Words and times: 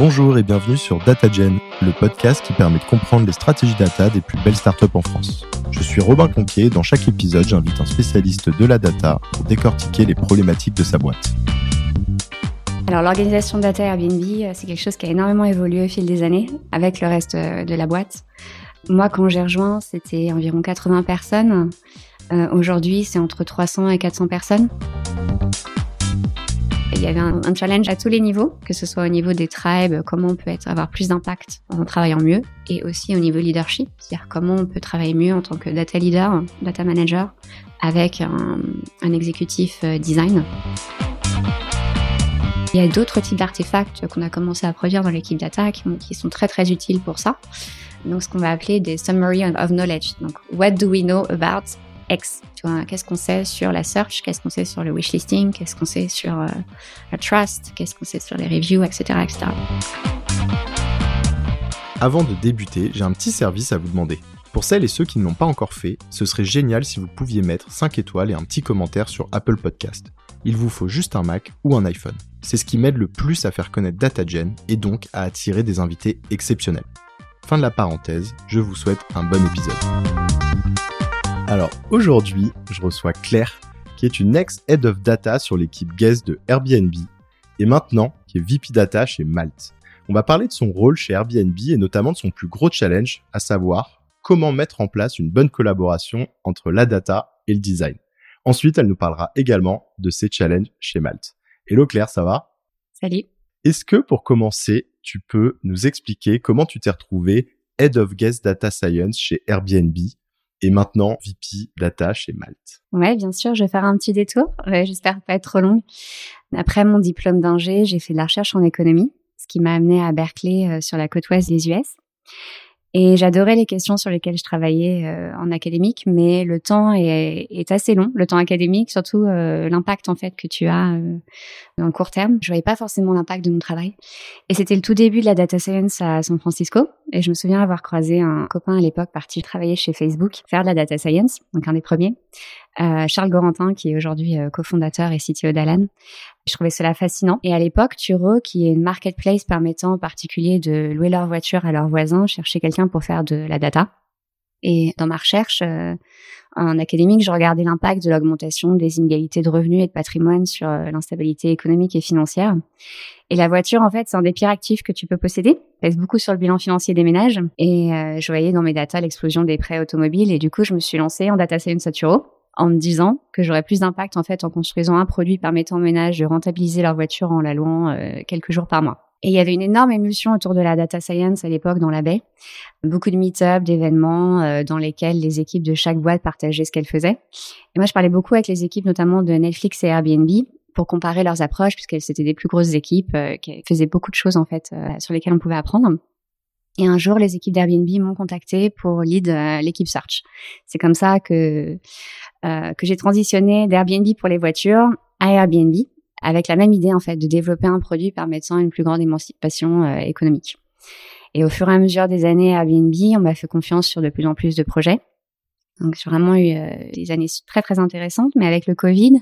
Bonjour 0.00 0.38
et 0.38 0.42
bienvenue 0.42 0.78
sur 0.78 0.98
DataGen, 1.04 1.58
le 1.82 1.92
podcast 1.92 2.42
qui 2.42 2.54
permet 2.54 2.78
de 2.78 2.84
comprendre 2.84 3.26
les 3.26 3.34
stratégies 3.34 3.74
data 3.78 4.08
des 4.08 4.22
plus 4.22 4.38
belles 4.42 4.56
startups 4.56 4.86
en 4.94 5.02
France. 5.02 5.44
Je 5.70 5.82
suis 5.82 6.00
Robin 6.00 6.26
Conquier 6.26 6.70
dans 6.70 6.82
chaque 6.82 7.06
épisode, 7.06 7.46
j'invite 7.46 7.78
un 7.78 7.84
spécialiste 7.84 8.48
de 8.48 8.64
la 8.64 8.78
data 8.78 9.20
pour 9.30 9.44
décortiquer 9.44 10.06
les 10.06 10.14
problématiques 10.14 10.72
de 10.72 10.84
sa 10.84 10.96
boîte. 10.96 11.34
Alors 12.88 13.02
l'organisation 13.02 13.58
data 13.58 13.84
Airbnb, 13.84 14.22
euh, 14.22 14.52
c'est 14.54 14.66
quelque 14.66 14.80
chose 14.80 14.96
qui 14.96 15.04
a 15.04 15.10
énormément 15.10 15.44
évolué 15.44 15.84
au 15.84 15.88
fil 15.88 16.06
des 16.06 16.22
années 16.22 16.46
avec 16.72 17.02
le 17.02 17.06
reste 17.08 17.34
euh, 17.34 17.66
de 17.66 17.74
la 17.74 17.86
boîte. 17.86 18.24
Moi, 18.88 19.10
quand 19.10 19.28
j'ai 19.28 19.42
rejoint, 19.42 19.80
c'était 19.82 20.32
environ 20.32 20.62
80 20.62 21.02
personnes. 21.02 21.68
Euh, 22.32 22.48
aujourd'hui, 22.52 23.04
c'est 23.04 23.18
entre 23.18 23.44
300 23.44 23.90
et 23.90 23.98
400 23.98 24.28
personnes. 24.28 24.70
Il 26.92 27.02
y 27.02 27.06
avait 27.06 27.20
un, 27.20 27.54
challenge 27.54 27.88
à 27.88 27.96
tous 27.96 28.08
les 28.08 28.20
niveaux, 28.20 28.54
que 28.66 28.74
ce 28.74 28.84
soit 28.84 29.04
au 29.04 29.08
niveau 29.08 29.32
des 29.32 29.48
tribes, 29.48 30.02
comment 30.04 30.28
on 30.28 30.34
peut 30.34 30.50
avoir 30.66 30.90
plus 30.90 31.08
d'impact 31.08 31.62
en 31.68 31.84
travaillant 31.84 32.20
mieux, 32.20 32.42
et 32.68 32.82
aussi 32.84 33.14
au 33.16 33.18
niveau 33.18 33.38
leadership, 33.38 33.88
c'est-à-dire 33.98 34.26
comment 34.28 34.56
on 34.56 34.66
peut 34.66 34.80
travailler 34.80 35.14
mieux 35.14 35.32
en 35.32 35.40
tant 35.40 35.56
que 35.56 35.70
data 35.70 35.98
leader, 35.98 36.42
data 36.62 36.84
manager, 36.84 37.32
avec 37.80 38.20
un, 38.20 39.12
exécutif 39.12 39.80
euh, 39.84 39.98
design. 39.98 40.44
Il 42.72 42.80
y 42.80 42.84
a 42.84 42.88
d'autres 42.88 43.20
types 43.20 43.38
d'artefacts 43.38 44.06
qu'on 44.06 44.22
a 44.22 44.30
commencé 44.30 44.66
à 44.66 44.72
produire 44.72 45.02
dans 45.02 45.10
l'équipe 45.10 45.38
data 45.38 45.72
qui, 45.72 46.14
sont 46.14 46.28
très 46.28 46.46
très 46.46 46.70
utiles 46.70 47.00
pour 47.00 47.18
ça. 47.18 47.38
Donc 48.04 48.22
ce 48.22 48.28
qu'on 48.28 48.38
va 48.38 48.50
appeler 48.50 48.78
des 48.78 48.96
summary 48.96 49.44
of 49.44 49.70
knowledge. 49.70 50.14
Donc 50.20 50.38
what 50.52 50.70
do 50.72 50.88
we 50.88 51.02
know 51.02 51.24
about 51.30 51.76
X. 52.10 52.42
Tu 52.54 52.66
vois, 52.66 52.84
qu'est-ce 52.84 53.04
qu'on 53.04 53.16
sait 53.16 53.44
sur 53.44 53.72
la 53.72 53.84
search, 53.84 54.22
qu'est-ce 54.22 54.40
qu'on 54.40 54.50
sait 54.50 54.64
sur 54.64 54.84
le 54.84 54.90
wishlisting, 54.90 55.52
qu'est-ce 55.52 55.76
qu'on 55.76 55.84
sait 55.84 56.08
sur 56.08 56.38
euh, 56.38 56.46
la 57.12 57.18
trust, 57.18 57.72
qu'est-ce 57.74 57.94
qu'on 57.94 58.04
sait 58.04 58.20
sur 58.20 58.36
les 58.36 58.48
reviews, 58.48 58.82
etc., 58.82 59.20
etc. 59.22 59.46
Avant 62.00 62.24
de 62.24 62.34
débuter, 62.34 62.90
j'ai 62.92 63.04
un 63.04 63.12
petit 63.12 63.30
service 63.30 63.72
à 63.72 63.78
vous 63.78 63.88
demander. 63.88 64.18
Pour 64.52 64.64
celles 64.64 64.82
et 64.82 64.88
ceux 64.88 65.04
qui 65.04 65.18
ne 65.18 65.24
l'ont 65.24 65.34
pas 65.34 65.46
encore 65.46 65.74
fait, 65.74 65.96
ce 66.10 66.24
serait 66.24 66.44
génial 66.44 66.84
si 66.84 66.98
vous 66.98 67.06
pouviez 67.06 67.42
mettre 67.42 67.70
5 67.70 67.98
étoiles 67.98 68.30
et 68.30 68.34
un 68.34 68.42
petit 68.42 68.62
commentaire 68.62 69.08
sur 69.08 69.28
Apple 69.30 69.56
Podcast. 69.56 70.06
Il 70.44 70.56
vous 70.56 70.70
faut 70.70 70.88
juste 70.88 71.14
un 71.14 71.22
Mac 71.22 71.52
ou 71.62 71.76
un 71.76 71.84
iPhone. 71.84 72.16
C'est 72.40 72.56
ce 72.56 72.64
qui 72.64 72.78
m'aide 72.78 72.96
le 72.96 73.06
plus 73.06 73.44
à 73.44 73.52
faire 73.52 73.70
connaître 73.70 73.98
DataGen 73.98 74.54
et 74.68 74.76
donc 74.76 75.08
à 75.12 75.22
attirer 75.22 75.62
des 75.62 75.78
invités 75.78 76.20
exceptionnels. 76.30 76.84
Fin 77.46 77.58
de 77.58 77.62
la 77.62 77.70
parenthèse, 77.70 78.34
je 78.48 78.60
vous 78.60 78.74
souhaite 78.74 79.00
un 79.14 79.22
bon 79.24 79.44
épisode. 79.46 79.76
Alors 81.50 81.70
aujourd'hui, 81.90 82.52
je 82.70 82.80
reçois 82.80 83.12
Claire, 83.12 83.60
qui 83.96 84.06
est 84.06 84.20
une 84.20 84.36
ex-head 84.36 84.86
of 84.86 85.00
data 85.00 85.40
sur 85.40 85.56
l'équipe 85.56 85.92
guest 85.96 86.24
de 86.24 86.38
Airbnb, 86.46 86.94
et 87.58 87.66
maintenant 87.66 88.14
qui 88.28 88.38
est 88.38 88.40
VP 88.40 88.68
data 88.70 89.04
chez 89.04 89.24
Malte. 89.24 89.74
On 90.08 90.14
va 90.14 90.22
parler 90.22 90.46
de 90.46 90.52
son 90.52 90.70
rôle 90.70 90.94
chez 90.94 91.12
Airbnb 91.12 91.58
et 91.68 91.76
notamment 91.76 92.12
de 92.12 92.16
son 92.16 92.30
plus 92.30 92.46
gros 92.46 92.70
challenge, 92.70 93.24
à 93.32 93.40
savoir 93.40 94.00
comment 94.22 94.52
mettre 94.52 94.80
en 94.80 94.86
place 94.86 95.18
une 95.18 95.28
bonne 95.28 95.50
collaboration 95.50 96.28
entre 96.44 96.70
la 96.70 96.86
data 96.86 97.32
et 97.48 97.54
le 97.54 97.58
design. 97.58 97.96
Ensuite, 98.44 98.78
elle 98.78 98.86
nous 98.86 98.94
parlera 98.94 99.32
également 99.34 99.88
de 99.98 100.10
ses 100.10 100.28
challenges 100.30 100.70
chez 100.78 101.00
Malte. 101.00 101.34
Hello 101.66 101.84
Claire, 101.84 102.10
ça 102.10 102.22
va? 102.22 102.54
Salut. 102.92 103.24
Est-ce 103.64 103.84
que 103.84 103.96
pour 103.96 104.22
commencer, 104.22 104.92
tu 105.02 105.18
peux 105.18 105.58
nous 105.64 105.88
expliquer 105.88 106.38
comment 106.38 106.64
tu 106.64 106.78
t'es 106.78 106.90
retrouvé 106.90 107.48
Head 107.76 107.96
of 107.96 108.14
Guest 108.14 108.44
Data 108.44 108.70
Science 108.70 109.18
chez 109.18 109.42
Airbnb? 109.48 109.96
Et 110.62 110.70
maintenant 110.70 111.16
VP 111.24 111.70
Data 111.78 112.12
chez 112.12 112.32
Malte. 112.32 112.82
Ouais, 112.92 113.16
bien 113.16 113.32
sûr, 113.32 113.54
je 113.54 113.64
vais 113.64 113.68
faire 113.68 113.84
un 113.84 113.96
petit 113.96 114.12
détour. 114.12 114.54
J'espère 114.66 115.20
pas 115.22 115.34
être 115.34 115.44
trop 115.44 115.60
longue. 115.60 115.82
Après 116.54 116.84
mon 116.84 116.98
diplôme 116.98 117.40
d'ingé, 117.40 117.84
j'ai 117.84 117.98
fait 117.98 118.12
de 118.12 118.18
la 118.18 118.24
recherche 118.24 118.54
en 118.54 118.62
économie, 118.62 119.12
ce 119.36 119.46
qui 119.46 119.60
m'a 119.60 119.74
amené 119.74 120.02
à 120.02 120.12
Berkeley 120.12 120.68
euh, 120.68 120.80
sur 120.80 120.96
la 120.96 121.08
côte 121.08 121.28
ouest 121.30 121.48
des 121.48 121.68
US. 121.68 121.96
Et 122.92 123.16
j'adorais 123.16 123.54
les 123.54 123.66
questions 123.66 123.96
sur 123.96 124.10
lesquelles 124.10 124.36
je 124.36 124.42
travaillais 124.42 125.04
euh, 125.06 125.32
en 125.36 125.52
académique, 125.52 126.02
mais 126.06 126.44
le 126.44 126.58
temps 126.58 126.92
est, 126.92 127.46
est, 127.48 127.70
assez 127.70 127.94
long, 127.94 128.10
le 128.14 128.26
temps 128.26 128.36
académique, 128.36 128.90
surtout 128.90 129.24
euh, 129.24 129.68
l'impact 129.68 130.08
en 130.08 130.16
fait 130.16 130.32
que 130.32 130.48
tu 130.48 130.66
as 130.66 130.94
euh, 130.94 131.18
dans 131.78 131.86
le 131.86 131.92
court 131.92 132.10
terme. 132.10 132.38
Je 132.42 132.48
voyais 132.48 132.62
pas 132.62 132.74
forcément 132.74 133.12
l'impact 133.12 133.44
de 133.44 133.50
mon 133.50 133.60
travail. 133.60 133.94
Et 134.48 134.54
c'était 134.54 134.74
le 134.74 134.80
tout 134.80 134.94
début 134.94 135.20
de 135.20 135.26
la 135.26 135.36
data 135.36 135.58
science 135.60 136.00
à 136.00 136.22
San 136.22 136.40
Francisco. 136.40 136.88
Et 137.12 137.22
je 137.22 137.30
me 137.30 137.34
souviens 137.34 137.62
avoir 137.62 137.82
croisé 137.82 138.20
un 138.20 138.46
copain 138.50 138.76
à 138.76 138.80
l'époque 138.80 139.10
parti 139.12 139.42
travailler 139.42 139.76
chez 139.76 139.92
Facebook, 139.92 140.42
faire 140.48 140.62
de 140.62 140.66
la 140.66 140.74
data 140.74 140.98
science, 140.98 141.40
donc 141.54 141.66
un 141.68 141.72
des 141.72 141.80
premiers. 141.80 142.14
Euh, 142.80 143.06
Charles 143.08 143.30
Gorentin, 143.30 143.74
qui 143.74 143.90
est 143.90 143.96
aujourd'hui 143.96 144.38
euh, 144.38 144.48
cofondateur 144.48 145.10
et 145.10 145.18
CTO 145.18 145.52
d'Alan. 145.52 145.86
Je 146.50 146.56
trouvais 146.56 146.70
cela 146.70 146.94
fascinant. 146.94 147.38
Et 147.44 147.54
à 147.54 147.58
l'époque, 147.58 147.94
Turo, 147.96 148.40
qui 148.42 148.66
est 148.66 148.72
une 148.72 148.82
marketplace 148.82 149.44
permettant 149.44 149.92
en 149.92 149.98
particulier 149.98 150.58
de 150.58 150.92
louer 150.92 151.08
leur 151.08 151.28
voiture 151.28 151.64
à 151.64 151.70
leurs 151.70 151.88
voisins, 151.88 152.26
cherchait 152.26 152.58
quelqu'un 152.58 152.88
pour 152.88 153.04
faire 153.04 153.22
de 153.22 153.36
la 153.36 153.60
data. 153.60 153.90
Et 154.62 154.92
dans 154.98 155.06
ma 155.06 155.16
recherche 155.16 155.62
euh, 155.62 155.94
en 156.56 156.78
académique, 156.80 157.22
je 157.22 157.30
regardais 157.30 157.62
l'impact 157.62 158.02
de 158.02 158.10
l'augmentation 158.10 158.74
des 158.74 158.98
inégalités 158.98 159.42
de 159.42 159.48
revenus 159.48 159.84
et 159.84 159.86
de 159.86 159.92
patrimoine 159.92 160.44
sur 160.44 160.66
l'instabilité 160.68 161.52
économique 161.52 161.94
et 161.94 162.00
financière. 162.00 162.56
Et 163.30 163.36
la 163.36 163.46
voiture, 163.46 163.80
en 163.82 163.90
fait, 163.90 164.08
c'est 164.08 164.16
un 164.16 164.22
des 164.22 164.32
pires 164.32 164.48
actifs 164.48 164.82
que 164.82 164.90
tu 164.90 165.06
peux 165.06 165.16
posséder. 165.16 165.60
Pèse 165.80 165.96
beaucoup 165.96 166.18
sur 166.18 166.32
le 166.32 166.38
bilan 166.38 166.58
financier 166.58 166.92
des 166.92 167.04
ménages. 167.04 167.40
Et 167.58 167.90
je 168.18 168.26
voyais 168.26 168.52
dans 168.52 168.62
mes 168.62 168.72
data 168.72 169.00
l'explosion 169.00 169.44
des 169.44 169.56
prêts 169.56 169.78
automobiles. 169.78 170.32
Et 170.32 170.40
du 170.40 170.50
coup, 170.50 170.64
je 170.64 170.74
me 170.74 170.80
suis 170.80 170.98
lancée 170.98 171.30
en 171.30 171.36
data 171.36 171.60
science 171.60 171.86
à 171.86 171.92
Turo 171.92 172.26
en 172.56 172.68
me 172.68 172.76
disant 172.76 173.20
que 173.32 173.42
j'aurais 173.42 173.62
plus 173.62 173.80
d'impact 173.80 174.16
en 174.16 174.22
fait 174.22 174.44
en 174.44 174.50
construisant 174.50 174.96
un 174.96 175.06
produit 175.06 175.38
permettant 175.38 175.76
aux 175.76 175.80
ménages 175.80 176.18
de 176.18 176.26
rentabiliser 176.26 176.82
leur 176.82 176.94
voiture 176.94 177.30
en 177.32 177.40
la 177.40 177.54
louant 177.54 177.88
euh, 177.88 178.20
quelques 178.26 178.52
jours 178.52 178.66
par 178.66 178.82
mois. 178.82 179.06
Et 179.22 179.28
il 179.28 179.34
y 179.34 179.38
avait 179.38 179.52
une 179.52 179.62
énorme 179.62 179.92
émulsion 179.92 180.32
autour 180.32 180.54
de 180.54 180.60
la 180.60 180.76
data 180.76 181.00
science 181.00 181.44
à 181.44 181.48
l'époque 181.48 181.78
dans 181.78 181.90
la 181.90 182.00
baie. 182.00 182.22
Beaucoup 182.82 183.10
de 183.10 183.16
meet-up, 183.16 183.62
d'événements 183.62 184.40
euh, 184.40 184.64
dans 184.64 184.78
lesquels 184.78 185.20
les 185.20 185.40
équipes 185.40 185.62
de 185.62 185.74
chaque 185.74 185.98
boîte 185.98 186.22
partageaient 186.22 186.64
ce 186.64 186.72
qu'elles 186.72 186.86
faisaient. 186.86 187.18
Et 187.74 187.78
moi, 187.78 187.84
je 187.84 187.92
parlais 187.92 188.08
beaucoup 188.08 188.34
avec 188.34 188.48
les 188.48 188.64
équipes 188.64 188.86
notamment 188.86 189.22
de 189.22 189.32
Netflix 189.34 189.84
et 189.84 189.88
Airbnb 189.88 190.28
pour 190.74 190.86
comparer 190.86 191.22
leurs 191.22 191.42
approches 191.42 191.74
puisque 191.74 192.00
c'était 192.00 192.24
des 192.24 192.32
plus 192.32 192.48
grosses 192.48 192.72
équipes 192.72 193.14
euh, 193.14 193.36
qui 193.36 193.62
faisaient 193.68 193.86
beaucoup 193.86 194.10
de 194.10 194.16
choses 194.16 194.38
en 194.38 194.46
fait 194.46 194.74
sur 194.98 195.12
lesquelles 195.12 195.34
on 195.34 195.38
pouvait 195.38 195.56
apprendre. 195.56 195.90
Et 196.78 196.86
un 196.86 196.98
jour, 196.98 197.18
les 197.18 197.36
équipes 197.36 197.54
d'Airbnb 197.54 197.88
m'ont 198.00 198.14
contacté 198.14 198.70
pour 198.70 199.02
lead 199.02 199.26
l'équipe 199.60 199.88
search. 199.88 200.22
C'est 200.66 200.78
comme 200.78 200.94
ça 200.94 201.20
que 201.20 201.78
euh, 202.46 202.72
que 202.72 202.86
j'ai 202.86 202.96
transitionné 202.96 203.66
d'Airbnb 203.66 204.06
pour 204.18 204.26
les 204.26 204.38
voitures 204.38 204.88
à 205.18 205.30
Airbnb 205.30 205.74
avec 206.22 206.48
la 206.48 206.56
même 206.56 206.72
idée 206.72 206.94
en 206.94 206.98
fait 206.98 207.16
de 207.16 207.26
développer 207.26 207.66
un 207.66 207.80
produit 207.80 208.12
permettant 208.12 208.56
une 208.56 208.70
plus 208.70 208.82
grande 208.82 209.02
émancipation 209.02 209.84
euh, 209.84 209.98
économique. 209.98 210.56
Et 211.34 211.44
au 211.44 211.50
fur 211.50 211.68
et 211.68 211.74
à 211.74 211.78
mesure 211.78 212.08
des 212.08 212.24
années 212.24 212.52
Airbnb, 212.52 212.94
on 213.14 213.20
m'a 213.20 213.34
fait 213.34 213.46
confiance 213.46 213.86
sur 213.86 214.00
de 214.00 214.08
plus 214.08 214.26
en 214.26 214.34
plus 214.34 214.56
de 214.56 214.62
projets. 214.62 215.00
Donc 215.80 215.96
j'ai 216.02 216.08
vraiment 216.08 216.34
eu 216.34 216.56
euh, 216.56 216.90
des 216.94 217.10
années 217.10 217.26
très 217.46 217.60
très 217.60 217.78
intéressantes, 217.78 218.32
mais 218.36 218.46
avec 218.46 218.66
le 218.66 218.74
Covid, 218.74 219.20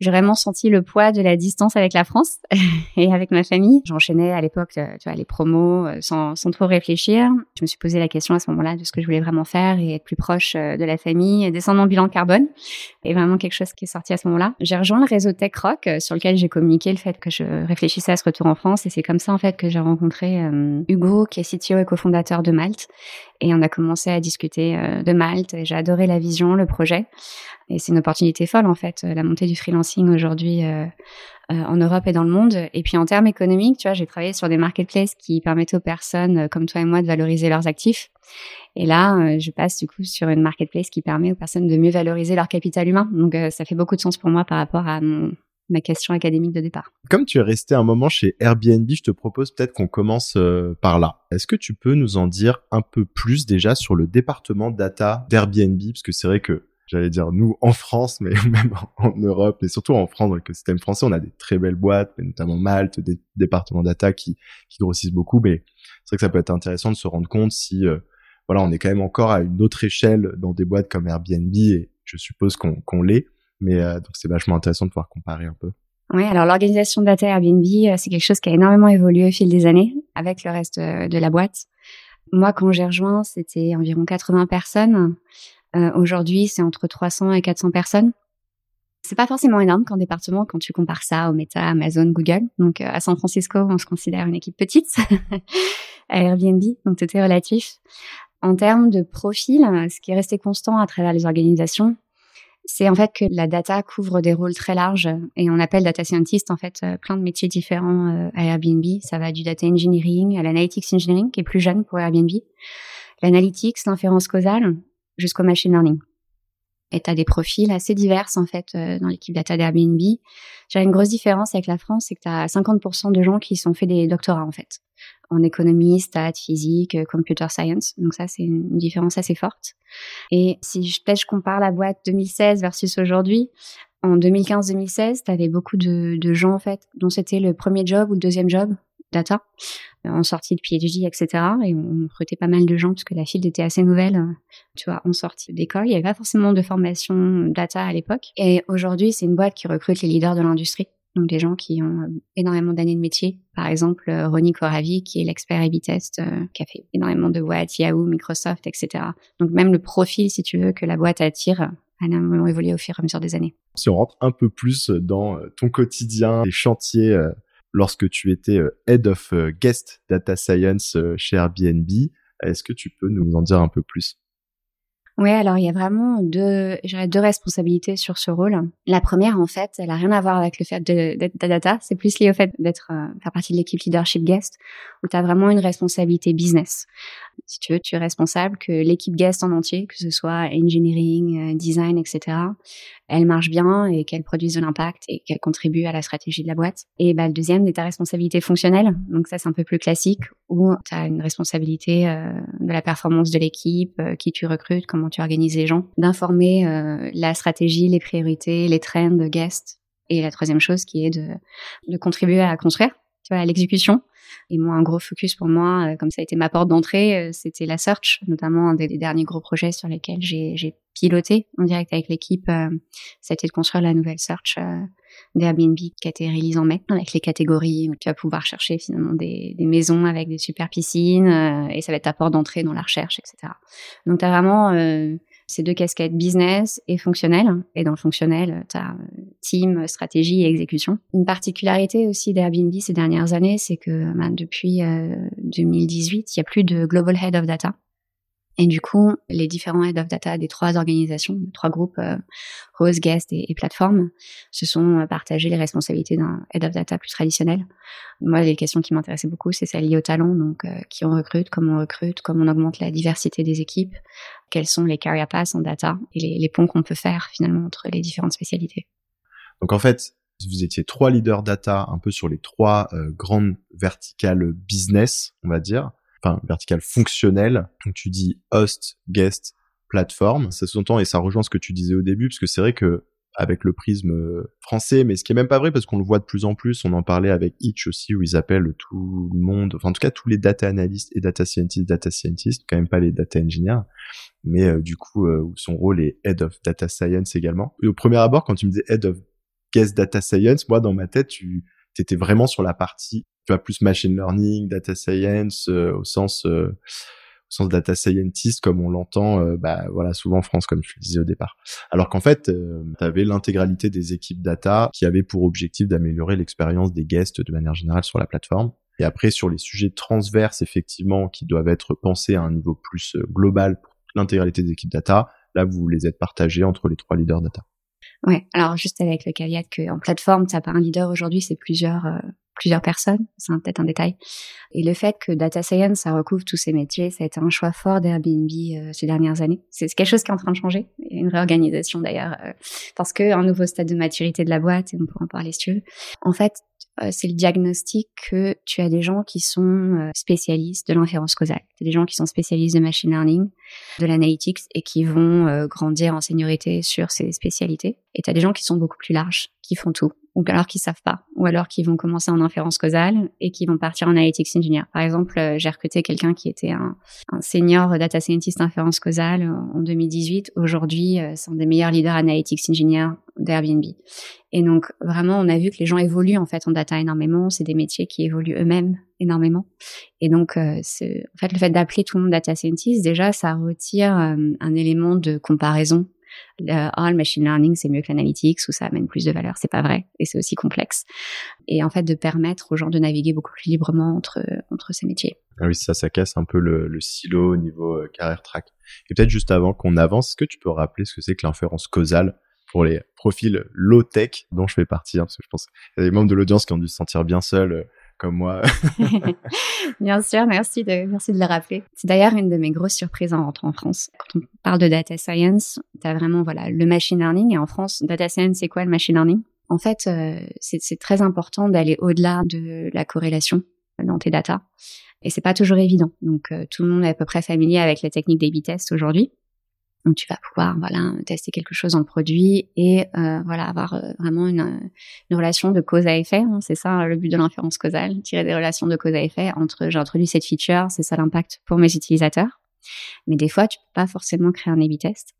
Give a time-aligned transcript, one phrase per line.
[0.00, 2.38] j'ai vraiment senti le poids de la distance avec la France
[2.96, 3.80] et avec ma famille.
[3.84, 7.28] J'enchaînais à l'époque, euh, les promos euh, sans, trop réfléchir.
[7.56, 9.44] Je me suis posé la question à ce moment-là de ce que je voulais vraiment
[9.44, 12.46] faire et être plus proche euh, de la famille, descendre mon bilan carbone.
[13.04, 14.54] Et vraiment quelque chose qui est sorti à ce moment-là.
[14.60, 18.12] J'ai rejoint le réseau Tech Rock sur lequel j'ai communiqué le fait que je réfléchissais
[18.12, 20.40] à ce retour en France et c'est comme ça en fait que j'ai rencontré
[20.88, 22.88] Hugo qui est CTO et cofondateur de Malte
[23.40, 25.56] et on a commencé à discuter de Malte.
[25.62, 27.06] J'ai adoré la vision, le projet.
[27.70, 29.54] Et c'est une opportunité folle, en fait, la montée du
[29.96, 30.84] aujourd'hui euh,
[31.50, 32.54] euh, en Europe et dans le monde.
[32.72, 35.80] Et puis en termes économiques, tu vois, j'ai travaillé sur des marketplaces qui permettent aux
[35.80, 38.10] personnes euh, comme toi et moi de valoriser leurs actifs.
[38.76, 41.90] Et là, je passe du coup sur une marketplace qui permet aux personnes de mieux
[41.90, 43.08] valoriser leur capital humain.
[43.10, 46.60] Donc ça fait beaucoup de sens pour moi par rapport à ma question académique de
[46.60, 46.92] départ.
[47.08, 50.36] Comme tu es resté un moment chez Airbnb, je te propose peut-être qu'on commence
[50.82, 51.22] par là.
[51.32, 55.26] Est-ce que tu peux nous en dire un peu plus déjà sur le département data
[55.30, 55.80] d'Airbnb?
[55.90, 59.68] Parce que c'est vrai que j'allais dire nous en France, mais même en, Europe et
[59.68, 63.20] surtout en France, le système français, on a des très belles boîtes, notamment Malte, des
[63.36, 64.36] départements data qui,
[64.80, 65.40] grossissent beaucoup.
[65.40, 65.64] Mais
[66.04, 67.98] c'est vrai que ça peut être intéressant de se rendre compte si euh,
[68.48, 71.54] voilà, on est quand même encore à une autre échelle dans des boîtes comme Airbnb
[71.54, 73.26] et je suppose qu'on l'est.
[73.60, 75.72] Mais euh, donc c'est vachement intéressant de pouvoir comparer un peu.
[76.14, 79.48] Oui, alors l'organisation data Airbnb, euh, c'est quelque chose qui a énormément évolué au fil
[79.48, 81.66] des années avec le reste de la boîte.
[82.32, 85.16] Moi, quand j'ai rejoint, c'était environ 80 personnes.
[85.76, 88.12] Euh, Aujourd'hui, c'est entre 300 et 400 personnes.
[89.02, 92.42] C'est pas forcément énorme qu'en département quand tu compares ça au Meta, Amazon, Google.
[92.58, 94.96] Donc à San Francisco, on se considère une équipe petite.
[96.08, 97.78] à Airbnb, donc tout est relatif.
[98.42, 99.60] En termes de profil,
[99.90, 101.96] ce qui est resté constant à travers les organisations,
[102.70, 106.04] c'est en fait que la data couvre des rôles très larges et on appelle data
[106.04, 108.84] scientist en fait euh, plein de métiers différents euh, à Airbnb.
[109.00, 112.30] Ça va du data engineering à l'analytics engineering qui est plus jeune pour Airbnb,
[113.22, 114.76] l'analytics, l'inférence causale
[115.18, 115.98] jusqu'au machine learning.
[116.90, 120.00] Et tu as des profils assez divers en fait euh, dans l'équipe data d'Airbnb.
[120.68, 123.56] J'ai une grosse différence avec la France, c'est que tu as 50% de gens qui
[123.56, 124.80] sont fait des doctorats en fait
[125.30, 127.94] en économie, stats, physique, euh, computer science.
[127.98, 129.74] Donc ça, c'est une différence assez forte.
[130.30, 133.50] Et si je, peut-être je compare la boîte 2016 versus aujourd'hui,
[134.02, 138.10] en 2015-2016, tu avais beaucoup de, de, gens en fait dont c'était le premier job
[138.10, 138.74] ou le deuxième job
[139.12, 139.42] data
[140.06, 141.44] euh, en sortie de PhD, etc.
[141.64, 144.32] Et on recrutait pas mal de gens parce que la file était assez nouvelle, euh,
[144.76, 145.86] tu vois, en sortie d'école.
[145.86, 148.26] Il y avait pas forcément de formation data à l'époque.
[148.36, 150.88] Et aujourd'hui, c'est une boîte qui recrute les leaders de l'industrie
[151.18, 153.38] donc des gens qui ont euh, énormément d'années de métier.
[153.54, 157.40] Par exemple, Ronnie Coravi, qui est l'expert a test euh, qui a fait énormément de
[157.40, 159.04] boîtes, Yahoo, Microsoft, etc.
[159.40, 162.78] Donc même le profil, si tu veux, que la boîte attire, a énormément évolué au
[162.78, 163.56] fur et à mesure des années.
[163.74, 167.16] Si on rentre un peu plus dans ton quotidien, les chantiers,
[167.72, 171.88] lorsque tu étais Head of Guest Data Science chez Airbnb,
[172.42, 174.18] est-ce que tu peux nous en dire un peu plus?
[175.18, 176.76] Oui, alors il y a vraiment deux,
[177.08, 178.70] deux responsabilités sur ce rôle.
[178.86, 181.76] La première, en fait, elle a rien à voir avec le fait d'être data.
[181.80, 184.58] C'est plus lié au fait d'être euh, faire partie de l'équipe leadership guest,
[185.02, 186.86] où tu as vraiment une responsabilité business.
[187.46, 191.52] Si tu veux, tu es responsable que l'équipe guest en entier, que ce soit engineering,
[191.52, 192.36] euh, design, etc.,
[193.08, 196.48] elle marche bien et qu'elle produise de l'impact et qu'elle contribue à la stratégie de
[196.48, 196.84] la boîte.
[196.98, 198.94] Et bah, le deuxième, c'est ta responsabilité fonctionnelle.
[199.08, 202.30] Donc ça, c'est un peu plus classique, où tu as une responsabilité euh,
[202.60, 207.10] de la performance de l'équipe, qui tu recrutes, comment tu organises les gens, d'informer euh,
[207.14, 209.78] la stratégie, les priorités, les trends de guests.
[210.10, 211.34] Et la troisième chose qui est de,
[211.86, 212.90] de contribuer à construire,
[213.34, 214.02] à l'exécution.
[214.50, 217.16] Et moi, un gros focus pour moi, euh, comme ça a été ma porte d'entrée,
[217.16, 221.64] euh, c'était la search, notamment un des, derniers gros projets sur lesquels j'ai piloté en
[221.64, 222.46] direct avec l'équipe.
[222.46, 224.58] ça a été de construire la nouvelle search
[225.36, 228.78] d'Airbnb qui a été réalisée en mai avec les catégories où tu vas pouvoir chercher
[228.78, 231.28] finalement des maisons avec des super piscines
[231.70, 233.52] et ça va être ta porte d'entrée dans la recherche, etc.
[234.06, 234.72] Donc tu as vraiment
[235.48, 237.48] ces deux casquettes business et fonctionnel.
[237.74, 238.94] Et dans le fonctionnel, tu as
[239.40, 240.98] team, stratégie et exécution.
[241.12, 244.80] Une particularité aussi d'Airbnb ces dernières années, c'est que ben, depuis
[245.38, 247.74] 2018, il n'y a plus de Global Head of Data.
[248.60, 252.16] Et du coup, les différents head of data des trois organisations, trois groupes, euh,
[252.76, 253.56] Rose, Guest et, et
[254.50, 257.64] se sont euh, partagés les responsabilités d'un head of data plus traditionnel.
[258.20, 261.10] Moi, les questions qui m'intéressaient beaucoup, c'est celles liées au talent, donc euh, qui on
[261.10, 263.94] recrute, comment on recrute, comment on augmente la diversité des équipes,
[264.50, 267.64] quels sont les career paths en data et les, les ponts qu'on peut faire finalement
[267.64, 268.88] entre les différentes spécialités.
[269.60, 270.14] Donc en fait,
[270.48, 275.48] vous étiez trois leaders data un peu sur les trois euh, grandes verticales business, on
[275.48, 275.92] va dire
[276.22, 277.68] enfin vertical fonctionnel.
[277.84, 279.54] Donc tu dis host, guest,
[279.88, 280.50] plateforme.
[280.50, 282.72] Ça sous-entend et ça rejoint ce que tu disais au début, parce que c'est vrai
[282.72, 283.04] que
[283.38, 286.04] avec le prisme euh, français, mais ce qui est même pas vrai parce qu'on le
[286.04, 286.84] voit de plus en plus.
[286.84, 290.00] On en parlait avec Itch aussi où ils appellent tout le monde, enfin en tout
[290.00, 293.38] cas tous les data analysts et data scientists, data scientists, quand même pas les data
[293.38, 293.82] engineers,
[294.42, 297.76] mais euh, du coup euh, son rôle est head of data science également.
[297.84, 299.16] Au premier abord, quand tu me disais head of
[299.72, 301.64] guest data science, moi dans ma tête, tu
[301.98, 306.44] étais vraiment sur la partie tu vois, plus machine learning, data science, euh, au sens
[306.44, 310.82] euh, au sens data scientist comme on l'entend euh, bah voilà souvent en France comme
[310.82, 311.56] je le disais au départ.
[311.90, 316.92] Alors qu'en fait, tu avais l'intégralité des équipes data qui avaient pour objectif d'améliorer l'expérience
[316.92, 318.72] des guests de manière générale sur la plateforme.
[318.98, 323.16] Et après sur les sujets transverses effectivement qui doivent être pensés à un niveau plus
[323.30, 327.40] global pour l'intégralité des équipes data, là vous les êtes partagés entre les trois leaders
[327.40, 327.64] data.
[328.26, 332.04] Ouais, alors juste avec le caveat qu'en plateforme, t'as pas un leader aujourd'hui, c'est plusieurs
[332.58, 334.16] plusieurs personnes, c'est peut-être un détail.
[334.72, 337.50] Et le fait que data science, ça recouvre tous ces métiers, ça a été un
[337.50, 339.62] choix fort d'Airbnb euh, ces dernières années.
[339.70, 342.52] C'est quelque chose qui est en train de changer, une réorganisation d'ailleurs, euh,
[342.96, 345.52] parce que un nouveau stade de maturité de la boîte, et on pourra en parler
[345.52, 345.82] si tu veux.
[346.22, 346.67] En fait, euh,
[347.10, 351.60] c'est le diagnostic que tu as des gens qui sont spécialistes de l'inférence causale.
[351.80, 353.48] Des gens qui sont spécialistes de machine learning,
[354.00, 357.98] de l'analytics et qui vont grandir en seniorité sur ces spécialités.
[358.14, 360.66] Et tu as des gens qui sont beaucoup plus larges, qui font tout ou alors
[360.66, 364.06] qu'ils savent pas, ou alors qu'ils vont commencer en inférence causale et qui vont partir
[364.06, 364.84] en analytics engineer.
[364.92, 366.96] Par exemple, euh, j'ai recruté quelqu'un qui était un,
[367.32, 370.52] un, senior data scientist inférence causale en 2018.
[370.54, 373.08] Aujourd'hui, euh, c'est un des meilleurs leaders analytics engineer
[373.38, 373.84] d'Airbnb.
[374.52, 377.50] Et donc vraiment, on a vu que les gens évoluent en fait en data énormément.
[377.50, 379.66] C'est des métiers qui évoluent eux-mêmes énormément.
[380.20, 383.54] Et donc, euh, en fait, le fait d'appeler tout le monde data scientist, déjà, ça
[383.54, 386.06] retire euh, un élément de comparaison
[386.58, 389.54] le, oh, le machine learning, c'est mieux que l'analytics ou ça amène plus de valeur.
[389.56, 390.06] C'est pas vrai.
[390.18, 391.04] Et c'est aussi complexe.
[391.66, 394.40] Et en fait, de permettre aux gens de naviguer beaucoup plus librement entre,
[394.70, 395.36] entre ces métiers.
[395.60, 398.66] Ah oui, ça, ça casse un peu le, le silo au niveau euh, carrière track.
[399.10, 401.46] Et peut-être juste avant qu'on avance, est-ce que tu peux rappeler ce que c'est que
[401.46, 402.38] l'inférence causale?
[402.70, 406.06] Pour les profils low-tech dont je fais partie, hein, parce que je pense qu'il y
[406.06, 407.84] a des membres de l'audience qui ont dû se sentir bien seuls euh,
[408.18, 408.62] comme moi.
[410.00, 411.84] Bien sûr, merci de, merci de le rappeler.
[411.94, 414.10] C'est d'ailleurs une de mes grosses surprises en rentrant en France.
[414.18, 417.54] Quand on parle de data science, tu as vraiment voilà, le machine learning.
[417.54, 419.42] Et en France, data science, c'est quoi le machine learning?
[419.68, 423.62] En fait, euh, c'est très important d'aller au-delà de la corrélation
[424.02, 424.62] dans tes data.
[425.22, 426.10] Et c'est pas toujours évident.
[426.22, 428.92] Donc, euh, tout le monde est à peu près familier avec la technique des tests
[428.92, 429.32] aujourd'hui.
[430.04, 433.94] Donc tu vas pouvoir voilà tester quelque chose dans le produit et euh, voilà avoir
[433.94, 434.90] euh, vraiment une,
[435.30, 436.38] une, relation de cause à effet.
[436.38, 436.60] Hein.
[436.60, 439.90] c'est ça le but de l'inférence causale, tirer des relations de cause à effet entre
[439.90, 442.60] j'ai introduit cette feature, c'est ça l'impact pour mes utilisateurs.
[443.26, 445.34] Mais des fois tu peux pas forcément créer un A/B test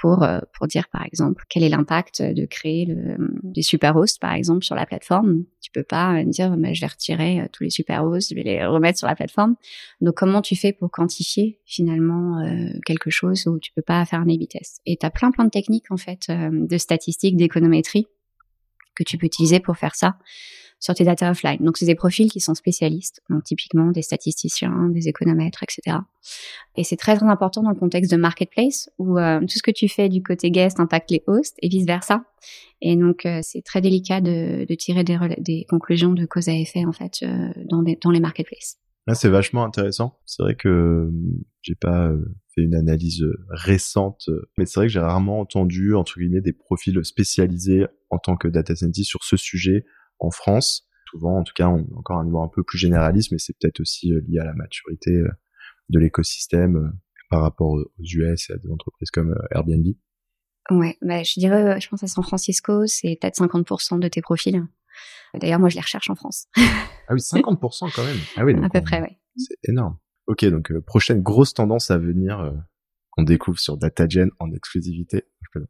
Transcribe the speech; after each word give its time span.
pour 0.00 0.22
euh, 0.22 0.40
pour 0.52 0.66
dire 0.66 0.88
par 0.88 1.04
exemple 1.04 1.44
quel 1.48 1.62
est 1.62 1.68
l'impact 1.68 2.22
de 2.22 2.46
créer 2.46 2.86
le, 2.86 3.16
des 3.42 3.62
super 3.62 3.96
hosts 3.96 4.20
par 4.20 4.32
exemple 4.32 4.64
sur 4.64 4.74
la 4.74 4.86
plateforme. 4.86 5.44
Tu 5.60 5.70
peux 5.70 5.82
pas 5.82 6.22
dire 6.24 6.56
bah, 6.56 6.72
je 6.72 6.80
vais 6.80 6.86
retirer 6.86 7.40
euh, 7.40 7.46
tous 7.52 7.64
les 7.64 7.70
super 7.70 8.04
hosts, 8.04 8.30
je 8.30 8.34
vais 8.34 8.42
les 8.42 8.64
remettre 8.66 8.98
sur 8.98 9.08
la 9.08 9.14
plateforme. 9.14 9.56
Donc 10.00 10.14
comment 10.14 10.42
tu 10.42 10.56
fais 10.56 10.72
pour 10.72 10.90
quantifier 10.90 11.60
finalement 11.64 12.40
euh, 12.40 12.68
quelque 12.84 13.10
chose 13.10 13.46
où 13.46 13.58
tu 13.58 13.72
peux 13.72 13.82
pas 13.82 14.04
faire 14.04 14.20
A/B 14.20 14.46
test? 14.48 14.80
Et 14.86 14.96
tu 14.96 15.06
as 15.06 15.10
plein 15.10 15.30
plein 15.30 15.44
de 15.44 15.50
techniques 15.50 15.90
en 15.90 15.96
fait 15.96 16.30
de 16.30 16.78
statistiques, 16.78 17.36
d'économétrie 17.36 18.06
que 18.94 19.04
tu 19.04 19.16
peux 19.16 19.26
utiliser 19.26 19.60
pour 19.60 19.76
faire 19.76 19.94
ça 19.94 20.16
sur 20.82 20.94
tes 20.94 21.04
data 21.04 21.30
offline. 21.30 21.58
Donc, 21.60 21.76
c'est 21.76 21.86
des 21.86 21.94
profils 21.94 22.28
qui 22.28 22.40
sont 22.40 22.54
spécialistes, 22.54 23.22
donc 23.30 23.44
typiquement 23.44 23.92
des 23.92 24.02
statisticiens, 24.02 24.88
des 24.88 25.06
économètres, 25.06 25.62
etc. 25.62 25.98
Et 26.74 26.82
c'est 26.82 26.96
très, 26.96 27.14
très 27.16 27.26
important 27.26 27.62
dans 27.62 27.70
le 27.70 27.76
contexte 27.76 28.10
de 28.10 28.16
marketplace 28.16 28.90
où 28.98 29.16
euh, 29.16 29.38
tout 29.40 29.56
ce 29.56 29.62
que 29.62 29.70
tu 29.70 29.88
fais 29.88 30.08
du 30.08 30.24
côté 30.24 30.50
guest 30.50 30.80
impacte 30.80 31.12
les 31.12 31.22
hosts 31.28 31.54
et 31.62 31.68
vice 31.68 31.86
versa. 31.86 32.24
Et 32.80 32.96
donc, 32.96 33.26
euh, 33.26 33.38
c'est 33.42 33.62
très 33.62 33.80
délicat 33.80 34.20
de, 34.20 34.66
tirer 34.74 35.04
des, 35.04 35.66
conclusions 35.68 36.14
de 36.14 36.26
cause 36.26 36.48
à 36.48 36.52
effet 36.52 36.84
en 36.84 36.92
fait 36.92 37.20
euh, 37.22 37.52
dans, 37.70 37.84
dans 38.02 38.10
les 38.10 38.20
marketplaces. 38.20 38.78
Là, 39.06 39.14
c'est 39.14 39.28
vachement 39.28 39.64
intéressant. 39.64 40.18
C'est 40.26 40.42
vrai 40.42 40.56
que 40.56 41.08
j'ai 41.62 41.76
pas 41.76 42.10
fait 42.56 42.62
une 42.62 42.74
analyse 42.74 43.24
récente, 43.50 44.28
mais 44.58 44.66
c'est 44.66 44.80
vrai 44.80 44.86
que 44.86 44.92
j'ai 44.92 45.00
rarement 45.00 45.38
entendu 45.38 45.94
entre 45.94 46.18
guillemets 46.18 46.40
des 46.40 46.52
profils 46.52 47.04
spécialisés 47.04 47.86
en 48.10 48.18
tant 48.18 48.36
que 48.36 48.48
data 48.48 48.74
scientist 48.74 49.08
sur 49.08 49.22
ce 49.22 49.36
sujet 49.36 49.84
en 50.22 50.30
France. 50.30 50.86
Souvent, 51.10 51.38
en 51.38 51.42
tout 51.42 51.52
cas, 51.54 51.68
on 51.68 51.78
a 51.78 51.98
encore 51.98 52.18
un 52.18 52.24
niveau 52.24 52.40
un 52.40 52.48
peu 52.48 52.62
plus 52.62 52.78
généraliste, 52.78 53.32
mais 53.32 53.38
c'est 53.38 53.54
peut-être 53.58 53.80
aussi 53.80 54.12
euh, 54.12 54.22
lié 54.26 54.38
à 54.38 54.44
la 54.44 54.54
maturité 54.54 55.10
euh, 55.10 55.28
de 55.90 55.98
l'écosystème 55.98 56.76
euh, 56.76 56.88
par 57.28 57.42
rapport 57.42 57.68
aux 57.68 57.84
US 57.98 58.48
et 58.48 58.54
à 58.54 58.56
des 58.56 58.70
entreprises 58.70 59.10
comme 59.10 59.34
Airbnb. 59.50 59.86
Ouais, 60.70 60.96
bah, 61.02 61.22
je 61.22 61.38
dirais, 61.38 61.80
je 61.80 61.88
pense 61.88 62.02
à 62.02 62.06
San 62.06 62.22
Francisco, 62.24 62.86
c'est 62.86 63.18
peut-être 63.20 63.38
50% 63.38 63.98
de 63.98 64.08
tes 64.08 64.22
profils. 64.22 64.64
D'ailleurs, 65.34 65.58
moi, 65.58 65.68
je 65.68 65.74
les 65.74 65.80
recherche 65.80 66.08
en 66.08 66.14
France. 66.14 66.46
ah 66.56 67.14
oui, 67.14 67.20
50% 67.20 67.92
quand 67.94 68.04
même. 68.04 68.16
Ah 68.36 68.44
oui, 68.44 68.54
à 68.62 68.68
peu 68.68 68.80
près, 68.80 69.02
oui. 69.02 69.16
C'est 69.36 69.68
énorme. 69.68 69.98
Ok, 70.26 70.44
donc 70.44 70.72
prochaine 70.86 71.20
grosse 71.20 71.52
tendance 71.52 71.90
à 71.90 71.98
venir 71.98 72.54
qu'on 73.10 73.22
découvre 73.22 73.58
sur 73.58 73.76
DataGen 73.76 74.30
en 74.38 74.52
exclusivité. 74.52 75.24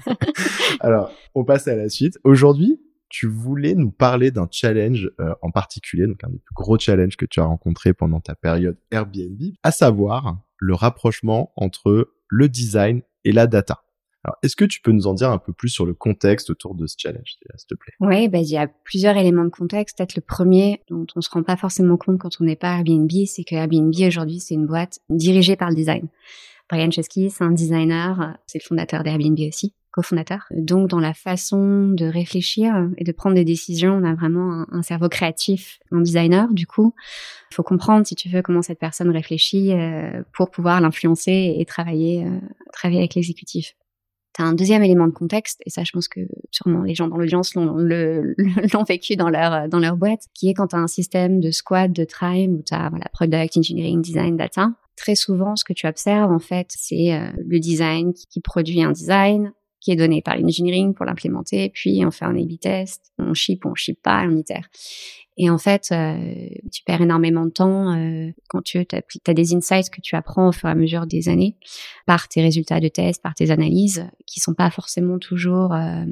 Alors, 0.80 1.12
on 1.34 1.44
passe 1.44 1.68
à 1.68 1.76
la 1.76 1.88
suite. 1.88 2.18
Aujourd'hui, 2.24 2.80
tu 3.10 3.26
voulais 3.26 3.74
nous 3.74 3.90
parler 3.90 4.30
d'un 4.30 4.48
challenge 4.50 5.10
euh, 5.20 5.34
en 5.42 5.50
particulier, 5.50 6.06
donc 6.06 6.24
un 6.24 6.30
des 6.30 6.38
plus 6.38 6.54
gros 6.54 6.78
challenges 6.78 7.16
que 7.16 7.26
tu 7.26 7.40
as 7.40 7.44
rencontré 7.44 7.92
pendant 7.92 8.20
ta 8.20 8.34
période 8.34 8.78
Airbnb, 8.90 9.42
à 9.62 9.72
savoir 9.72 10.38
le 10.56 10.74
rapprochement 10.74 11.52
entre 11.56 12.12
le 12.28 12.48
design 12.48 13.02
et 13.24 13.32
la 13.32 13.46
data. 13.46 13.82
Alors, 14.22 14.36
est-ce 14.42 14.54
que 14.54 14.66
tu 14.66 14.80
peux 14.82 14.92
nous 14.92 15.06
en 15.06 15.14
dire 15.14 15.30
un 15.30 15.38
peu 15.38 15.52
plus 15.52 15.70
sur 15.70 15.86
le 15.86 15.94
contexte 15.94 16.50
autour 16.50 16.74
de 16.74 16.86
ce 16.86 16.94
challenge, 16.98 17.36
s'il 17.56 17.66
te 17.66 17.74
plaît? 17.74 17.94
Oui, 18.00 18.28
bah, 18.28 18.38
il 18.38 18.48
y 18.48 18.58
a 18.58 18.68
plusieurs 18.68 19.16
éléments 19.16 19.44
de 19.44 19.50
contexte. 19.50 19.96
Peut-être 19.96 20.14
le 20.14 20.20
premier, 20.20 20.82
dont 20.88 21.06
on 21.16 21.20
se 21.22 21.30
rend 21.30 21.42
pas 21.42 21.56
forcément 21.56 21.96
compte 21.96 22.18
quand 22.18 22.40
on 22.40 22.44
n'est 22.44 22.56
pas 22.56 22.76
Airbnb, 22.76 23.10
c'est 23.26 23.44
que 23.44 23.54
Airbnb 23.54 23.94
aujourd'hui, 24.06 24.38
c'est 24.38 24.54
une 24.54 24.66
boîte 24.66 25.00
dirigée 25.08 25.56
par 25.56 25.70
le 25.70 25.74
design. 25.74 26.06
Brian 26.68 26.90
Chesky, 26.90 27.30
c'est 27.30 27.42
un 27.42 27.50
designer, 27.50 28.36
c'est 28.46 28.62
le 28.62 28.66
fondateur 28.66 29.02
d'Airbnb 29.02 29.38
aussi 29.48 29.74
cofondateur. 29.90 30.46
Donc, 30.50 30.88
dans 30.88 31.00
la 31.00 31.14
façon 31.14 31.88
de 31.88 32.06
réfléchir 32.06 32.88
et 32.96 33.04
de 33.04 33.12
prendre 33.12 33.34
des 33.34 33.44
décisions, 33.44 33.94
on 33.94 34.04
a 34.04 34.14
vraiment 34.14 34.64
un, 34.70 34.82
cerveau 34.82 35.08
créatif, 35.08 35.80
un 35.90 36.00
designer. 36.00 36.52
Du 36.52 36.66
coup, 36.66 36.94
il 37.50 37.54
faut 37.54 37.62
comprendre, 37.62 38.06
si 38.06 38.14
tu 38.14 38.28
veux, 38.28 38.42
comment 38.42 38.62
cette 38.62 38.78
personne 38.78 39.10
réfléchit 39.10 39.72
euh, 39.72 40.22
pour 40.32 40.50
pouvoir 40.50 40.80
l'influencer 40.80 41.56
et 41.58 41.64
travailler, 41.64 42.24
euh, 42.24 42.38
travailler 42.72 43.00
avec 43.00 43.14
l'exécutif. 43.14 43.74
Tu 44.34 44.42
as 44.42 44.44
un 44.44 44.52
deuxième 44.52 44.84
élément 44.84 45.08
de 45.08 45.12
contexte, 45.12 45.60
et 45.66 45.70
ça, 45.70 45.82
je 45.82 45.90
pense 45.90 46.06
que 46.06 46.20
sûrement 46.52 46.82
les 46.82 46.94
gens 46.94 47.08
dans 47.08 47.16
l'audience 47.16 47.54
l'ont, 47.56 47.74
l'ont 48.72 48.84
vécu 48.84 49.16
dans 49.16 49.28
leur, 49.28 49.68
dans 49.68 49.80
leur 49.80 49.96
boîte, 49.96 50.22
qui 50.34 50.48
est 50.48 50.54
quand 50.54 50.68
tu 50.68 50.76
as 50.76 50.78
un 50.78 50.86
système 50.86 51.40
de 51.40 51.50
squad, 51.50 51.92
de 51.92 52.04
tribe, 52.04 52.52
où 52.52 52.62
tu 52.62 52.74
as 52.74 52.90
voilà, 52.90 53.06
product, 53.12 53.56
engineering, 53.56 54.00
design, 54.00 54.36
data. 54.36 54.70
Très 54.96 55.16
souvent, 55.16 55.56
ce 55.56 55.64
que 55.64 55.72
tu 55.72 55.86
observes, 55.88 56.30
en 56.30 56.38
fait, 56.38 56.68
c'est 56.70 57.12
euh, 57.14 57.30
le 57.44 57.58
design 57.58 58.12
qui 58.12 58.40
produit 58.40 58.82
un 58.82 58.92
design, 58.92 59.52
qui 59.80 59.92
est 59.92 59.96
donné 59.96 60.22
par 60.22 60.36
l'engineering 60.36 60.94
pour 60.94 61.06
l'implémenter, 61.06 61.70
puis 61.70 62.04
on 62.04 62.10
fait 62.10 62.24
un 62.24 62.36
A/B 62.36 62.58
test, 62.60 63.12
on 63.18 63.34
ship, 63.34 63.64
on 63.64 63.74
ship 63.74 63.98
pas, 64.02 64.24
on 64.26 64.36
itère. 64.36 64.68
Et 65.42 65.48
en 65.48 65.56
fait, 65.56 65.88
euh, 65.90 66.48
tu 66.70 66.82
perds 66.84 67.00
énormément 67.00 67.46
de 67.46 67.50
temps 67.50 67.96
euh, 67.96 68.30
quand 68.50 68.60
tu 68.62 68.78
as, 68.78 69.32
des 69.34 69.54
insights 69.54 69.88
que 69.88 70.02
tu 70.02 70.14
apprends 70.14 70.48
au 70.48 70.52
fur 70.52 70.68
et 70.68 70.72
à 70.72 70.74
mesure 70.74 71.06
des 71.06 71.30
années 71.30 71.56
par 72.04 72.28
tes 72.28 72.42
résultats 72.42 72.78
de 72.78 72.88
test, 72.88 73.22
par 73.22 73.34
tes 73.34 73.50
analyses, 73.50 74.06
qui 74.26 74.38
sont 74.38 74.52
pas 74.52 74.70
forcément 74.70 75.18
toujours 75.18 75.72
euh, 75.72 76.04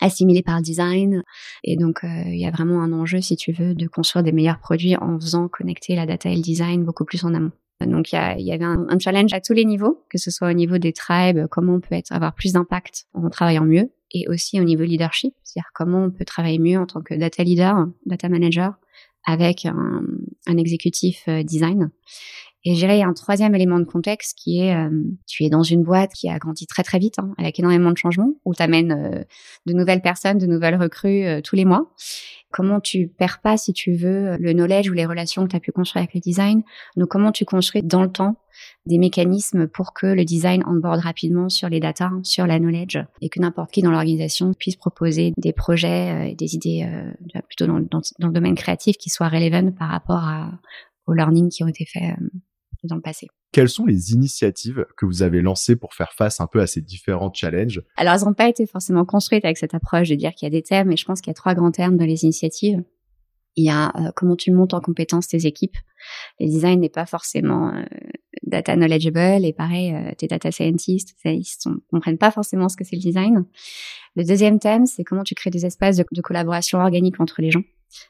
assimilés 0.00 0.44
par 0.44 0.58
le 0.58 0.62
design. 0.62 1.24
Et 1.64 1.76
donc, 1.76 2.02
il 2.04 2.38
y 2.38 2.46
a 2.46 2.52
vraiment 2.52 2.80
un 2.80 2.92
enjeu, 2.92 3.20
si 3.20 3.34
tu 3.34 3.50
veux, 3.50 3.74
de 3.74 3.88
construire 3.88 4.22
des 4.22 4.30
meilleurs 4.32 4.60
produits 4.60 4.94
en 4.94 5.18
faisant 5.18 5.48
connecter 5.48 5.96
la 5.96 6.06
data 6.06 6.30
et 6.30 6.36
le 6.36 6.42
design 6.42 6.84
beaucoup 6.84 7.04
plus 7.04 7.24
en 7.24 7.34
amont. 7.34 7.52
Donc 7.86 8.12
il 8.12 8.40
y, 8.40 8.52
avait 8.52 8.64
un, 8.64 8.98
challenge 8.98 9.32
à 9.32 9.40
tous 9.40 9.52
les 9.52 9.64
niveaux, 9.64 10.04
que 10.10 10.18
ce 10.18 10.30
soit 10.30 10.50
au 10.50 10.52
niveau 10.52 10.78
des 10.78 10.92
tribes, 10.92 11.46
comment 11.48 11.74
on 11.74 11.80
peut 11.80 11.94
être, 11.94 12.10
avoir 12.10 12.34
plus 12.34 12.52
d'impact 12.52 13.06
en 13.14 13.30
travaillant 13.30 13.64
mieux, 13.64 13.92
et 14.10 14.26
aussi 14.28 14.60
au 14.60 14.64
niveau 14.64 14.82
leadership, 14.82 15.34
c'est-à-dire 15.44 15.70
comment 15.74 16.04
on 16.04 16.10
peut 16.10 16.24
travailler 16.24 16.58
mieux 16.58 16.78
en 16.78 16.86
tant 16.86 17.02
que 17.02 17.14
data 17.14 17.44
leader, 17.44 17.86
data 18.04 18.28
manager, 18.28 18.74
avec 19.24 19.64
un, 19.64 20.02
un 20.46 20.56
exécutif 20.56 21.24
euh, 21.28 21.42
design. 21.42 21.90
Et 22.68 22.74
je 22.74 22.80
dirais, 22.80 22.98
il 22.98 23.00
y 23.00 23.02
a 23.02 23.08
un 23.08 23.14
troisième 23.14 23.54
élément 23.54 23.78
de 23.78 23.84
contexte 23.84 24.36
qui 24.36 24.60
est, 24.60 24.76
euh, 24.76 24.90
tu 25.26 25.42
es 25.42 25.48
dans 25.48 25.62
une 25.62 25.82
boîte 25.82 26.12
qui 26.12 26.28
a 26.28 26.38
grandi 26.38 26.66
très 26.66 26.82
très 26.82 26.98
vite, 26.98 27.18
hein, 27.18 27.32
avec 27.38 27.58
énormément 27.58 27.90
de 27.90 27.96
changements, 27.96 28.34
où 28.44 28.54
tu 28.54 28.62
amènes 28.62 28.92
euh, 28.92 29.24
de 29.64 29.72
nouvelles 29.72 30.02
personnes, 30.02 30.36
de 30.36 30.44
nouvelles 30.44 30.76
recrues 30.76 31.24
tous 31.42 31.56
les 31.56 31.64
mois. 31.64 31.94
Comment 32.50 32.78
tu 32.78 33.08
perds 33.08 33.40
pas, 33.40 33.56
si 33.56 33.72
tu 33.72 33.94
veux, 33.94 34.36
le 34.38 34.52
knowledge 34.52 34.90
ou 34.90 34.92
les 34.92 35.06
relations 35.06 35.44
que 35.44 35.48
tu 35.48 35.56
as 35.56 35.60
pu 35.60 35.72
construire 35.72 36.02
avec 36.02 36.14
le 36.14 36.20
design? 36.20 36.62
Donc, 36.96 37.08
comment 37.08 37.32
tu 37.32 37.46
construis 37.46 37.82
dans 37.82 38.02
le 38.02 38.12
temps 38.12 38.36
des 38.84 38.98
mécanismes 38.98 39.66
pour 39.66 39.94
que 39.94 40.06
le 40.06 40.26
design 40.26 40.62
onboard 40.66 41.00
rapidement 41.00 41.48
sur 41.48 41.70
les 41.70 41.80
data, 41.80 42.10
sur 42.22 42.46
la 42.46 42.58
knowledge, 42.58 42.98
et 43.22 43.30
que 43.30 43.40
n'importe 43.40 43.70
qui 43.70 43.80
dans 43.80 43.90
l'organisation 43.90 44.52
puisse 44.52 44.76
proposer 44.76 45.32
des 45.38 45.54
projets, 45.54 46.32
euh, 46.32 46.34
des 46.34 46.54
idées 46.54 46.86
euh, 46.86 47.40
plutôt 47.48 47.66
dans, 47.66 47.80
dans, 47.80 48.28
le 48.28 48.32
domaine 48.32 48.56
créatif 48.56 48.98
qui 48.98 49.08
soient 49.08 49.28
relevant 49.28 49.72
par 49.72 49.88
rapport 49.88 50.24
à, 50.24 50.50
aux 51.06 51.14
learning 51.14 51.48
qui 51.48 51.64
ont 51.64 51.68
été 51.68 51.86
faits 51.86 52.02
euh, 52.02 52.28
dans 52.86 52.96
le 52.96 53.02
passé. 53.02 53.26
Quelles 53.52 53.68
sont 53.68 53.86
les 53.86 54.12
initiatives 54.12 54.86
que 54.96 55.06
vous 55.06 55.22
avez 55.22 55.40
lancées 55.40 55.76
pour 55.76 55.94
faire 55.94 56.12
face 56.12 56.40
un 56.40 56.46
peu 56.46 56.60
à 56.60 56.66
ces 56.66 56.80
différents 56.80 57.32
challenges? 57.32 57.82
Alors, 57.96 58.14
elles 58.14 58.24
n'ont 58.24 58.34
pas 58.34 58.48
été 58.48 58.66
forcément 58.66 59.04
construites 59.04 59.44
avec 59.44 59.56
cette 59.56 59.74
approche 59.74 60.08
de 60.08 60.14
dire 60.14 60.32
qu'il 60.34 60.46
y 60.46 60.48
a 60.48 60.50
des 60.50 60.62
thèmes, 60.62 60.88
mais 60.88 60.96
je 60.96 61.04
pense 61.04 61.20
qu'il 61.20 61.30
y 61.30 61.32
a 61.32 61.34
trois 61.34 61.54
grands 61.54 61.70
termes 61.70 61.96
dans 61.96 62.04
les 62.04 62.24
initiatives. 62.24 62.82
Il 63.56 63.64
y 63.64 63.70
a 63.70 63.88
euh, 63.96 64.12
comment 64.14 64.36
tu 64.36 64.52
montes 64.52 64.74
en 64.74 64.80
compétence 64.80 65.26
tes 65.28 65.46
équipes. 65.46 65.76
Le 66.38 66.46
design 66.46 66.80
n'est 66.80 66.88
pas 66.88 67.06
forcément 67.06 67.74
euh, 67.74 67.82
data 68.44 68.76
knowledgeable 68.76 69.44
et 69.44 69.52
pareil, 69.52 69.92
euh, 69.94 70.14
tes 70.16 70.28
data 70.28 70.52
scientists, 70.52 71.16
ils 71.24 71.42
ne 71.66 71.74
comprennent 71.90 72.18
pas 72.18 72.30
forcément 72.30 72.68
ce 72.68 72.76
que 72.76 72.84
c'est 72.84 72.94
le 72.94 73.02
design. 73.02 73.44
Le 74.14 74.24
deuxième 74.24 74.60
thème, 74.60 74.86
c'est 74.86 75.02
comment 75.02 75.24
tu 75.24 75.34
crées 75.34 75.50
des 75.50 75.66
espaces 75.66 75.96
de, 75.96 76.04
de 76.12 76.20
collaboration 76.20 76.78
organique 76.78 77.18
entre 77.20 77.42
les 77.42 77.50
gens. 77.50 77.62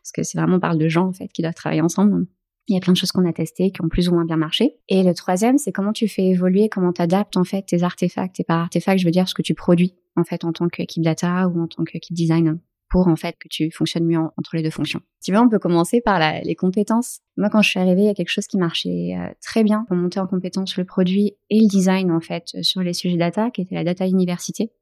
Parce 0.02 0.12
que 0.12 0.22
c'est 0.22 0.36
vraiment 0.36 0.56
on 0.56 0.60
parle 0.60 0.78
de 0.78 0.88
gens 0.88 1.06
en 1.06 1.12
fait 1.12 1.28
qui 1.28 1.40
doivent 1.40 1.54
travailler 1.54 1.80
ensemble. 1.80 2.26
Il 2.68 2.74
y 2.74 2.76
a 2.76 2.80
plein 2.80 2.92
de 2.92 2.98
choses 2.98 3.12
qu'on 3.12 3.26
a 3.26 3.32
testées 3.32 3.70
qui 3.70 3.82
ont 3.82 3.88
plus 3.88 4.08
ou 4.08 4.14
moins 4.14 4.26
bien 4.26 4.36
marché. 4.36 4.76
Et 4.88 5.02
le 5.02 5.14
troisième, 5.14 5.56
c'est 5.56 5.72
comment 5.72 5.92
tu 5.92 6.06
fais 6.06 6.26
évoluer, 6.26 6.68
comment 6.68 6.92
tu 6.92 7.00
adaptes 7.00 7.36
en 7.36 7.44
fait 7.44 7.62
tes 7.62 7.82
artefacts. 7.82 8.38
Et 8.40 8.44
par 8.44 8.58
artefact, 8.58 9.00
je 9.00 9.06
veux 9.06 9.10
dire 9.10 9.28
ce 9.28 9.34
que 9.34 9.42
tu 9.42 9.54
produis 9.54 9.94
en 10.16 10.24
fait 10.24 10.44
en 10.44 10.52
tant 10.52 10.68
qu'équipe 10.68 11.02
data 11.02 11.48
ou 11.48 11.62
en 11.62 11.66
tant 11.66 11.84
qu'équipe 11.84 12.14
design 12.14 12.60
pour 12.90 13.08
en 13.08 13.16
fait 13.16 13.36
que 13.38 13.48
tu 13.48 13.70
fonctionnes 13.70 14.06
mieux 14.06 14.18
entre 14.18 14.56
les 14.56 14.62
deux 14.62 14.70
fonctions. 14.70 15.00
Tu 15.22 15.32
veux, 15.32 15.38
on 15.38 15.48
peut 15.48 15.58
commencer 15.58 16.00
par 16.00 16.20
les 16.42 16.54
compétences. 16.54 17.20
Moi, 17.36 17.50
quand 17.50 17.62
je 17.62 17.70
suis 17.70 17.80
arrivée, 17.80 18.02
il 18.02 18.06
y 18.06 18.10
a 18.10 18.14
quelque 18.14 18.30
chose 18.30 18.46
qui 18.46 18.56
marchait 18.56 19.14
euh, 19.16 19.32
très 19.42 19.62
bien 19.62 19.84
pour 19.88 19.96
monter 19.96 20.20
en 20.20 20.26
compétence 20.26 20.76
le 20.76 20.84
produit 20.84 21.36
et 21.50 21.60
le 21.60 21.68
design 21.68 22.10
en 22.10 22.20
fait 22.20 22.56
sur 22.62 22.82
les 22.82 22.94
sujets 22.94 23.16
data, 23.16 23.50
qui 23.50 23.62
était 23.62 23.74
la 23.74 23.84
data 23.84 24.06
université, 24.06 24.72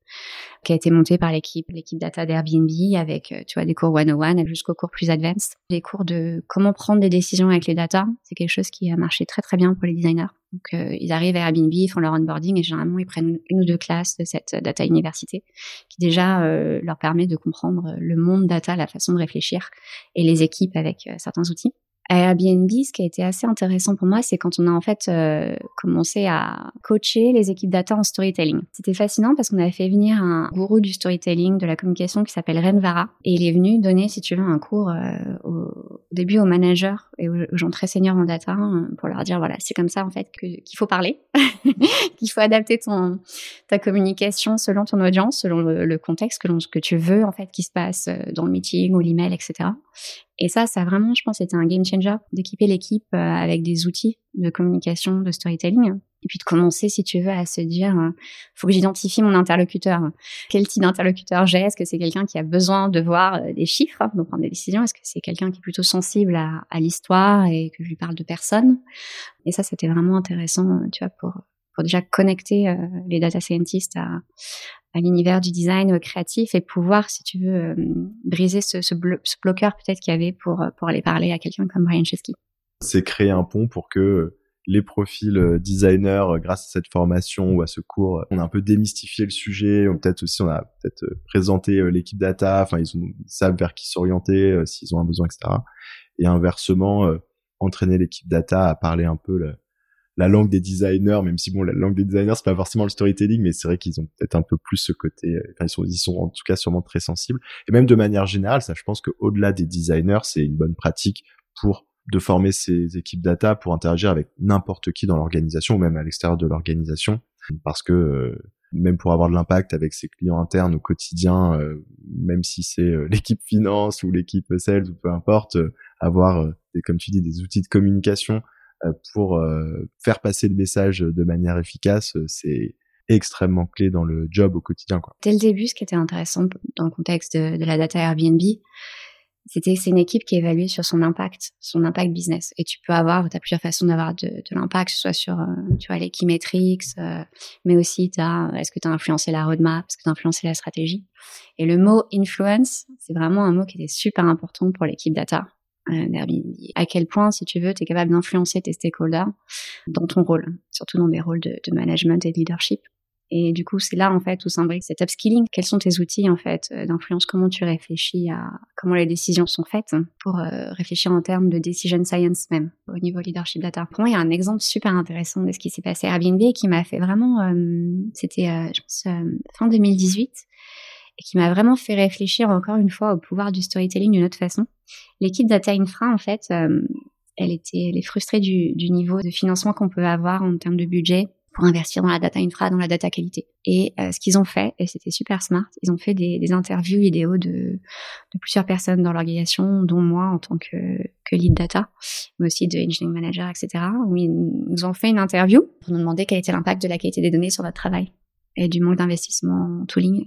qui 0.64 0.72
a 0.72 0.76
été 0.76 0.90
montée 0.90 1.18
par 1.18 1.32
l'équipe, 1.32 1.66
l'équipe 1.70 1.98
data 1.98 2.26
d'Airbnb 2.26 2.68
avec, 2.96 3.32
euh, 3.32 3.42
tu 3.46 3.58
vois, 3.58 3.64
des 3.64 3.74
cours 3.74 3.96
101 3.96 4.44
jusqu'aux 4.46 4.74
cours 4.74 4.90
plus 4.90 5.10
advanced. 5.10 5.54
Les 5.70 5.80
cours 5.80 6.04
de 6.04 6.44
comment 6.48 6.72
prendre 6.72 7.00
des 7.00 7.08
décisions 7.08 7.48
avec 7.48 7.66
les 7.66 7.74
data, 7.74 8.06
c'est 8.22 8.34
quelque 8.34 8.50
chose 8.50 8.70
qui 8.70 8.90
a 8.90 8.96
marché 8.96 9.26
très 9.26 9.42
très 9.42 9.56
bien 9.56 9.74
pour 9.74 9.86
les 9.86 9.94
designers. 9.94 10.26
Donc, 10.52 10.74
euh, 10.74 10.96
ils 10.98 11.12
arrivent 11.12 11.36
à 11.36 11.40
Airbnb, 11.40 11.72
ils 11.72 11.88
font 11.88 12.00
leur 12.00 12.14
onboarding 12.14 12.58
et 12.58 12.62
généralement, 12.62 12.98
ils 12.98 13.06
prennent 13.06 13.38
une 13.50 13.60
ou 13.60 13.64
deux 13.64 13.78
classes 13.78 14.16
de 14.16 14.24
cette 14.24 14.56
data 14.62 14.84
université 14.84 15.44
qui 15.88 15.98
déjà 16.00 16.42
euh, 16.42 16.80
leur 16.82 16.98
permet 16.98 17.26
de 17.26 17.36
comprendre 17.36 17.94
le 17.98 18.16
monde 18.16 18.46
data, 18.46 18.76
la 18.76 18.86
façon 18.86 19.12
de 19.12 19.18
réfléchir 19.18 19.70
et 20.14 20.22
les 20.22 20.42
équipes 20.42 20.76
avec 20.76 21.08
certains 21.18 21.48
outils. 21.50 21.72
À 22.08 22.18
Airbnb, 22.18 22.70
ce 22.70 22.92
qui 22.92 23.02
a 23.02 23.04
été 23.04 23.24
assez 23.24 23.46
intéressant 23.46 23.96
pour 23.96 24.06
moi, 24.06 24.22
c'est 24.22 24.38
quand 24.38 24.58
on 24.60 24.66
a 24.68 24.70
en 24.70 24.80
fait 24.80 25.06
euh, 25.08 25.56
commencé 25.76 26.26
à 26.26 26.70
coacher 26.82 27.32
les 27.32 27.50
équipes 27.50 27.70
data 27.70 27.96
en 27.96 28.04
storytelling. 28.04 28.60
C'était 28.72 28.94
fascinant 28.94 29.34
parce 29.34 29.48
qu'on 29.48 29.58
avait 29.58 29.72
fait 29.72 29.88
venir 29.88 30.22
un 30.22 30.48
gourou 30.52 30.80
du 30.80 30.92
storytelling, 30.92 31.58
de 31.58 31.66
la 31.66 31.74
communication 31.74 32.22
qui 32.22 32.32
s'appelle 32.32 32.58
Ren 32.58 32.78
Vara, 32.78 33.08
et 33.24 33.32
il 33.32 33.44
est 33.44 33.52
venu 33.52 33.80
donner, 33.80 34.08
si 34.08 34.20
tu 34.20 34.36
veux, 34.36 34.42
un 34.42 34.58
cours 34.58 34.90
euh, 34.90 35.16
au 35.42 36.00
début 36.12 36.38
aux 36.38 36.44
managers 36.44 36.94
et 37.18 37.28
aux 37.28 37.34
gens 37.52 37.70
très 37.70 37.86
seniors 37.86 38.16
en 38.16 38.24
data 38.24 38.52
hein, 38.52 38.88
pour 38.98 39.08
leur 39.08 39.22
dire 39.24 39.38
voilà, 39.38 39.56
c'est 39.58 39.74
comme 39.74 39.88
ça 39.88 40.04
en 40.04 40.10
fait 40.10 40.28
qu'il 40.38 40.76
faut 40.76 40.86
parler, 40.86 41.18
qu'il 42.16 42.30
faut 42.30 42.40
adapter 42.40 42.78
ton 42.78 43.18
ta 43.68 43.78
communication 43.78 44.58
selon 44.58 44.84
ton 44.84 45.00
audience, 45.00 45.40
selon 45.40 45.60
le, 45.60 45.98
contexte, 45.98 46.42
selon 46.42 46.60
ce 46.60 46.68
que 46.68 46.78
tu 46.78 46.96
veux 46.96 47.24
en 47.24 47.32
fait 47.32 47.50
qui 47.50 47.62
se 47.62 47.72
passe 47.72 48.08
euh, 48.08 48.16
dans 48.32 48.44
le 48.44 48.50
meeting 48.50 48.94
ou 48.94 49.00
l'email, 49.00 49.32
etc. 49.32 49.70
Et 50.38 50.48
ça, 50.48 50.66
ça 50.66 50.84
vraiment, 50.84 51.14
je 51.14 51.22
pense, 51.24 51.38
c'était 51.38 51.56
un 51.56 51.66
game 51.66 51.84
changer 51.84 52.14
d'équiper 52.32 52.66
l'équipe 52.66 53.06
euh, 53.14 53.18
avec 53.18 53.62
des 53.62 53.86
outils 53.86 54.18
de 54.34 54.50
communication, 54.50 55.20
de 55.20 55.30
storytelling, 55.30 55.94
et 56.22 56.26
puis 56.28 56.38
de 56.38 56.44
commencer, 56.44 56.90
si 56.90 57.02
tu 57.04 57.20
veux, 57.20 57.30
à 57.30 57.46
se 57.46 57.62
dire, 57.62 57.98
euh, 57.98 58.10
faut 58.54 58.66
que 58.66 58.72
j'identifie 58.74 59.22
mon 59.22 59.34
interlocuteur. 59.34 60.00
Quel 60.50 60.68
type 60.68 60.82
d'interlocuteur 60.82 61.46
j'ai? 61.46 61.60
Est-ce 61.60 61.76
que 61.76 61.86
c'est 61.86 61.98
quelqu'un 61.98 62.26
qui 62.26 62.38
a 62.38 62.42
besoin 62.42 62.90
de 62.90 63.00
voir 63.00 63.36
euh, 63.36 63.54
des 63.54 63.64
chiffres 63.64 64.04
pour 64.14 64.26
prendre 64.26 64.42
des 64.42 64.50
décisions? 64.50 64.82
Est-ce 64.82 64.92
que 64.92 65.00
c'est 65.02 65.20
quelqu'un 65.20 65.50
qui 65.50 65.58
est 65.58 65.62
plutôt 65.62 65.82
sensible 65.82 66.36
à, 66.36 66.64
à 66.68 66.80
l'histoire 66.80 67.46
et 67.46 67.70
que 67.70 67.82
je 67.82 67.88
lui 67.88 67.96
parle 67.96 68.14
de 68.14 68.24
personnes 68.24 68.78
Et 69.46 69.52
ça, 69.52 69.62
c'était 69.62 69.88
vraiment 69.88 70.16
intéressant, 70.16 70.80
tu 70.92 71.02
vois, 71.02 71.12
pour 71.18 71.32
pour 71.74 71.82
déjà 71.82 72.00
connecter 72.00 72.74
les 73.06 73.20
data 73.20 73.38
scientists 73.38 73.98
à, 73.98 74.22
l'univers 75.00 75.40
du 75.40 75.50
design 75.50 75.98
créatif 76.00 76.54
et 76.54 76.60
pouvoir, 76.60 77.10
si 77.10 77.22
tu 77.22 77.38
veux, 77.38 77.54
euh, 77.54 77.74
briser 78.24 78.60
ce, 78.60 78.82
ce, 78.82 78.94
bloqueur 78.94 79.76
peut-être 79.76 80.00
qu'il 80.00 80.12
y 80.12 80.16
avait 80.16 80.32
pour, 80.32 80.62
euh, 80.62 80.70
pour 80.78 80.88
aller 80.88 81.02
parler 81.02 81.32
à 81.32 81.38
quelqu'un 81.38 81.66
comme 81.66 81.84
Brian 81.84 82.04
Chesky. 82.04 82.34
C'est 82.82 83.02
créer 83.02 83.30
un 83.30 83.44
pont 83.44 83.68
pour 83.68 83.88
que 83.88 84.36
les 84.66 84.82
profils 84.82 85.36
euh, 85.36 85.58
designers, 85.58 86.26
grâce 86.42 86.66
à 86.66 86.70
cette 86.72 86.90
formation 86.92 87.52
ou 87.52 87.62
à 87.62 87.66
ce 87.66 87.80
cours, 87.80 88.24
on 88.30 88.38
a 88.38 88.42
un 88.42 88.48
peu 88.48 88.62
démystifié 88.62 89.24
le 89.24 89.30
sujet. 89.30 89.86
Peut-être 90.00 90.22
aussi, 90.22 90.42
on 90.42 90.48
a 90.48 90.62
peut-être 90.82 91.04
présenté 91.26 91.82
l'équipe 91.90 92.18
data. 92.18 92.62
Enfin, 92.62 92.78
ils, 92.78 93.14
savent 93.26 93.56
vers 93.56 93.74
qui 93.74 93.88
s'orienter 93.88 94.60
s'ils 94.66 94.94
ont 94.94 95.00
un 95.00 95.04
besoin, 95.04 95.26
etc. 95.26 95.58
Et 96.18 96.26
inversement, 96.26 97.08
entraîner 97.60 97.98
l'équipe 97.98 98.28
data 98.28 98.68
à 98.68 98.74
parler 98.74 99.04
un 99.04 99.16
peu 99.16 99.38
le, 99.38 99.54
la 100.16 100.28
langue 100.28 100.48
des 100.48 100.60
designers, 100.60 101.20
même 101.22 101.36
si 101.36 101.50
bon, 101.50 101.62
la 101.62 101.72
langue 101.72 101.94
des 101.94 102.04
designers, 102.04 102.34
c'est 102.36 102.44
pas 102.44 102.56
forcément 102.56 102.84
le 102.84 102.90
storytelling, 102.90 103.42
mais 103.42 103.52
c'est 103.52 103.68
vrai 103.68 103.76
qu'ils 103.76 104.00
ont 104.00 104.06
peut-être 104.18 104.34
un 104.34 104.42
peu 104.42 104.56
plus 104.56 104.78
ce 104.78 104.92
côté, 104.92 105.34
euh, 105.34 105.42
enfin, 105.52 105.66
ils 105.66 105.68
sont, 105.68 105.84
ils 105.84 105.98
sont 105.98 106.16
en 106.16 106.28
tout 106.28 106.42
cas 106.44 106.56
sûrement 106.56 106.82
très 106.82 107.00
sensibles. 107.00 107.40
Et 107.68 107.72
même 107.72 107.86
de 107.86 107.94
manière 107.94 108.26
générale, 108.26 108.62
ça, 108.62 108.72
je 108.74 108.82
pense 108.82 109.00
qu'au-delà 109.00 109.52
des 109.52 109.66
designers, 109.66 110.20
c'est 110.22 110.42
une 110.42 110.56
bonne 110.56 110.74
pratique 110.74 111.24
pour 111.60 111.86
de 112.12 112.18
former 112.18 112.52
ces 112.52 112.96
équipes 112.96 113.20
data 113.20 113.56
pour 113.56 113.74
interagir 113.74 114.10
avec 114.10 114.28
n'importe 114.38 114.92
qui 114.92 115.06
dans 115.06 115.16
l'organisation 115.16 115.74
ou 115.74 115.78
même 115.78 115.96
à 115.96 116.02
l'extérieur 116.02 116.38
de 116.38 116.46
l'organisation, 116.46 117.20
parce 117.64 117.82
que 117.82 117.92
euh, 117.92 118.38
même 118.72 118.96
pour 118.96 119.12
avoir 119.12 119.28
de 119.28 119.34
l'impact 119.34 119.74
avec 119.74 119.92
ses 119.92 120.08
clients 120.08 120.38
internes 120.38 120.74
au 120.74 120.80
quotidien, 120.80 121.60
euh, 121.60 121.84
même 122.16 122.42
si 122.42 122.62
c'est 122.62 122.94
l'équipe 123.10 123.40
finance 123.44 124.02
ou 124.02 124.10
l'équipe 124.10 124.46
sales 124.56 124.88
ou 124.88 124.94
peu 124.94 125.10
importe, 125.10 125.58
avoir, 126.00 126.52
comme 126.84 126.96
tu 126.96 127.10
dis, 127.10 127.20
des 127.20 127.42
outils 127.42 127.60
de 127.60 127.68
communication 127.68 128.42
pour 129.12 129.36
euh, 129.36 129.88
faire 130.02 130.20
passer 130.20 130.48
le 130.48 130.54
message 130.54 131.00
de 131.00 131.24
manière 131.24 131.58
efficace, 131.58 132.16
euh, 132.16 132.24
c'est 132.28 132.74
extrêmement 133.08 133.66
clé 133.66 133.90
dans 133.90 134.04
le 134.04 134.26
job 134.30 134.56
au 134.56 134.60
quotidien. 134.60 135.00
Dès 135.22 135.32
le 135.32 135.38
début, 135.38 135.66
ce 135.68 135.74
qui 135.74 135.84
était 135.84 135.96
intéressant 135.96 136.44
dans 136.76 136.84
le 136.84 136.90
contexte 136.90 137.36
de, 137.36 137.64
la 137.64 137.78
data 137.78 138.00
Airbnb, 138.00 138.40
c'était 139.48 139.76
c'est 139.76 139.90
une 139.90 139.98
équipe 139.98 140.24
qui 140.24 140.34
évaluait 140.34 140.66
sur 140.66 140.84
son 140.84 141.02
impact, 141.02 141.52
son 141.60 141.84
impact 141.84 142.12
business. 142.12 142.52
Et 142.58 142.64
tu 142.64 142.78
peux 142.84 142.92
avoir, 142.92 143.28
tu 143.28 143.36
as 143.36 143.40
plusieurs 143.40 143.60
façons 143.60 143.86
d'avoir 143.86 144.12
de, 144.16 144.42
l'impact, 144.50 144.90
que 144.90 144.98
soit 144.98 145.12
sur, 145.12 145.38
tu 145.78 145.86
vois, 145.86 145.98
les 145.98 146.10
key 146.10 146.26
metrics, 146.26 146.82
mais 147.64 147.76
aussi 147.76 148.06
est-ce 148.06 148.72
que 148.72 148.80
tu 148.80 148.88
as 148.88 148.90
influencé 148.90 149.30
la 149.30 149.44
roadmap, 149.44 149.84
est-ce 149.88 149.98
que 149.98 150.02
tu 150.02 150.08
as 150.08 150.12
influencé 150.12 150.48
la 150.48 150.54
stratégie. 150.54 151.04
Et 151.58 151.64
le 151.64 151.78
mot 151.78 152.02
influence, 152.12 152.86
c'est 152.98 153.12
vraiment 153.12 153.44
un 153.44 153.52
mot 153.52 153.64
qui 153.64 153.80
était 153.80 153.86
super 153.86 154.24
important 154.24 154.72
pour 154.72 154.84
l'équipe 154.84 155.14
data. 155.14 155.46
À 156.74 156.86
quel 156.86 157.06
point, 157.06 157.30
si 157.30 157.44
tu 157.44 157.60
veux, 157.60 157.72
tu 157.74 157.84
es 157.84 157.86
capable 157.86 158.10
d'influencer 158.10 158.60
tes 158.60 158.72
stakeholders 158.72 159.28
dans 159.86 160.06
ton 160.06 160.22
rôle, 160.22 160.58
surtout 160.70 160.98
dans 160.98 161.08
des 161.08 161.20
rôles 161.20 161.40
de, 161.40 161.58
management 161.72 162.24
et 162.26 162.32
de 162.32 162.38
leadership. 162.38 162.80
Et 163.30 163.52
du 163.52 163.64
coup, 163.64 163.80
c'est 163.80 163.96
là 163.96 164.12
en 164.12 164.20
fait 164.20 164.44
où 164.44 164.48
s'imbrique 164.48 164.84
cet 164.84 165.00
upskilling. 165.00 165.46
Quels 165.50 165.64
sont 165.64 165.78
tes 165.78 165.98
outils 165.98 166.30
en 166.30 166.36
fait 166.36 166.68
euh, 166.70 166.86
d'influence? 166.86 167.26
Comment 167.26 167.48
tu 167.48 167.64
réfléchis 167.64 168.30
à 168.30 168.52
comment 168.76 168.94
les 168.94 169.06
décisions 169.06 169.46
sont 169.46 169.64
faites 169.64 169.96
pour 170.20 170.38
euh, 170.38 170.70
réfléchir 170.70 171.10
en 171.10 171.20
termes 171.22 171.48
de 171.48 171.58
decision 171.58 172.04
science 172.04 172.48
même 172.52 172.70
au 172.86 172.98
niveau 173.00 173.18
leadership 173.18 173.62
data? 173.62 173.88
Pour 173.90 174.02
moi, 174.02 174.10
il 174.10 174.12
y 174.12 174.14
a 174.14 174.20
un 174.20 174.30
exemple 174.30 174.60
super 174.60 174.94
intéressant 174.94 175.42
de 175.42 175.50
ce 175.50 175.58
qui 175.58 175.70
s'est 175.70 175.82
passé 175.82 176.06
à 176.06 176.10
Airbnb 176.10 176.40
qui 176.54 176.68
m'a 176.68 176.84
fait 176.84 177.00
vraiment. 177.00 177.40
Euh, 177.40 177.96
c'était, 178.14 178.46
je 178.72 178.80
pense, 178.80 179.08
fin 179.58 179.66
2018 179.66 180.30
et 181.18 181.22
qui 181.22 181.36
m'a 181.36 181.52
vraiment 181.52 181.76
fait 181.76 181.94
réfléchir 181.94 182.50
encore 182.50 182.76
une 182.76 182.90
fois 182.90 183.14
au 183.14 183.18
pouvoir 183.18 183.52
du 183.52 183.62
storytelling 183.62 184.12
d'une 184.12 184.24
autre 184.24 184.38
façon. 184.38 184.66
L'équipe 185.20 185.46
Data 185.46 185.72
Infra, 185.72 186.12
en 186.12 186.18
fait, 186.18 186.42
euh, 186.50 186.82
elle 187.36 187.50
était, 187.50 187.88
elle 187.90 187.98
est 187.98 188.06
frustrée 188.06 188.40
du, 188.40 188.72
du 188.74 188.90
niveau 188.90 189.20
de 189.20 189.30
financement 189.30 189.72
qu'on 189.72 189.88
peut 189.88 190.06
avoir 190.06 190.42
en 190.42 190.56
termes 190.58 190.76
de 190.76 190.86
budget 190.86 191.28
pour 191.56 191.64
investir 191.64 192.02
dans 192.02 192.10
la 192.10 192.18
data 192.18 192.38
infra, 192.38 192.68
dans 192.68 192.76
la 192.76 192.86
data 192.86 193.08
qualité. 193.08 193.46
Et 193.64 193.94
euh, 193.98 194.12
ce 194.12 194.20
qu'ils 194.20 194.36
ont 194.36 194.44
fait, 194.44 194.74
et 194.78 194.86
c'était 194.86 195.10
super 195.10 195.42
smart, 195.42 195.64
ils 195.82 195.90
ont 195.90 195.96
fait 195.96 196.12
des, 196.12 196.38
des 196.38 196.52
interviews 196.52 197.00
vidéo 197.00 197.38
de, 197.38 197.48
de, 197.48 198.38
plusieurs 198.38 198.66
personnes 198.66 199.02
dans 199.02 199.12
l'organisation, 199.12 199.82
dont 199.82 200.02
moi 200.02 200.26
en 200.26 200.38
tant 200.38 200.58
que, 200.58 200.98
que 201.24 201.34
lead 201.34 201.54
data, 201.54 201.88
mais 202.38 202.46
aussi 202.46 202.68
de 202.68 202.78
engineering 202.78 203.14
manager, 203.14 203.48
etc. 203.48 203.84
Où 204.06 204.16
ils 204.16 204.30
nous 204.30 204.84
ont 204.84 204.92
fait 204.92 205.08
une 205.08 205.18
interview 205.18 205.62
pour 205.80 205.92
nous 205.94 205.98
demander 205.98 206.26
quel 206.26 206.38
était 206.38 206.52
l'impact 206.52 206.82
de 206.82 206.88
la 206.88 206.98
qualité 206.98 207.22
des 207.22 207.30
données 207.30 207.50
sur 207.50 207.64
notre 207.64 207.76
travail 207.76 208.12
et 208.56 208.68
du 208.68 208.80
manque 208.80 208.96
d'investissement 208.96 209.80
en 209.82 209.86
tooling. 209.86 210.26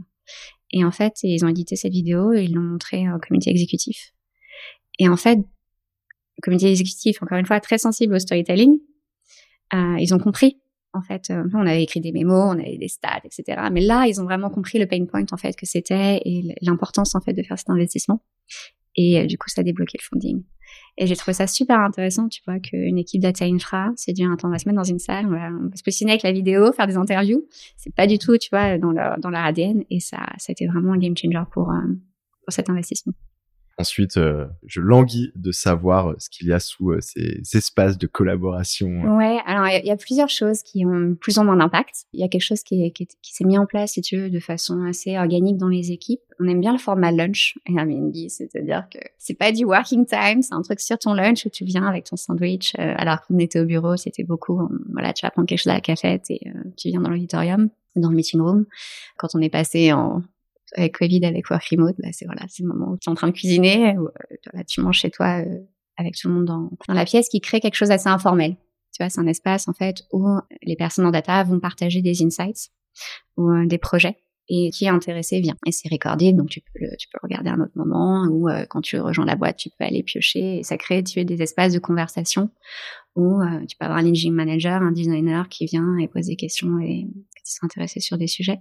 Et 0.72 0.84
en 0.84 0.92
fait, 0.92 1.13
ils 1.24 1.44
ont 1.44 1.48
édité 1.48 1.76
cette 1.76 1.92
vidéo 1.92 2.34
et 2.34 2.44
ils 2.44 2.54
l'ont 2.54 2.62
montré 2.62 3.12
au 3.12 3.18
comité 3.20 3.50
exécutif. 3.50 4.13
Et 5.00 5.10
en 5.10 5.18
fait, 5.18 5.38
le 5.38 6.42
comité 6.42 6.70
exécutif, 6.70 7.22
encore 7.24 7.38
une 7.38 7.46
fois, 7.46 7.60
très 7.60 7.78
sensible 7.78 8.13
au 8.13 8.20
storytelling, 8.20 8.78
euh, 9.74 9.96
ils 10.00 10.13
ont 10.13 10.20
compris. 10.20 10.60
En 10.94 11.02
fait, 11.02 11.30
euh, 11.30 11.44
on 11.54 11.65
avait 11.68 11.84
écrit 11.84 12.02
des 12.02 12.12
mémos, 12.12 12.56
on 12.56 12.60
avait 12.60 12.78
des 12.78 12.88
stats, 12.88 13.22
etc. 13.24 13.62
Mais 13.72 13.82
là, 13.82 14.06
ils 14.08 14.20
ont 14.20 14.24
vraiment 14.24 14.50
compris 14.50 14.80
le 14.80 14.88
pain 14.88 15.06
point 15.06 15.26
en 15.32 15.38
fait 15.38 15.56
que 15.56 15.65
c'était 15.65 16.20
et 16.26 16.56
l'importance 16.62 17.13
en 17.13 17.22
fait 17.22 17.34
de 17.34 17.44
faire 17.44 17.60
cet 17.60 17.70
investissement. 17.70 18.24
Et 18.96 19.20
euh, 19.20 19.26
du 19.26 19.38
coup, 19.38 19.50
ça 19.50 19.62
a 19.62 19.63
débloqué 19.63 20.00
le 20.00 20.04
funding. 20.04 20.44
Et 20.97 21.08
j'ai 21.08 21.15
trouvé 21.15 21.34
ça 21.34 21.47
super 21.47 21.80
intéressant, 21.80 22.28
tu 22.28 22.41
vois, 22.45 22.60
qu'une 22.60 22.97
équipe 22.97 23.21
data 23.21 23.45
infra 23.45 23.91
s'est 23.95 24.13
dit, 24.13 24.23
attends, 24.25 24.49
on 24.49 24.52
va 24.52 24.60
se 24.60 24.67
mettre 24.67 24.78
dans 24.78 24.84
une 24.84 24.99
salle, 24.99 25.25
on 25.28 25.32
va, 25.32 25.49
se 25.75 25.84
positionner 25.84 26.13
avec 26.13 26.23
la 26.23 26.32
vidéo, 26.32 26.71
faire 26.73 26.88
des 26.88 26.97
interviews. 26.97 27.45
C'est 27.78 27.93
pas 27.93 28.08
du 28.08 28.17
tout, 28.17 28.38
tu 28.38 28.49
vois, 28.52 28.78
dans 28.78 28.91
leur, 28.91 29.17
dans 29.19 29.32
ADN. 29.32 29.84
Et 29.89 29.99
ça, 29.99 30.17
ça 30.38 30.49
a 30.49 30.52
été 30.52 30.67
vraiment 30.67 30.93
un 30.93 30.97
game 30.97 31.15
changer 31.15 31.41
pour, 31.52 31.69
euh, 31.69 31.93
pour 32.43 32.54
cet 32.54 32.69
investissement. 32.69 33.13
Ensuite, 33.80 34.18
euh, 34.18 34.46
je 34.65 34.82
languis 34.82 35.32
de 35.36 35.54
savoir 35.54 36.13
ce 36.18 36.30
qu'il 36.30 36.48
y 36.48 36.52
a 36.52 36.60
sous 36.60 36.92
euh, 36.92 37.00
ces 37.00 37.39
espaces 37.54 37.98
de 37.98 38.08
collaboration. 38.08 38.89
Ouais, 39.15 39.39
alors 39.46 39.68
il 39.68 39.86
y, 39.86 39.89
a 39.89 39.96
plusieurs 39.96 40.28
choses 40.28 40.63
qui 40.63 40.86
ont 40.86 41.15
plus 41.15 41.38
ou 41.38 41.44
moins 41.44 41.56
d'impact. 41.56 42.04
Il 42.12 42.20
y 42.20 42.24
a 42.24 42.28
quelque 42.28 42.44
chose 42.44 42.62
qui, 42.62 42.92
qui, 42.92 43.08
s'est 43.24 43.46
mis 43.46 43.58
en 43.58 43.65
place, 43.65 43.94
si 43.94 44.02
tu 44.02 44.18
veux, 44.18 44.30
de 44.30 44.39
façon 44.42 44.84
assez 44.84 45.18
organique 45.18 45.56
dans 45.56 45.70
les 45.70 45.94
équipes. 45.94 46.20
On 46.42 46.48
aime 46.50 46.60
bien 46.60 46.74
le 46.74 46.78
format 46.78 47.13
lunch 47.13 47.58
Airbnb, 47.68 48.13
c'est-à-dire 48.28 48.86
que 48.94 49.00
c'est 49.18 49.34
pas 49.34 49.54
du 49.54 49.63
working 49.63 50.06
time, 50.06 50.42
c'est 50.42 50.54
un 50.54 50.62
truc 50.62 50.82
sur 50.82 51.00
ton 51.00 51.13
lunch 51.13 51.46
où 51.46 51.50
tu 51.50 51.63
viens 51.63 51.86
avec 51.86 52.04
ton 52.04 52.18
sandwich. 52.18 52.74
Euh, 52.80 52.94
alors 52.98 53.22
qu'on 53.22 53.38
était 53.39 53.62
au 53.62 53.65
bureau, 53.65 53.96
c'était 53.96 54.26
beaucoup, 54.26 54.62
voilà, 54.92 55.13
tu 55.13 55.26
vas 55.26 55.32
prendre 55.32 55.48
quelque 55.48 55.60
chose 55.60 55.72
à 55.72 55.76
la 55.76 55.82
cafette 55.82 56.30
et 56.30 56.42
tu 56.76 56.89
viens 56.89 57.00
dans 57.00 57.10
l'auditorium, 57.10 57.70
dans 57.96 58.10
le 58.10 58.15
meeting 58.18 58.42
room. 58.42 58.65
Quand 59.18 59.30
on 59.36 59.39
est 59.39 59.50
passé 59.50 59.94
en 59.94 60.22
avec 60.75 60.97
Covid, 60.97 61.25
avec 61.25 61.49
work 61.49 61.67
remote, 61.71 61.95
bah 61.99 62.10
c'est 62.12 62.25
voilà, 62.25 62.41
le 62.60 62.67
moment 62.67 62.91
où 62.91 62.97
tu 62.97 63.10
es 63.10 63.12
en 63.12 63.15
train 63.15 63.27
de 63.27 63.34
cuisiner, 63.34 63.97
où, 63.97 64.08
euh, 64.08 64.63
tu 64.67 64.82
manges 64.82 64.99
chez 64.99 65.10
toi 65.10 65.41
euh, 65.41 65.60
avec 65.97 66.15
tout 66.15 66.27
le 66.27 66.36
monde 66.36 66.45
dans, 66.45 66.69
la 66.88 67.05
pièce, 67.05 67.29
qui 67.29 67.41
crée 67.41 67.60
quelque 67.60 67.75
chose 67.75 67.89
d'assez 67.89 68.10
informel. 68.10 68.55
Tu 68.93 69.03
vois, 69.03 69.10
c'est 69.10 69.19
un 69.19 69.27
espace 69.27 69.67
en 69.67 69.73
fait 69.73 70.03
où 70.12 70.25
les 70.63 70.75
personnes 70.75 71.05
en 71.05 71.12
data 71.12 71.43
vont 71.43 71.60
partager 71.60 72.01
des 72.01 72.23
insights 72.23 72.69
ou 73.38 73.49
euh, 73.49 73.65
des 73.65 73.77
projets 73.77 74.17
et 74.51 74.71
qui 74.71 74.86
est 74.86 74.89
intéressé 74.89 75.39
vient. 75.39 75.55
Et 75.67 75.71
c'est 75.71 75.89
recordé, 75.89 76.34
donc 76.34 76.49
tu 76.49 76.62
peux 76.62 76.79
le, 76.79 76.89
regarder 77.21 77.49
à 77.49 77.53
un 77.53 77.62
autre 77.62 77.75
moment 77.75 78.25
ou 78.32 78.49
quand 78.69 78.82
tu 78.82 78.99
rejoins 78.99 79.25
la 79.25 79.36
boîte, 79.36 79.58
tu 79.58 79.69
peux 79.69 79.86
aller 79.86 80.01
piocher 80.01 80.58
et 80.58 80.63
ça 80.63 80.75
crée 80.75 81.03
des 81.03 81.41
espaces 81.43 81.71
de 81.71 81.77
conversation 81.77 82.49
où 83.19 83.41
tu 83.67 83.77
peux 83.77 83.86
avoir 83.86 83.99
un 83.99 84.08
engine 84.08 84.34
manager, 84.34 84.82
un 84.82 84.91
designer 84.91 85.49
qui 85.49 85.65
vient 85.65 85.97
et 85.97 86.08
pose 86.08 86.27
des 86.27 86.36
questions 86.36 86.79
et 86.79 87.08
s'intéresser 87.49 87.99
sur 87.99 88.17
des 88.17 88.27
sujets, 88.27 88.60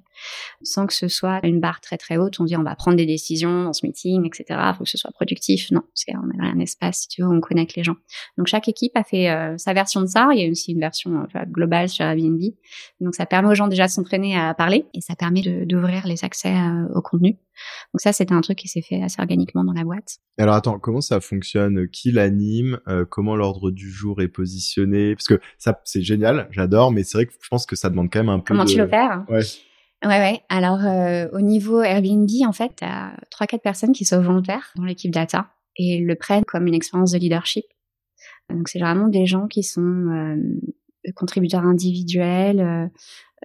sans 0.63 0.87
que 0.87 0.95
ce 0.95 1.09
soit 1.09 1.41
une 1.45 1.61
barre 1.61 1.81
très 1.81 1.97
très 1.97 2.17
haute. 2.17 2.41
On 2.41 2.45
dit 2.45 2.57
on 2.57 2.63
va 2.63 2.75
prendre 2.75 2.97
des 2.97 3.07
décisions 3.07 3.65
dans 3.65 3.73
ce 3.73 3.87
meeting, 3.87 4.27
etc. 4.27 4.45
Il 4.49 4.75
faut 4.77 4.85
que 4.85 4.91
ce 4.91 4.99
soit 4.99 5.13
productif. 5.13 5.71
Non, 5.71 5.83
parce 5.83 6.05
qu'on 6.05 6.43
a 6.43 6.47
un 6.47 6.59
espace, 6.59 7.01
si 7.01 7.09
tu 7.09 7.23
veux, 7.23 7.29
où 7.29 7.33
on 7.33 7.41
connecte 7.41 7.77
les 7.77 7.85
gens. 7.85 7.97
Donc 8.37 8.47
chaque 8.47 8.69
équipe 8.69 8.97
a 8.97 9.05
fait 9.05 9.31
euh, 9.31 9.57
sa 9.59 9.73
version 9.73 10.01
de 10.01 10.07
ça. 10.07 10.29
Il 10.33 10.43
y 10.43 10.47
a 10.47 10.51
aussi 10.51 10.73
une 10.73 10.81
version 10.81 11.27
euh, 11.35 11.45
globale 11.47 11.89
sur 11.89 12.05
Airbnb. 12.05 12.41
Donc 13.01 13.15
ça 13.15 13.27
permet 13.27 13.49
aux 13.49 13.55
gens 13.55 13.69
déjà 13.69 13.87
de 13.87 13.91
s'entraîner 13.91 14.37
à 14.37 14.55
parler 14.55 14.87
et 14.95 15.01
ça 15.01 15.15
permet 15.15 15.43
d'ouvrir 15.67 16.07
les 16.07 16.25
accès 16.25 16.55
euh, 16.55 16.87
au 16.95 17.03
contenu. 17.03 17.39
Donc 17.93 18.01
ça, 18.01 18.13
c'était 18.13 18.35
un 18.35 18.41
truc 18.41 18.59
qui 18.59 18.69
s'est 18.69 18.83
fait 18.83 19.03
assez 19.03 19.21
organiquement 19.21 19.65
dans 19.65 19.73
la 19.73 19.83
boîte. 19.83 20.19
Alors 20.39 20.55
attends, 20.55 20.79
comment 20.79 21.01
ça 21.01 21.21
fonctionne? 21.21 21.89
Qui 21.89 22.13
l'anime? 22.13 22.79
Comment 23.11 23.35
l'ordre 23.35 23.73
du 23.73 23.91
jour 23.91 24.23
est 24.23 24.29
positionné 24.49 25.15
Parce 25.15 25.27
que 25.27 25.41
ça, 25.59 25.81
c'est 25.85 26.03
génial, 26.03 26.49
j'adore, 26.51 26.91
mais 26.93 27.05
c'est 27.05 27.19
vrai 27.19 27.27
que 27.27 27.33
je 27.41 27.49
pense 27.49 27.67
que 27.67 27.77
ça 27.77 27.91
demande 27.91 28.11
quand 28.11 28.21
même 28.21 28.29
un 28.29 28.41
peu. 28.41 28.55
Comment 28.55 28.65
tu 28.65 28.79
l'opères 28.79 29.25
Ouais. 29.29 29.43
Ouais, 30.05 30.19
ouais. 30.21 30.43
Alors, 30.49 30.85
euh, 30.85 31.27
au 31.33 31.41
niveau 31.41 31.83
Airbnb, 31.83 32.29
en 32.47 32.53
fait, 32.53 32.71
tu 32.77 32.85
as 32.85 33.17
3-4 33.33 33.59
personnes 33.59 33.93
qui 33.93 34.05
sont 34.05 34.21
volontaires 34.21 34.73
dans 34.77 34.85
l'équipe 34.85 35.13
data 35.13 35.49
et 35.77 35.99
le 35.99 36.15
prennent 36.15 36.45
comme 36.45 36.69
une 36.69 36.75
expérience 36.75 37.11
de 37.11 37.19
leadership. 37.19 37.65
Donc, 38.49 38.69
c'est 38.69 38.79
vraiment 38.79 39.09
des 39.09 39.27
gens 39.27 39.49
qui 39.49 39.65
sont 39.65 39.81
euh, 39.83 41.13
contributeurs 41.17 41.65
individuels, 41.65 42.61
euh, 42.61 42.87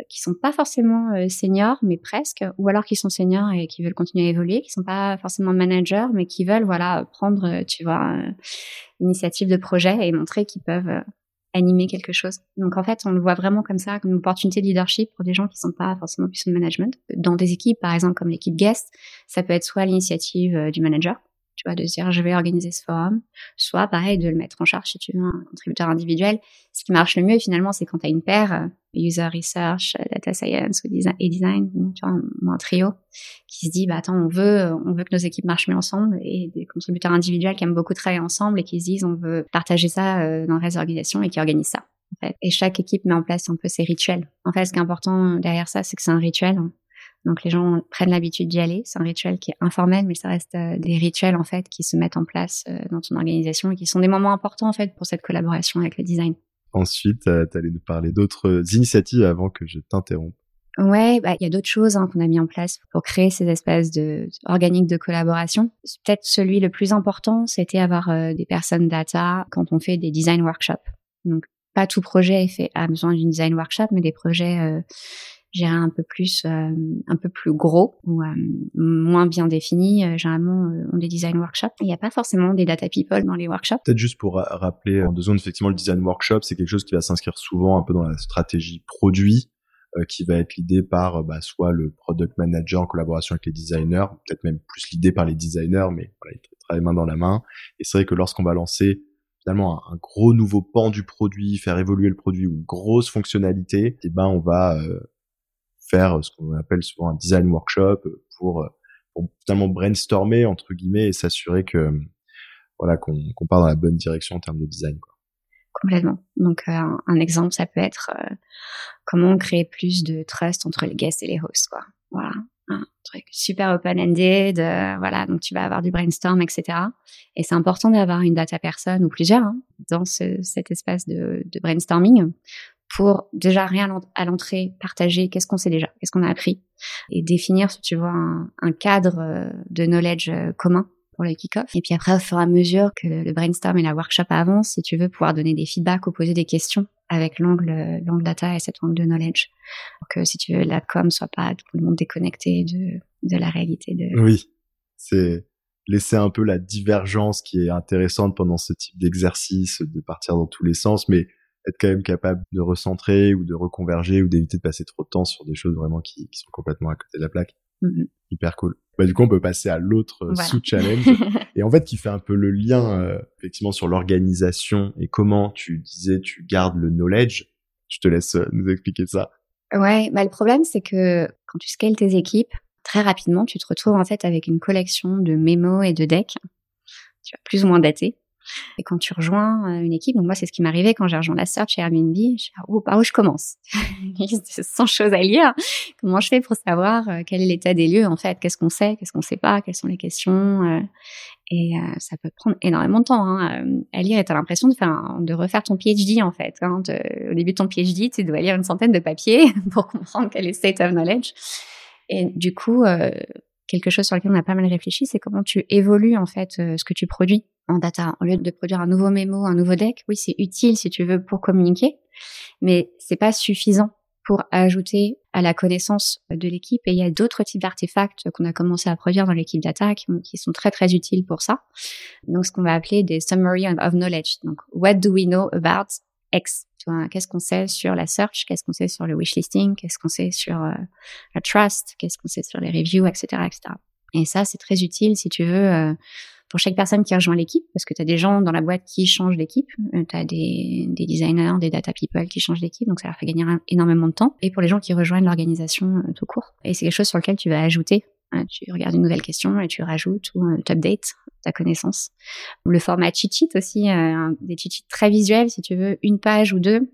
qui 0.09 0.21
sont 0.21 0.33
pas 0.33 0.51
forcément 0.51 1.13
euh, 1.15 1.27
seniors, 1.29 1.77
mais 1.81 1.97
presque, 1.97 2.43
ou 2.57 2.67
alors 2.69 2.85
qui 2.85 2.95
sont 2.95 3.09
seniors 3.09 3.51
et 3.51 3.67
qui 3.67 3.83
veulent 3.83 3.93
continuer 3.93 4.27
à 4.27 4.29
évoluer, 4.29 4.61
qui 4.61 4.71
sont 4.71 4.83
pas 4.83 5.17
forcément 5.17 5.53
managers, 5.53 6.07
mais 6.13 6.25
qui 6.25 6.45
veulent, 6.45 6.65
voilà, 6.65 7.07
prendre, 7.11 7.63
tu 7.63 7.83
vois, 7.83 8.17
l'initiative 8.99 9.49
de 9.49 9.57
projet 9.57 10.07
et 10.07 10.11
montrer 10.11 10.45
qu'ils 10.45 10.63
peuvent 10.63 11.03
animer 11.53 11.87
quelque 11.87 12.11
chose. 12.11 12.39
Donc 12.57 12.77
en 12.77 12.83
fait, 12.83 13.01
on 13.05 13.11
le 13.11 13.21
voit 13.21 13.35
vraiment 13.35 13.61
comme 13.61 13.77
ça, 13.77 13.99
comme 13.99 14.11
une 14.11 14.17
opportunité 14.17 14.61
de 14.61 14.65
leadership 14.65 15.11
pour 15.15 15.23
des 15.23 15.33
gens 15.33 15.47
qui 15.47 15.57
sont 15.57 15.71
pas 15.71 15.95
forcément 15.97 16.27
plus 16.27 16.43
de 16.45 16.51
management. 16.51 16.95
Dans 17.15 17.35
des 17.35 17.51
équipes, 17.51 17.79
par 17.79 17.93
exemple 17.93 18.15
comme 18.15 18.29
l'équipe 18.29 18.55
guest, 18.55 18.89
ça 19.27 19.43
peut 19.43 19.53
être 19.53 19.63
soit 19.63 19.85
l'initiative 19.85 20.55
euh, 20.55 20.71
du 20.71 20.81
manager, 20.81 21.15
tu 21.55 21.67
vois, 21.67 21.75
de 21.75 21.85
se 21.85 21.93
dire 21.93 22.11
je 22.11 22.21
vais 22.21 22.33
organiser 22.33 22.71
ce 22.71 22.83
forum, 22.83 23.21
soit 23.57 23.87
pareil 23.87 24.17
de 24.17 24.29
le 24.29 24.35
mettre 24.35 24.57
en 24.59 24.65
charge 24.65 24.89
si 24.89 24.99
tu 24.99 25.11
veux 25.15 25.23
un 25.23 25.43
contributeur 25.49 25.89
individuel. 25.89 26.39
Ce 26.73 26.83
qui 26.83 26.91
marche 26.91 27.15
le 27.15 27.23
mieux 27.23 27.39
finalement, 27.39 27.71
c'est 27.71 27.85
quand 27.85 27.99
tu 27.99 28.07
as 28.07 28.09
une 28.09 28.21
paire, 28.21 28.53
euh, 28.53 28.67
user 28.95 29.27
research, 29.27 29.95
euh, 29.99 30.03
data 30.11 30.33
science 30.33 30.81
ou 30.83 30.87
design, 30.87 31.15
et 31.19 31.29
design, 31.29 31.69
tu 31.95 32.05
vois, 32.05 32.15
un, 32.15 32.57
trio 32.57 32.93
qui 33.47 33.67
se 33.67 33.71
dit 33.71 33.85
bah 33.87 33.97
attends, 33.97 34.15
on 34.15 34.27
veut 34.27 34.71
on 34.85 34.93
veut 34.93 35.03
que 35.03 35.13
nos 35.13 35.19
équipes 35.19 35.45
marchent 35.45 35.67
mieux 35.67 35.75
ensemble 35.75 36.19
et 36.23 36.51
des 36.55 36.65
contributeurs 36.65 37.11
individuels 37.11 37.55
qui 37.55 37.63
aiment 37.63 37.75
beaucoup 37.75 37.93
travailler 37.93 38.21
ensemble 38.21 38.59
et 38.59 38.63
qui 38.63 38.79
se 38.79 38.85
disent 38.85 39.03
on 39.03 39.15
veut 39.15 39.45
partager 39.51 39.87
ça 39.87 40.21
euh, 40.21 40.47
dans 40.47 40.55
le 40.55 40.61
reste 40.61 40.75
de 40.75 40.79
l'organisation 40.79 41.21
et 41.21 41.29
qui 41.29 41.39
organisent 41.39 41.67
ça. 41.67 41.85
En 42.15 42.27
fait. 42.27 42.35
Et 42.41 42.51
chaque 42.51 42.79
équipe 42.79 43.05
met 43.05 43.13
en 43.13 43.23
place 43.23 43.49
un 43.49 43.55
peu 43.55 43.67
ses 43.67 43.83
rituels. 43.83 44.29
En 44.45 44.51
fait, 44.51 44.65
ce 44.65 44.73
qui 44.73 44.77
est 44.77 44.81
important 44.81 45.39
derrière 45.39 45.67
ça, 45.67 45.81
c'est 45.81 45.95
que 45.95 46.01
c'est 46.03 46.11
un 46.11 46.19
rituel. 46.19 46.59
Donc 47.25 47.43
les 47.43 47.49
gens 47.49 47.81
prennent 47.89 48.09
l'habitude 48.09 48.49
d'y 48.49 48.59
aller. 48.59 48.81
C'est 48.85 48.99
un 48.99 49.03
rituel 49.03 49.39
qui 49.39 49.51
est 49.51 49.57
informel, 49.61 50.05
mais 50.05 50.15
ça 50.15 50.27
reste 50.29 50.55
euh, 50.55 50.77
des 50.77 50.97
rituels 50.97 51.35
en 51.35 51.43
fait 51.43 51.69
qui 51.69 51.83
se 51.83 51.95
mettent 51.95 52.17
en 52.17 52.25
place 52.25 52.63
euh, 52.67 52.79
dans 52.91 52.99
ton 52.99 53.15
organisation 53.15 53.71
et 53.71 53.75
qui 53.75 53.85
sont 53.85 53.99
des 53.99 54.07
moments 54.07 54.33
importants 54.33 54.67
en 54.67 54.73
fait 54.73 54.93
pour 54.95 55.05
cette 55.05 55.21
collaboration 55.21 55.79
avec 55.79 55.97
le 55.97 56.03
design. 56.03 56.35
Ensuite, 56.73 57.27
euh, 57.27 57.45
tu 57.49 57.57
allais 57.57 57.69
nous 57.69 57.81
parler 57.85 58.11
d'autres 58.11 58.63
initiatives 58.73 59.23
avant 59.23 59.49
que 59.49 59.65
je 59.65 59.79
t'interrompe. 59.79 60.35
Ouais, 60.79 61.19
bah, 61.21 61.35
il 61.39 61.43
y 61.43 61.45
a 61.45 61.51
d'autres 61.51 61.69
choses 61.69 61.95
hein, 61.97 62.09
qu'on 62.11 62.19
a 62.19 62.27
mis 62.27 62.39
en 62.39 62.47
place 62.47 62.79
pour 62.91 63.03
créer 63.03 63.29
ces 63.29 63.45
espèces 63.45 63.91
de 63.91 64.27
organiques 64.45 64.89
de 64.89 64.97
collaboration. 64.97 65.69
Peut-être 66.03 66.23
celui 66.23 66.59
le 66.59 66.69
plus 66.69 66.93
important, 66.93 67.45
c'était 67.45 67.77
avoir 67.77 68.07
des 68.33 68.45
personnes 68.49 68.87
data 68.87 69.45
quand 69.51 69.71
on 69.71 69.79
fait 69.79 69.97
des 69.97 70.09
design 70.09 70.41
workshops. 70.41 70.81
Donc 71.25 71.45
pas 71.75 71.85
tout 71.85 72.01
projet 72.01 72.45
est 72.45 72.47
fait 72.47 72.71
a 72.73 72.87
besoin 72.87 73.13
d'une 73.13 73.29
design 73.29 73.53
workshop, 73.53 73.85
mais 73.91 74.01
des 74.01 74.11
projets 74.11 74.83
j'irais 75.53 75.71
un 75.71 75.89
peu 75.89 76.03
plus 76.03 76.43
euh, 76.45 76.71
un 77.07 77.15
peu 77.15 77.29
plus 77.29 77.53
gros 77.53 77.99
ou 78.03 78.21
euh, 78.21 78.25
moins 78.75 79.27
bien 79.27 79.47
défini 79.47 80.03
euh, 80.03 80.17
généralement 80.17 80.71
on 80.91 80.97
des 80.97 81.07
design 81.07 81.37
workshops. 81.37 81.75
Il 81.79 81.85
n'y 81.85 81.93
a 81.93 81.97
pas 81.97 82.09
forcément 82.09 82.53
des 82.53 82.65
data 82.65 82.89
people 82.89 83.23
dans 83.23 83.35
les 83.35 83.47
workshops. 83.47 83.77
Peut-être 83.85 83.97
juste 83.97 84.19
pour 84.19 84.35
rappeler 84.35 85.03
en 85.03 85.13
deux 85.13 85.21
zones 85.21 85.37
effectivement 85.37 85.69
le 85.69 85.75
design 85.75 85.99
workshop 86.01 86.39
c'est 86.41 86.55
quelque 86.55 86.67
chose 86.67 86.83
qui 86.83 86.95
va 86.95 87.01
s'inscrire 87.01 87.37
souvent 87.37 87.77
un 87.77 87.83
peu 87.83 87.93
dans 87.93 88.03
la 88.03 88.17
stratégie 88.17 88.83
produit 88.85 89.49
qui 90.09 90.23
va 90.23 90.37
être 90.37 90.55
l'idée 90.55 90.81
par 90.81 91.23
bah, 91.23 91.39
soit 91.41 91.71
le 91.71 91.91
product 91.91 92.35
manager 92.39 92.81
en 92.81 92.87
collaboration 92.87 93.33
avec 93.33 93.45
les 93.45 93.51
designers 93.51 94.07
peut-être 94.25 94.43
même 94.43 94.57
plus 94.67 94.89
l'idée 94.91 95.11
par 95.11 95.25
les 95.25 95.35
designers 95.35 95.89
mais 95.91 96.15
voilà 96.19 96.35
ils 96.35 96.57
travaillent 96.67 96.83
main 96.83 96.93
dans 96.95 97.05
la 97.05 97.15
main. 97.15 97.43
Et 97.79 97.83
c'est 97.83 97.99
vrai 97.99 98.05
que 98.05 98.15
lorsqu'on 98.15 98.43
va 98.43 98.55
lancer 98.55 99.03
finalement 99.43 99.81
un, 99.91 99.97
gros 99.97 100.33
nouveau 100.33 100.61
pan 100.61 100.89
du 100.89 101.03
produit, 101.03 101.57
faire 101.57 101.77
évoluer 101.77 102.09
le 102.09 102.15
produit 102.15 102.47
ou 102.47 102.53
une 102.53 102.63
grosse 102.63 103.09
fonctionnalité, 103.09 103.85
et 103.85 103.97
eh 104.03 104.09
ben 104.09 104.25
on 104.25 104.39
va 104.39 104.79
faire 105.93 106.17
euh, 106.17 106.21
ce 106.21 106.31
qu'on 106.35 106.53
appelle 106.53 106.83
souvent 106.83 107.09
un 107.09 107.15
design 107.15 107.47
workshop 107.49 107.99
euh, 108.05 108.25
pour, 108.37 108.63
euh, 108.63 108.69
pour 109.13 109.29
finalement 109.45 109.67
brainstormer 109.67 110.45
entre 110.45 110.73
guillemets 110.73 111.07
et 111.07 111.13
s'assurer 111.13 111.63
que 111.63 111.91
voilà 112.79 112.97
qu'on 112.97 113.15
part 113.47 113.61
dans 113.61 113.67
la 113.67 113.75
bonne 113.75 113.95
direction 113.95 114.35
en 114.35 114.39
termes 114.39 114.59
de 114.59 114.65
design. 114.65 114.99
Complètement. 115.73 116.23
Donc 116.37 116.63
un, 116.67 116.97
exemple, 117.15 117.53
ça 117.53 117.65
peut 117.65 117.79
être 117.79 118.11
comment 119.05 119.37
créer 119.37 119.65
plus 119.65 120.03
de 120.03 120.23
trust 120.23 120.65
entre 120.65 120.85
les 120.85 120.95
guests 120.95 121.23
et 121.23 121.27
les 121.27 121.39
hosts, 121.41 121.67
quoi. 121.69 121.81
Voilà, 122.11 122.33
un 122.69 122.85
truc 123.03 123.25
super 123.31 123.73
open-ended. 123.73 124.57
voilà, 124.57 125.25
donc 125.27 125.41
tu 125.41 125.53
vas 125.53 125.63
avoir 125.63 125.81
du 125.81 125.91
brainstorm, 125.91 126.41
etc. 126.41 126.77
Et 127.35 127.43
c'est 127.43 127.55
important 127.55 127.89
d'avoir 127.89 128.21
une 128.21 128.33
data 128.33 128.59
personne 128.59 129.03
ou 129.05 129.09
plusieurs 129.09 129.43
hein, 129.43 129.61
dans 129.89 130.05
ce, 130.05 130.41
cet 130.41 130.71
espace 130.71 131.07
de 131.07 131.43
brainstorming 131.61 132.33
pour 132.89 133.27
déjà 133.33 133.65
rien 133.65 133.99
à 134.15 134.25
l'entrée 134.25 134.73
partager 134.79 135.29
qu'est-ce 135.29 135.47
qu'on 135.47 135.57
sait 135.57 135.69
déjà, 135.69 135.87
qu'est-ce 135.99 136.11
qu'on 136.11 136.23
a 136.23 136.29
appris 136.29 136.61
et 137.11 137.21
définir, 137.21 137.71
si 137.71 137.81
tu 137.81 137.95
vois, 137.95 138.13
un, 138.13 138.71
cadre 138.71 139.19
euh, 139.19 139.49
de 139.69 139.85
knowledge 139.85 140.29
euh, 140.29 140.51
commun 140.53 140.89
pour 141.13 141.23
le 141.23 141.33
kick-off. 141.33 141.69
Et 141.75 141.81
puis 141.81 141.93
après, 141.93 142.13
au 142.15 142.19
fur 142.19 142.39
et 142.39 142.41
à 142.41 142.45
mesure 142.45 142.91
que 142.95 143.07
le, 143.07 143.31
brainstorm 143.31 143.77
et 143.77 143.83
la 143.83 143.93
workshop 143.93 144.25
avancent, 144.29 144.71
si 144.73 144.81
tu 144.81 144.97
veux 144.97 145.09
pouvoir 145.09 145.33
donner 145.33 145.53
des 145.53 145.65
feedbacks 145.65 146.07
ou 146.07 146.11
poser 146.11 146.33
des 146.33 146.45
questions 146.45 146.87
avec 147.09 147.39
l'angle 147.39 148.01
l'angle 148.05 148.23
data 148.23 148.55
et 148.55 148.59
cet 148.59 148.75
angle 148.81 148.95
de 148.95 149.03
knowledge, 149.03 149.49
pour 149.99 150.07
que 150.09 150.23
si 150.25 150.37
tu 150.37 150.55
veux 150.55 150.63
la 150.63 150.81
com 150.81 151.11
soit 151.11 151.29
pas 151.33 151.53
tout 151.53 151.65
le 151.77 151.85
monde 151.85 151.95
déconnecté 151.95 152.65
de 152.65 152.99
de 153.23 153.37
la 153.37 153.49
réalité 153.49 153.93
de. 153.93 154.19
Oui, 154.19 154.49
c'est 154.97 155.45
laisser 155.87 156.15
un 156.15 156.29
peu 156.29 156.43
la 156.43 156.57
divergence 156.57 157.41
qui 157.41 157.65
est 157.65 157.69
intéressante 157.69 158.35
pendant 158.35 158.57
ce 158.57 158.73
type 158.73 158.97
d'exercice, 158.97 159.81
de 159.81 160.01
partir 160.01 160.35
dans 160.35 160.47
tous 160.47 160.63
les 160.63 160.73
sens, 160.73 161.09
mais 161.09 161.27
être 161.67 161.75
quand 161.79 161.87
même 161.87 162.03
capable 162.03 162.43
de 162.51 162.61
recentrer 162.61 163.33
ou 163.33 163.43
de 163.43 163.53
reconverger 163.53 164.21
ou 164.21 164.27
d'éviter 164.27 164.57
de 164.57 164.61
passer 164.61 164.85
trop 164.85 165.03
de 165.03 165.09
temps 165.09 165.25
sur 165.25 165.45
des 165.45 165.55
choses 165.55 165.75
vraiment 165.75 166.01
qui, 166.01 166.27
qui 166.29 166.39
sont 166.39 166.49
complètement 166.51 166.89
à 166.89 166.95
côté 166.95 167.17
de 167.17 167.21
la 167.21 167.29
plaque. 167.29 167.55
Mm-hmm. 167.81 168.07
Hyper 168.31 168.55
cool. 168.55 168.75
Bah, 168.97 169.05
du 169.05 169.13
coup, 169.13 169.23
on 169.23 169.27
peut 169.27 169.41
passer 169.41 169.69
à 169.69 169.79
l'autre 169.79 170.23
euh, 170.25 170.35
sous-challenge 170.35 171.07
et 171.55 171.63
en 171.63 171.71
fait 171.71 171.83
qui 171.83 171.97
fait 171.97 172.09
un 172.09 172.19
peu 172.19 172.35
le 172.35 172.51
lien 172.51 172.99
euh, 172.99 173.19
effectivement 173.39 173.71
sur 173.71 173.87
l'organisation 173.87 174.93
et 174.99 175.07
comment 175.07 175.49
tu 175.51 175.79
disais 175.79 176.19
tu 176.21 176.43
gardes 176.43 176.77
le 176.77 176.89
knowledge. 176.89 177.45
Je 177.87 177.99
te 177.99 178.07
laisse 178.07 178.35
euh, 178.35 178.47
nous 178.51 178.69
expliquer 178.69 179.05
ça. 179.07 179.31
Ouais, 179.73 180.11
bah 180.11 180.23
le 180.23 180.29
problème 180.29 180.63
c'est 180.63 180.81
que 180.81 181.27
quand 181.47 181.57
tu 181.59 181.69
scales 181.69 181.95
tes 181.95 182.15
équipes, 182.15 182.53
très 182.83 183.01
rapidement, 183.01 183.45
tu 183.45 183.57
te 183.57 183.65
retrouves 183.67 183.95
en 183.95 184.05
fait 184.05 184.25
avec 184.25 184.45
une 184.45 184.59
collection 184.59 185.17
de 185.17 185.35
mémos 185.35 185.83
et 185.83 185.93
de 185.93 186.05
decks, 186.05 186.35
tu 187.23 187.35
vas 187.35 187.41
plus 187.43 187.63
ou 187.63 187.67
moins 187.67 187.79
dater, 187.79 188.15
et 188.77 188.83
quand 188.83 188.97
tu 188.97 189.13
rejoins 189.13 189.69
euh, 189.69 189.81
une 189.81 189.93
équipe, 189.93 190.15
donc 190.15 190.25
moi 190.25 190.35
c'est 190.35 190.45
ce 190.45 190.51
qui 190.51 190.61
m'arrivait 190.61 190.93
quand 190.93 191.07
j'ai 191.07 191.17
rejoint 191.17 191.35
la 191.35 191.45
search 191.45 191.73
chez 191.73 191.81
Airbnb, 191.81 192.15
je 192.15 192.43
suis 192.43 192.51
oh, 192.67 192.81
par 192.81 192.97
où 192.97 193.03
je 193.03 193.11
commence 193.11 193.55
100 194.61 194.85
choses 194.85 195.13
à 195.13 195.21
lire. 195.21 195.53
Comment 196.01 196.19
je 196.19 196.27
fais 196.27 196.41
pour 196.41 196.55
savoir 196.55 197.07
euh, 197.09 197.21
quel 197.25 197.41
est 197.41 197.45
l'état 197.45 197.73
des 197.73 197.87
lieux 197.87 198.05
en 198.05 198.15
fait? 198.17 198.39
Qu'est-ce 198.39 198.57
qu'on 198.57 198.69
sait? 198.69 198.95
Qu'est-ce 198.97 199.11
qu'on 199.11 199.21
sait 199.21 199.37
pas? 199.37 199.61
Quelles 199.61 199.75
sont 199.75 199.87
les 199.87 199.97
questions? 199.97 200.63
Euh, 200.63 200.79
Et 201.51 201.73
ça 201.99 202.17
peut 202.17 202.31
prendre 202.35 202.55
énormément 202.61 202.99
de 202.99 203.03
temps 203.03 203.25
hein, 203.27 203.63
à 203.91 204.01
lire. 204.01 204.17
Et 204.17 204.23
t'as 204.23 204.33
l'impression 204.33 204.67
de 204.67 204.75
faire, 204.75 205.17
de 205.19 205.33
refaire 205.33 205.61
ton 205.61 205.77
PhD 205.77 206.21
en 206.23 206.31
fait. 206.31 206.55
Hein, 206.61 206.81
au 207.29 207.33
début 207.33 207.51
de 207.51 207.57
ton 207.57 207.67
PhD, 207.67 208.09
tu 208.11 208.23
dois 208.23 208.39
lire 208.39 208.55
une 208.55 208.63
centaine 208.63 208.91
de 208.91 208.99
papiers 208.99 209.53
pour 209.71 209.87
comprendre 209.87 210.29
quel 210.31 210.47
est 210.47 210.53
state 210.53 210.81
of 210.81 210.91
knowledge. 210.91 211.33
Et 212.09 212.25
du 212.35 212.53
coup, 212.53 212.83
quelque 213.67 213.89
chose 213.89 214.05
sur 214.05 214.15
lequel 214.15 214.31
on 214.31 214.35
a 214.35 214.43
pas 214.43 214.55
mal 214.55 214.65
réfléchi, 214.65 215.05
c'est 215.05 215.19
comment 215.19 215.43
tu 215.43 215.65
évolues 215.69 216.17
en 216.17 216.25
fait 216.25 216.51
ce 216.51 216.83
que 216.83 216.93
tu 216.93 217.07
produis 217.07 217.45
en 217.67 217.77
data. 217.77 218.15
Au 218.21 218.25
lieu 218.25 218.37
de 218.37 218.51
produire 218.51 218.81
un 218.81 218.87
nouveau 218.87 219.09
mémo, 219.09 219.45
un 219.45 219.55
nouveau 219.55 219.75
deck, 219.75 220.03
oui, 220.07 220.15
c'est 220.15 220.35
utile 220.37 220.77
si 220.77 220.89
tu 220.89 221.03
veux 221.03 221.23
pour 221.23 221.41
communiquer, 221.41 221.97
mais 222.61 222.91
c'est 222.99 223.15
pas 223.15 223.31
suffisant 223.31 223.91
pour 224.25 224.43
ajouter 224.51 225.17
à 225.33 225.41
la 225.41 225.53
connaissance 225.53 226.19
de 226.29 226.47
l'équipe. 226.47 226.81
Et 226.85 226.91
il 226.91 226.97
y 226.97 227.03
a 227.03 227.11
d'autres 227.11 227.43
types 227.43 227.61
d'artefacts 227.61 228.29
qu'on 228.33 228.45
a 228.45 228.53
commencé 228.53 228.89
à 228.89 228.95
produire 228.95 229.25
dans 229.25 229.33
l'équipe 229.33 229.61
data 229.61 229.93
qui, 229.95 230.37
sont 230.37 230.51
très 230.51 230.71
très 230.71 230.93
utiles 230.93 231.25
pour 231.25 231.41
ça. 231.41 231.63
Donc 232.27 232.45
ce 232.45 232.51
qu'on 232.51 232.63
va 232.63 232.73
appeler 232.73 233.03
des 233.03 233.19
summary 233.19 233.67
of 233.67 233.93
knowledge. 233.93 234.37
Donc 234.43 234.59
what 234.71 234.95
do 234.95 235.11
we 235.11 235.25
know 235.25 235.49
about 235.51 235.87
X 236.33 236.67
Qu'est-ce 237.09 237.27
qu'on 237.27 237.39
sait 237.39 237.67
sur 237.67 237.95
la 237.95 238.07
search 238.07 238.45
Qu'est-ce 238.45 238.63
qu'on 238.63 238.73
sait 238.73 238.87
sur 238.87 239.05
le 239.07 239.15
wishlisting 239.15 239.75
Qu'est-ce 239.75 239.97
qu'on 239.97 240.09
sait 240.09 240.31
sur 240.31 240.61
euh, 240.61 240.73
la 241.33 241.41
trust 241.41 241.95
Qu'est-ce 241.97 242.17
qu'on 242.17 242.27
sait 242.27 242.43
sur 242.43 242.59
les 242.59 242.69
reviews, 242.69 243.05
etc., 243.05 243.27
etc. 243.45 243.75
Et 244.13 244.25
ça, 244.25 244.45
c'est 244.45 244.57
très 244.57 244.83
utile 244.83 245.15
si 245.15 245.29
tu 245.29 245.43
veux 245.43 245.69
euh, 245.69 245.93
pour 246.49 246.59
chaque 246.59 246.75
personne 246.75 247.03
qui 247.03 247.15
rejoint 247.15 247.35
l'équipe, 247.35 247.63
parce 247.73 247.85
que 247.85 247.93
tu 247.93 248.01
as 248.01 248.05
des 248.05 248.17
gens 248.17 248.41
dans 248.41 248.51
la 248.51 248.61
boîte 248.61 248.83
qui 248.85 249.07
changent 249.07 249.37
d'équipe, 249.37 249.67
euh, 249.93 250.03
tu 250.07 250.15
as 250.15 250.25
des, 250.25 250.85
des, 250.89 251.05
designers, 251.05 251.53
des 251.59 251.69
data 251.69 251.93
people 251.93 252.27
qui 252.27 252.39
changent 252.39 252.61
d'équipe, 252.61 252.87
donc 252.87 252.99
ça 252.99 253.07
leur 253.07 253.17
fait 253.17 253.25
gagner 253.25 253.45
énormément 253.69 254.07
de 254.07 254.13
temps. 254.13 254.35
Et 254.41 254.51
pour 254.51 254.61
les 254.61 254.67
gens 254.67 254.79
qui 254.79 254.93
rejoignent 254.93 255.25
l'organisation 255.25 256.03
tout 256.15 256.25
court. 256.25 256.53
Et 256.63 256.73
c'est 256.73 256.85
quelque 256.85 256.95
chose 256.95 257.07
sur 257.07 257.17
lequel 257.17 257.37
tu 257.37 257.49
vas 257.49 257.61
ajouter. 257.61 258.03
Hein, 258.33 258.45
tu 258.45 258.71
regardes 258.71 258.95
une 258.95 259.03
nouvelle 259.03 259.21
question 259.21 259.59
et 259.59 259.67
tu 259.67 259.83
rajoutes 259.83 260.31
ou 260.35 260.43
euh, 260.43 260.57
tu 260.65 260.71
updates 260.71 261.13
ta 261.43 261.51
connaissance. 261.51 262.09
Le 262.65 262.79
format 262.79 263.11
cheat 263.13 263.33
sheet 263.33 263.49
aussi, 263.55 263.83
des 264.41 264.57
cheat 264.57 264.73
sheets 264.73 264.87
très 264.89 265.09
visuels, 265.09 265.49
si 265.49 265.61
tu 265.61 265.75
veux, 265.75 265.99
une 266.01 266.17
page 266.17 266.53
ou 266.53 266.59
deux, 266.59 266.89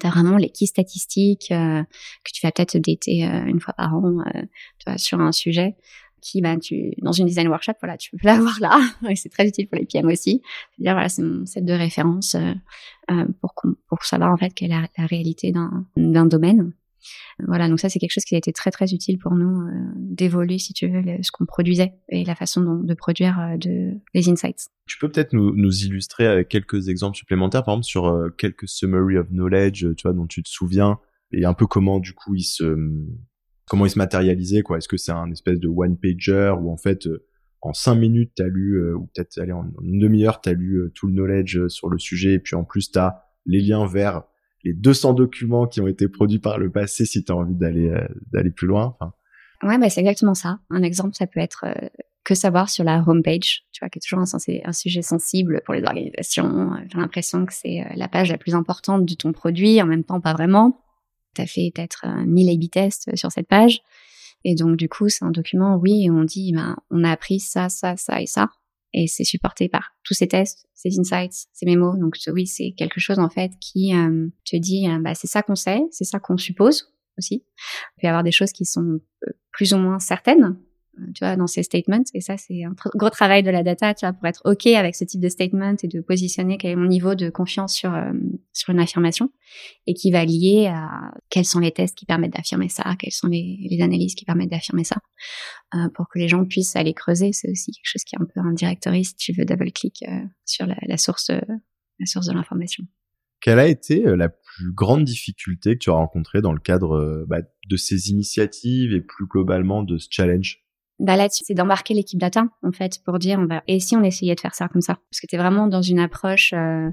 tu 0.00 0.06
as 0.06 0.10
vraiment 0.10 0.36
les 0.36 0.50
key 0.50 0.66
statistiques 0.66 1.48
que 1.48 2.32
tu 2.32 2.46
vas 2.46 2.52
peut-être 2.52 2.76
updater 2.76 3.22
une 3.46 3.58
fois 3.58 3.74
par 3.74 3.92
an 3.96 4.22
tu 4.78 4.84
vois, 4.86 4.98
sur 4.98 5.20
un 5.20 5.32
sujet 5.32 5.74
qui, 6.20 6.40
bah, 6.40 6.56
tu, 6.56 6.92
dans 6.98 7.12
une 7.12 7.26
design 7.26 7.48
workshop, 7.48 7.74
voilà, 7.80 7.96
tu 7.96 8.10
peux 8.10 8.18
l'avoir 8.24 8.58
là. 8.60 8.80
Et 9.08 9.16
c'est 9.16 9.28
très 9.28 9.46
utile 9.46 9.68
pour 9.68 9.78
les 9.78 9.86
PM 9.86 10.06
aussi. 10.06 10.42
C'est-à-dire, 10.76 10.92
voilà, 10.92 11.08
c'est 11.08 11.22
mon 11.22 11.46
set 11.46 11.64
de 11.64 11.72
référence 11.72 12.34
euh, 12.34 12.52
euh 13.10 13.26
pour 13.88 14.04
savoir 14.04 14.32
en 14.32 14.36
fait 14.36 14.50
quelle 14.50 14.72
est 14.72 14.98
la, 14.98 15.06
réalité 15.06 15.52
d'un 15.96 16.26
domaine. 16.26 16.72
Voilà, 17.46 17.68
donc 17.68 17.80
ça 17.80 17.88
c'est 17.88 17.98
quelque 17.98 18.12
chose 18.12 18.24
qui 18.24 18.34
a 18.34 18.38
été 18.38 18.52
très 18.52 18.70
très 18.70 18.92
utile 18.92 19.18
pour 19.18 19.34
nous 19.34 19.62
euh, 19.62 19.92
d'évoluer, 19.96 20.58
si 20.58 20.72
tu 20.72 20.88
veux, 20.88 21.02
ce 21.22 21.30
qu'on 21.30 21.46
produisait 21.46 21.94
et 22.08 22.24
la 22.24 22.34
façon 22.34 22.60
dont, 22.62 22.76
de 22.76 22.94
produire 22.94 23.38
euh, 23.38 23.56
de, 23.56 23.92
les 24.14 24.28
insights. 24.28 24.68
Tu 24.86 24.98
peux 24.98 25.08
peut-être 25.08 25.32
nous, 25.32 25.70
illustrer 25.84 26.26
avec 26.26 26.48
quelques 26.48 26.88
exemples 26.88 27.16
supplémentaires, 27.16 27.62
par 27.64 27.74
exemple 27.74 27.86
sur 27.86 28.06
euh, 28.06 28.30
quelques 28.30 28.68
summary 28.68 29.16
of 29.16 29.28
knowledge, 29.28 29.86
tu 29.96 30.02
vois, 30.02 30.12
dont 30.12 30.26
tu 30.26 30.42
te 30.42 30.48
souviens, 30.48 30.98
et 31.32 31.44
un 31.44 31.54
peu 31.54 31.66
comment 31.66 32.00
du 32.00 32.12
coup 32.12 32.34
ils 32.34 32.42
se 32.42 32.64
comment 33.66 33.84
il 33.86 33.90
se 33.90 33.98
matérialisait 33.98 34.62
quoi 34.62 34.78
Est-ce 34.78 34.88
que 34.88 34.96
c'est 34.96 35.12
un 35.12 35.30
espèce 35.30 35.60
de 35.60 35.68
one 35.68 35.98
pager 35.98 36.54
où 36.58 36.72
en 36.72 36.78
fait 36.78 37.06
en 37.60 37.74
cinq 37.74 37.96
minutes 37.96 38.32
t'as 38.34 38.46
lu 38.46 38.94
ou 38.94 39.10
peut-être 39.14 39.38
allez 39.38 39.52
en, 39.52 39.70
une 39.82 39.98
demi-heure 39.98 40.40
t'as 40.40 40.54
lu 40.54 40.90
tout 40.94 41.06
le 41.06 41.12
knowledge 41.12 41.68
sur 41.68 41.90
le 41.90 41.98
sujet 41.98 42.34
et 42.34 42.38
puis 42.38 42.56
en 42.56 42.64
plus 42.64 42.90
t'as 42.90 43.16
les 43.44 43.60
liens 43.60 43.86
vers 43.86 44.22
les 44.64 44.72
200 44.72 45.14
documents 45.14 45.66
qui 45.66 45.80
ont 45.80 45.88
été 45.88 46.08
produits 46.08 46.38
par 46.38 46.58
le 46.58 46.70
passé 46.70 47.04
si 47.04 47.24
t'as 47.24 47.34
envie 47.34 47.54
d'aller 47.54 47.92
d'aller 48.32 48.50
plus 48.50 48.66
loin. 48.66 48.96
Enfin. 48.98 49.12
Ouais, 49.62 49.78
bah 49.78 49.90
c'est 49.90 50.00
exactement 50.00 50.34
ça. 50.34 50.60
Un 50.70 50.82
exemple, 50.82 51.14
ça 51.14 51.26
peut 51.26 51.40
être 51.40 51.64
que 52.24 52.34
savoir 52.34 52.68
sur 52.68 52.84
la 52.84 53.02
homepage, 53.06 53.64
tu 53.72 53.80
vois, 53.80 53.88
qui 53.88 53.98
est 53.98 54.02
toujours 54.02 54.20
un, 54.20 54.72
sujet 54.72 55.02
sensible 55.02 55.62
pour 55.64 55.74
les 55.74 55.82
organisations. 55.82 56.70
J'ai 56.92 56.98
l'impression 56.98 57.46
que 57.46 57.52
c'est 57.52 57.86
la 57.96 58.08
page 58.08 58.30
la 58.30 58.38
plus 58.38 58.54
importante 58.54 59.06
de 59.06 59.14
ton 59.14 59.32
produit, 59.32 59.80
en 59.80 59.86
même 59.86 60.04
temps 60.04 60.20
pas 60.20 60.34
vraiment 60.34 60.78
tu 61.38 61.42
as 61.42 61.46
fait 61.46 61.70
peut-être 61.74 62.06
1000 62.26 62.50
A-B 62.50 62.70
tests 62.70 63.14
sur 63.16 63.30
cette 63.32 63.48
page. 63.48 63.80
Et 64.44 64.54
donc, 64.54 64.76
du 64.76 64.88
coup, 64.88 65.08
c'est 65.08 65.24
un 65.24 65.30
document, 65.30 65.76
oui, 65.76 66.08
où 66.10 66.18
on 66.18 66.24
dit, 66.24 66.52
ben, 66.52 66.76
on 66.90 67.04
a 67.04 67.10
appris 67.10 67.40
ça, 67.40 67.68
ça, 67.68 67.96
ça 67.96 68.20
et 68.20 68.26
ça. 68.26 68.50
Et 68.94 69.06
c'est 69.06 69.24
supporté 69.24 69.68
par 69.68 69.90
tous 70.02 70.14
ces 70.14 70.28
tests, 70.28 70.66
ces 70.74 70.98
insights, 70.98 71.46
ces 71.52 71.66
mémos. 71.66 71.98
Donc, 71.98 72.16
oui, 72.28 72.46
c'est 72.46 72.72
quelque 72.76 73.00
chose, 73.00 73.18
en 73.18 73.28
fait, 73.28 73.52
qui 73.60 73.94
euh, 73.94 74.28
te 74.44 74.56
dit, 74.56 74.88
euh, 74.88 74.98
bah, 75.00 75.14
c'est 75.14 75.26
ça 75.26 75.42
qu'on 75.42 75.56
sait, 75.56 75.82
c'est 75.90 76.04
ça 76.04 76.18
qu'on 76.18 76.36
suppose 76.36 76.94
aussi. 77.18 77.44
Il 77.96 78.00
peut 78.00 78.06
y 78.06 78.08
avoir 78.08 78.22
des 78.22 78.32
choses 78.32 78.52
qui 78.52 78.64
sont 78.64 79.00
euh, 79.26 79.30
plus 79.52 79.74
ou 79.74 79.78
moins 79.78 79.98
certaines, 79.98 80.58
tu 81.14 81.24
vois, 81.24 81.36
dans 81.36 81.46
ces 81.46 81.62
statements. 81.62 82.02
Et 82.14 82.20
ça, 82.20 82.36
c'est 82.36 82.64
un 82.64 82.74
gros 82.94 83.10
travail 83.10 83.42
de 83.42 83.50
la 83.50 83.62
data, 83.62 83.94
tu 83.94 84.04
vois, 84.06 84.12
pour 84.12 84.26
être 84.26 84.42
OK 84.44 84.66
avec 84.66 84.94
ce 84.94 85.04
type 85.04 85.20
de 85.20 85.28
statement 85.28 85.76
et 85.82 85.88
de 85.88 86.00
positionner 86.00 86.58
quel 86.58 86.72
est 86.72 86.76
mon 86.76 86.86
niveau 86.86 87.14
de 87.14 87.30
confiance 87.30 87.74
sur, 87.74 87.94
euh, 87.94 88.12
sur 88.52 88.72
une 88.72 88.80
affirmation 88.80 89.30
et 89.86 89.94
qui 89.94 90.10
va 90.10 90.24
lier 90.24 90.66
à 90.66 91.12
quels 91.30 91.44
sont 91.44 91.60
les 91.60 91.72
tests 91.72 91.96
qui 91.96 92.06
permettent 92.06 92.34
d'affirmer 92.34 92.68
ça, 92.68 92.96
quelles 92.98 93.12
sont 93.12 93.28
les, 93.28 93.78
analyses 93.80 94.14
qui 94.14 94.24
permettent 94.24 94.50
d'affirmer 94.50 94.84
ça, 94.84 94.96
euh, 95.74 95.88
pour 95.94 96.08
que 96.08 96.18
les 96.18 96.28
gens 96.28 96.44
puissent 96.44 96.76
aller 96.76 96.94
creuser. 96.94 97.32
C'est 97.32 97.50
aussi 97.50 97.72
quelque 97.72 97.86
chose 97.86 98.04
qui 98.04 98.16
est 98.16 98.20
un 98.20 98.26
peu 98.26 98.40
un 98.40 98.52
directory 98.52 99.04
si 99.04 99.14
tu 99.14 99.32
veux 99.32 99.44
double-click 99.44 100.04
euh, 100.08 100.24
sur 100.44 100.66
la, 100.66 100.76
la, 100.82 100.96
source, 100.96 101.30
la 101.30 102.06
source 102.06 102.26
de 102.26 102.32
l'information. 102.32 102.84
Quelle 103.40 103.60
a 103.60 103.68
été 103.68 104.02
la 104.02 104.28
plus 104.28 104.72
grande 104.72 105.04
difficulté 105.04 105.74
que 105.74 105.78
tu 105.78 105.90
as 105.90 105.94
rencontrée 105.94 106.42
dans 106.42 106.52
le 106.52 106.58
cadre 106.58 107.24
bah, 107.28 107.38
de 107.68 107.76
ces 107.76 108.10
initiatives 108.10 108.92
et 108.92 109.00
plus 109.00 109.26
globalement 109.26 109.84
de 109.84 109.96
ce 109.96 110.08
challenge? 110.10 110.67
Bah 110.98 111.16
là-dessus, 111.16 111.44
c'est 111.46 111.54
d'embarquer 111.54 111.94
l'équipe 111.94 112.18
data, 112.18 112.46
en 112.62 112.72
fait, 112.72 113.02
pour 113.04 113.18
dire, 113.18 113.38
on 113.38 113.46
va, 113.46 113.62
et 113.68 113.78
si 113.78 113.96
on 113.96 114.02
essayait 114.02 114.34
de 114.34 114.40
faire 114.40 114.54
ça 114.54 114.68
comme 114.68 114.82
ça? 114.82 114.98
Parce 115.10 115.20
que 115.20 115.26
tu 115.26 115.36
es 115.36 115.38
vraiment 115.38 115.68
dans 115.68 115.82
une 115.82 116.00
approche 116.00 116.52
euh, 116.54 116.90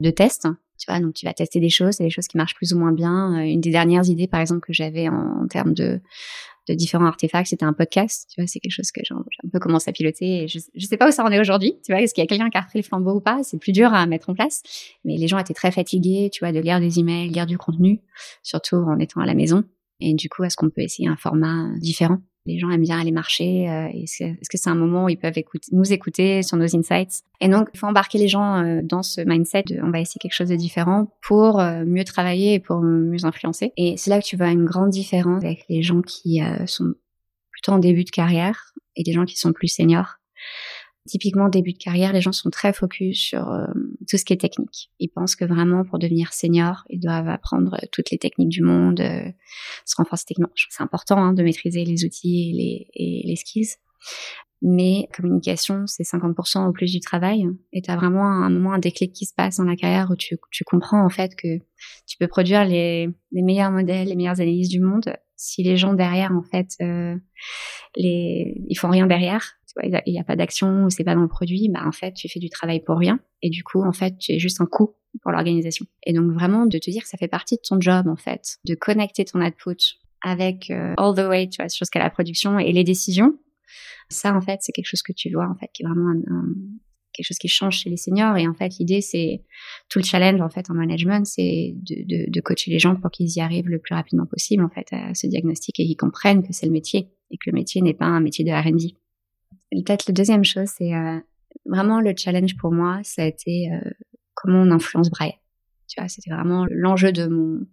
de 0.00 0.10
test. 0.10 0.46
Tu 0.78 0.90
vois, 0.90 0.98
donc 1.00 1.14
tu 1.14 1.26
vas 1.26 1.34
tester 1.34 1.60
des 1.60 1.68
choses, 1.68 1.98
des 1.98 2.08
choses 2.08 2.26
qui 2.26 2.38
marchent 2.38 2.54
plus 2.54 2.72
ou 2.72 2.78
moins 2.78 2.92
bien. 2.92 3.38
Euh, 3.38 3.42
une 3.42 3.60
des 3.60 3.70
dernières 3.70 4.08
idées, 4.08 4.28
par 4.28 4.40
exemple, 4.40 4.60
que 4.60 4.72
j'avais 4.72 5.08
en, 5.08 5.46
termes 5.48 5.74
de, 5.74 6.00
de 6.68 6.74
différents 6.74 7.06
artefacts, 7.06 7.48
c'était 7.48 7.64
un 7.64 7.72
podcast. 7.72 8.30
Tu 8.32 8.40
vois, 8.40 8.46
c'est 8.46 8.60
quelque 8.60 8.72
chose 8.72 8.90
que 8.92 9.00
j'ai 9.04 9.14
un 9.14 9.48
peu 9.52 9.58
commencé 9.58 9.90
à 9.90 9.92
piloter. 9.92 10.46
Je, 10.48 10.58
je 10.74 10.86
sais 10.86 10.96
pas 10.96 11.08
où 11.08 11.10
ça 11.10 11.24
en 11.24 11.30
est 11.30 11.40
aujourd'hui. 11.40 11.74
Tu 11.84 11.92
vois, 11.92 12.00
est-ce 12.00 12.14
qu'il 12.14 12.22
y 12.22 12.24
a 12.24 12.28
quelqu'un 12.28 12.48
qui 12.48 12.56
a 12.56 12.62
repris 12.62 12.78
le 12.78 12.84
flambeau 12.84 13.16
ou 13.16 13.20
pas? 13.20 13.40
C'est 13.42 13.58
plus 13.58 13.72
dur 13.72 13.92
à 13.92 14.06
mettre 14.06 14.30
en 14.30 14.34
place. 14.34 14.62
Mais 15.04 15.16
les 15.16 15.28
gens 15.28 15.38
étaient 15.38 15.54
très 15.54 15.72
fatigués, 15.72 16.30
tu 16.32 16.44
vois, 16.44 16.52
de 16.52 16.60
lire 16.60 16.80
des 16.80 16.98
emails, 16.98 17.28
lire 17.28 17.46
du 17.46 17.58
contenu, 17.58 18.00
surtout 18.42 18.76
en 18.76 18.98
étant 18.98 19.20
à 19.20 19.26
la 19.26 19.34
maison. 19.34 19.64
Et 19.98 20.14
du 20.14 20.30
coup, 20.30 20.44
est-ce 20.44 20.56
qu'on 20.56 20.70
peut 20.70 20.80
essayer 20.80 21.08
un 21.08 21.16
format 21.16 21.68
différent? 21.78 22.18
Les 22.46 22.58
gens 22.58 22.70
aiment 22.70 22.82
bien 22.82 22.98
aller 22.98 23.12
marcher. 23.12 23.68
Euh, 23.68 23.88
est-ce 23.92 24.48
que 24.48 24.58
c'est 24.58 24.70
un 24.70 24.74
moment 24.74 25.04
où 25.04 25.08
ils 25.08 25.18
peuvent 25.18 25.34
nous 25.72 25.92
écouter 25.92 26.42
sur 26.42 26.56
nos 26.56 26.76
insights? 26.76 27.22
Et 27.40 27.48
donc, 27.48 27.68
il 27.74 27.78
faut 27.78 27.86
embarquer 27.86 28.18
les 28.18 28.28
gens 28.28 28.62
euh, 28.62 28.80
dans 28.82 29.02
ce 29.02 29.20
mindset 29.20 29.64
de, 29.64 29.80
on 29.82 29.90
va 29.90 30.00
essayer 30.00 30.18
quelque 30.18 30.34
chose 30.34 30.48
de 30.48 30.56
différent 30.56 31.08
pour 31.22 31.60
euh, 31.60 31.84
mieux 31.84 32.04
travailler 32.04 32.54
et 32.54 32.60
pour 32.60 32.80
mieux 32.80 33.24
influencer. 33.24 33.72
Et 33.76 33.96
c'est 33.96 34.10
là 34.10 34.20
que 34.20 34.26
tu 34.26 34.36
vois 34.36 34.50
une 34.50 34.64
grande 34.64 34.90
différence 34.90 35.44
avec 35.44 35.64
les 35.68 35.82
gens 35.82 36.02
qui 36.02 36.40
sont 36.66 36.94
plutôt 37.50 37.72
en 37.72 37.78
début 37.78 38.04
de 38.04 38.10
carrière 38.10 38.72
et 38.96 39.02
des 39.02 39.12
gens 39.12 39.24
qui 39.24 39.36
sont 39.36 39.52
plus 39.52 39.68
seniors. 39.68 40.16
Typiquement, 41.08 41.48
début 41.48 41.72
de 41.72 41.78
carrière, 41.78 42.12
les 42.12 42.20
gens 42.20 42.32
sont 42.32 42.50
très 42.50 42.74
focus 42.74 43.18
sur 43.18 43.50
euh, 43.50 43.66
tout 44.08 44.18
ce 44.18 44.24
qui 44.24 44.34
est 44.34 44.40
technique. 44.40 44.90
Ils 44.98 45.08
pensent 45.08 45.34
que 45.34 45.46
vraiment, 45.46 45.82
pour 45.82 45.98
devenir 45.98 46.32
senior, 46.34 46.84
ils 46.90 47.00
doivent 47.00 47.28
apprendre 47.28 47.78
toutes 47.90 48.10
les 48.10 48.18
techniques 48.18 48.50
du 48.50 48.62
monde, 48.62 49.00
euh, 49.00 49.30
se 49.86 49.96
renforcer 49.96 50.26
techniquement. 50.26 50.52
C'est 50.68 50.82
important 50.82 51.16
hein, 51.16 51.32
de 51.32 51.42
maîtriser 51.42 51.84
les 51.84 52.04
outils 52.04 52.50
et 52.50 52.52
les, 52.52 52.86
et 52.94 53.26
les 53.26 53.36
skills. 53.36 53.76
Mais 54.62 55.08
communication, 55.14 55.86
c'est 55.86 56.02
50% 56.02 56.68
au 56.68 56.72
plus 56.72 56.92
du 56.92 57.00
travail. 57.00 57.46
Et 57.72 57.80
tu 57.80 57.90
as 57.90 57.96
vraiment 57.96 58.26
un 58.26 58.50
moment, 58.50 58.74
un 58.74 58.78
déclic 58.78 59.14
qui 59.14 59.24
se 59.24 59.32
passe 59.34 59.56
dans 59.56 59.64
la 59.64 59.76
carrière 59.76 60.10
où 60.10 60.16
tu, 60.16 60.36
tu 60.50 60.64
comprends 60.64 61.02
en 61.02 61.08
fait 61.08 61.34
que 61.34 61.48
tu 62.06 62.18
peux 62.18 62.28
produire 62.28 62.66
les, 62.66 63.08
les, 63.32 63.42
meilleurs 63.42 63.70
modèles, 63.70 64.08
les 64.08 64.16
meilleures 64.16 64.38
analyses 64.38 64.68
du 64.68 64.80
monde 64.80 65.14
si 65.40 65.62
les 65.62 65.78
gens 65.78 65.94
derrière, 65.94 66.32
en 66.32 66.42
fait, 66.42 66.68
euh, 66.82 67.16
les, 67.96 68.62
ils 68.68 68.74
font 68.74 68.90
rien 68.90 69.06
derrière 69.06 69.54
il 69.82 70.02
n'y 70.06 70.18
a, 70.18 70.24
pas 70.24 70.36
d'action 70.36 70.84
ou 70.84 70.90
c'est 70.90 71.04
pas 71.04 71.14
dans 71.14 71.22
le 71.22 71.28
produit, 71.28 71.68
bah 71.68 71.82
en 71.86 71.92
fait 71.92 72.12
tu 72.12 72.28
fais 72.28 72.40
du 72.40 72.48
travail 72.48 72.80
pour 72.80 72.98
rien 72.98 73.20
et 73.42 73.50
du 73.50 73.62
coup 73.62 73.82
en 73.82 73.92
fait 73.92 74.18
tu 74.18 74.32
es 74.32 74.38
juste 74.38 74.60
un 74.60 74.66
coût 74.66 74.94
pour 75.22 75.32
l'organisation. 75.32 75.86
Et 76.04 76.12
donc 76.12 76.32
vraiment 76.32 76.66
de 76.66 76.78
te 76.78 76.90
dire 76.90 77.02
que 77.02 77.08
ça 77.08 77.18
fait 77.18 77.28
partie 77.28 77.56
de 77.56 77.62
ton 77.66 77.80
job 77.80 78.08
en 78.08 78.16
fait, 78.16 78.58
de 78.64 78.74
connecter 78.74 79.24
ton 79.24 79.40
output 79.40 79.76
avec 80.22 80.70
euh, 80.70 80.94
all 80.98 81.14
the 81.14 81.28
way, 81.28 81.48
tu 81.48 81.62
vois, 81.62 81.68
jusqu'à 81.68 81.98
la 81.98 82.10
production 82.10 82.58
et 82.58 82.72
les 82.72 82.84
décisions. 82.84 83.38
Ça 84.08 84.34
en 84.34 84.40
fait 84.40 84.58
c'est 84.60 84.72
quelque 84.72 84.88
chose 84.88 85.02
que 85.02 85.12
tu 85.12 85.30
vois 85.30 85.48
en 85.48 85.54
fait 85.54 85.68
qui 85.72 85.82
est 85.82 85.86
vraiment 85.86 86.12
quelque 87.12 87.26
chose 87.26 87.38
qui 87.38 87.48
change 87.48 87.78
chez 87.78 87.90
les 87.90 87.96
seniors 87.96 88.36
et 88.36 88.46
en 88.46 88.54
fait 88.54 88.72
l'idée 88.78 89.00
c'est 89.00 89.42
tout 89.88 89.98
le 89.98 90.04
challenge 90.04 90.40
en 90.40 90.48
fait 90.48 90.70
en 90.70 90.74
management 90.74 91.26
c'est 91.26 91.74
de, 91.76 92.04
de, 92.06 92.30
de, 92.30 92.40
coacher 92.40 92.70
les 92.70 92.78
gens 92.78 92.96
pour 92.96 93.10
qu'ils 93.10 93.30
y 93.30 93.40
arrivent 93.40 93.68
le 93.68 93.78
plus 93.78 93.94
rapidement 93.94 94.26
possible 94.26 94.64
en 94.64 94.68
fait 94.68 94.86
à 94.92 95.14
ce 95.14 95.26
diagnostic 95.26 95.78
et 95.80 95.86
qu'ils 95.86 95.96
comprennent 95.96 96.42
que 96.42 96.52
c'est 96.52 96.66
le 96.66 96.72
métier 96.72 97.10
et 97.30 97.36
que 97.36 97.50
le 97.50 97.52
métier 97.52 97.82
n'est 97.82 97.94
pas 97.94 98.06
un 98.06 98.20
métier 98.20 98.44
de 98.44 98.50
R&D 98.50 98.96
Peut-être 99.70 100.08
la 100.08 100.14
deuxième 100.14 100.44
chose, 100.44 100.68
c'est 100.76 100.94
euh, 100.94 101.18
vraiment 101.64 102.00
le 102.00 102.12
challenge 102.16 102.56
pour 102.56 102.72
moi, 102.72 103.00
ça 103.04 103.22
a 103.22 103.26
été 103.26 103.70
euh, 103.72 103.90
comment 104.34 104.62
on 104.62 104.70
influence 104.70 105.10
Braille. 105.10 105.38
Tu 105.88 106.00
vois, 106.00 106.08
c'était 106.08 106.30
vraiment 106.30 106.66
l'enjeu 106.70 107.12
de 107.12 107.26
mon 107.26 107.66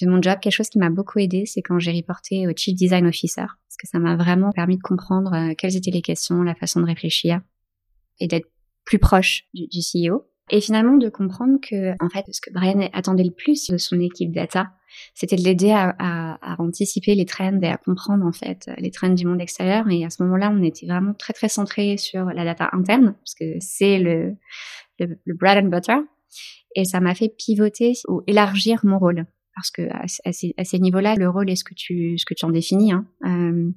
de 0.00 0.08
mon 0.08 0.22
job. 0.22 0.38
Quelque 0.40 0.54
chose 0.54 0.70
qui 0.70 0.78
m'a 0.78 0.90
beaucoup 0.90 1.18
aidé, 1.18 1.44
c'est 1.46 1.62
quand 1.62 1.78
j'ai 1.78 1.92
reporté 1.92 2.46
au 2.46 2.52
Chief 2.56 2.74
Design 2.74 3.06
Officer, 3.06 3.42
parce 3.42 3.76
que 3.78 3.86
ça 3.86 3.98
m'a 3.98 4.16
vraiment 4.16 4.50
permis 4.50 4.76
de 4.76 4.82
comprendre 4.82 5.32
euh, 5.34 5.54
quelles 5.56 5.76
étaient 5.76 5.90
les 5.90 6.02
questions, 6.02 6.42
la 6.42 6.54
façon 6.54 6.80
de 6.80 6.86
réfléchir. 6.86 7.40
et 8.18 8.26
d'être 8.26 8.50
plus 8.84 8.98
proche 8.98 9.44
du, 9.54 9.66
du 9.68 9.80
CEO. 9.80 10.26
Et 10.50 10.60
finalement, 10.60 10.96
de 10.96 11.08
comprendre 11.08 11.58
que, 11.60 11.92
en 12.04 12.08
fait, 12.08 12.24
ce 12.32 12.40
que 12.40 12.52
Brian 12.52 12.88
attendait 12.92 13.22
le 13.24 13.30
plus 13.30 13.68
de 13.68 13.76
son 13.76 14.00
équipe 14.00 14.32
data, 14.32 14.72
c'était 15.14 15.36
de 15.36 15.42
l'aider 15.42 15.72
à, 15.72 16.38
anticiper 16.58 17.14
les 17.14 17.24
trends 17.24 17.60
et 17.62 17.68
à 17.68 17.76
comprendre, 17.76 18.24
en 18.26 18.32
fait, 18.32 18.70
les 18.78 18.90
trends 18.90 19.10
du 19.10 19.26
monde 19.26 19.40
extérieur. 19.40 19.88
Et 19.90 20.04
à 20.04 20.10
ce 20.10 20.22
moment-là, 20.22 20.50
on 20.52 20.62
était 20.62 20.86
vraiment 20.86 21.14
très, 21.14 21.32
très 21.32 21.48
centré 21.48 21.96
sur 21.96 22.26
la 22.26 22.44
data 22.44 22.68
interne, 22.72 23.14
parce 23.20 23.34
que 23.34 23.58
c'est 23.60 23.98
le, 23.98 24.36
le, 24.98 25.34
bread 25.34 25.64
and 25.64 25.68
butter. 25.68 26.00
Et 26.76 26.84
ça 26.84 27.00
m'a 27.00 27.14
fait 27.14 27.28
pivoter 27.36 27.94
ou 28.08 28.22
élargir 28.26 28.80
mon 28.84 28.98
rôle 28.98 29.26
parce 29.60 29.70
que 29.70 29.82
à, 29.90 30.04
à 30.56 30.64
ces 30.64 30.78
niveaux-là, 30.78 31.16
le 31.16 31.28
rôle 31.28 31.50
est 31.50 31.56
ce 31.56 31.64
que 31.64 31.74
tu 31.74 32.16
ce 32.16 32.24
que 32.24 32.34
tu 32.34 32.44
en 32.44 32.50
définis. 32.50 32.92
Hein. 32.92 33.06
Euh, 33.26 33.70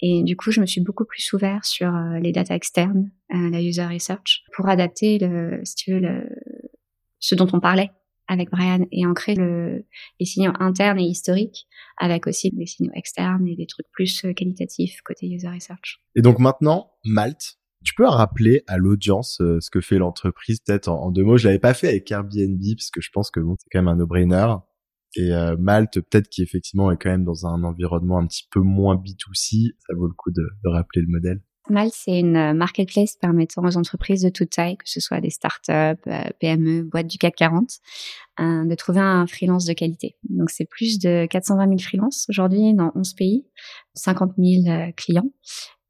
et 0.00 0.22
du 0.22 0.36
coup, 0.36 0.50
je 0.50 0.60
me 0.60 0.66
suis 0.66 0.80
beaucoup 0.80 1.04
plus 1.04 1.32
ouvert 1.32 1.64
sur 1.64 1.94
euh, 1.94 2.18
les 2.20 2.32
data 2.32 2.54
externes, 2.54 3.10
euh, 3.34 3.50
la 3.50 3.62
user 3.62 3.86
research, 3.86 4.44
pour 4.54 4.68
adapter, 4.68 5.18
le, 5.18 5.60
si 5.64 5.74
tu 5.74 5.92
veux, 5.92 6.28
ce 7.18 7.34
dont 7.34 7.48
on 7.52 7.60
parlait 7.60 7.90
avec 8.28 8.50
Brian 8.50 8.86
et 8.92 9.06
ancrer 9.06 9.34
le, 9.34 9.84
les 10.20 10.26
signaux 10.26 10.52
internes 10.58 10.98
et 10.98 11.04
historiques 11.04 11.66
avec 11.98 12.26
aussi 12.26 12.50
des 12.50 12.66
signaux 12.66 12.92
externes 12.94 13.46
et 13.46 13.56
des 13.56 13.66
trucs 13.66 13.86
plus 13.92 14.24
euh, 14.24 14.32
qualitatifs 14.32 15.00
côté 15.04 15.26
user 15.26 15.48
research. 15.48 16.00
Et 16.14 16.22
donc 16.22 16.38
maintenant, 16.38 16.92
Malte, 17.04 17.58
tu 17.84 17.94
peux 17.94 18.06
rappeler 18.06 18.62
à 18.66 18.78
l'audience 18.78 19.40
euh, 19.40 19.60
ce 19.60 19.70
que 19.70 19.80
fait 19.80 19.98
l'entreprise 19.98 20.60
peut-être 20.60 20.88
en, 20.88 21.10
deux 21.10 21.24
mots? 21.24 21.36
Je 21.36 21.46
l'avais 21.46 21.58
pas 21.58 21.74
fait 21.74 21.88
avec 21.88 22.10
Airbnb 22.10 22.60
parce 22.76 22.90
que 22.90 23.00
je 23.00 23.10
pense 23.12 23.30
que 23.30 23.40
bon, 23.40 23.56
c'est 23.58 23.68
quand 23.70 23.78
même 23.78 23.88
un 23.88 23.96
no-brainer. 23.96 24.46
Et 25.16 25.32
euh, 25.32 25.56
Malte, 25.58 26.00
peut-être 26.00 26.28
qui 26.28 26.42
effectivement 26.42 26.90
est 26.90 26.96
quand 26.96 27.10
même 27.10 27.24
dans 27.24 27.46
un 27.46 27.62
environnement 27.62 28.18
un 28.18 28.26
petit 28.26 28.46
peu 28.50 28.60
moins 28.60 28.96
B2C, 28.96 29.72
ça 29.78 29.94
vaut 29.94 30.08
le 30.08 30.14
coup 30.14 30.30
de 30.30 30.42
rappeler 30.64 31.00
le 31.02 31.08
modèle. 31.08 31.40
Malte, 31.68 31.94
c'est 31.94 32.18
une 32.18 32.36
euh, 32.36 32.54
marketplace 32.54 33.16
permettant 33.16 33.64
aux 33.64 33.76
entreprises 33.76 34.22
de 34.22 34.28
toute 34.28 34.50
taille, 34.50 34.76
que 34.76 34.88
ce 34.88 35.00
soit 35.00 35.20
des 35.20 35.30
startups, 35.30 35.70
euh, 36.06 36.22
PME, 36.40 36.82
boîtes 36.82 37.06
du 37.06 37.18
CAC 37.18 37.34
40, 37.36 37.70
euh, 38.40 38.64
de 38.64 38.74
trouver 38.74 39.00
un 39.00 39.26
freelance 39.26 39.64
de 39.64 39.72
qualité. 39.72 40.16
Donc 40.28 40.50
c'est 40.50 40.64
plus 40.64 40.98
de 40.98 41.26
420 41.26 41.66
000 41.66 41.78
freelances 41.78 42.26
aujourd'hui 42.28 42.74
dans 42.74 42.92
11 42.94 43.14
pays, 43.14 43.46
50 43.94 44.34
000 44.38 44.68
euh, 44.68 44.92
clients, 44.96 45.30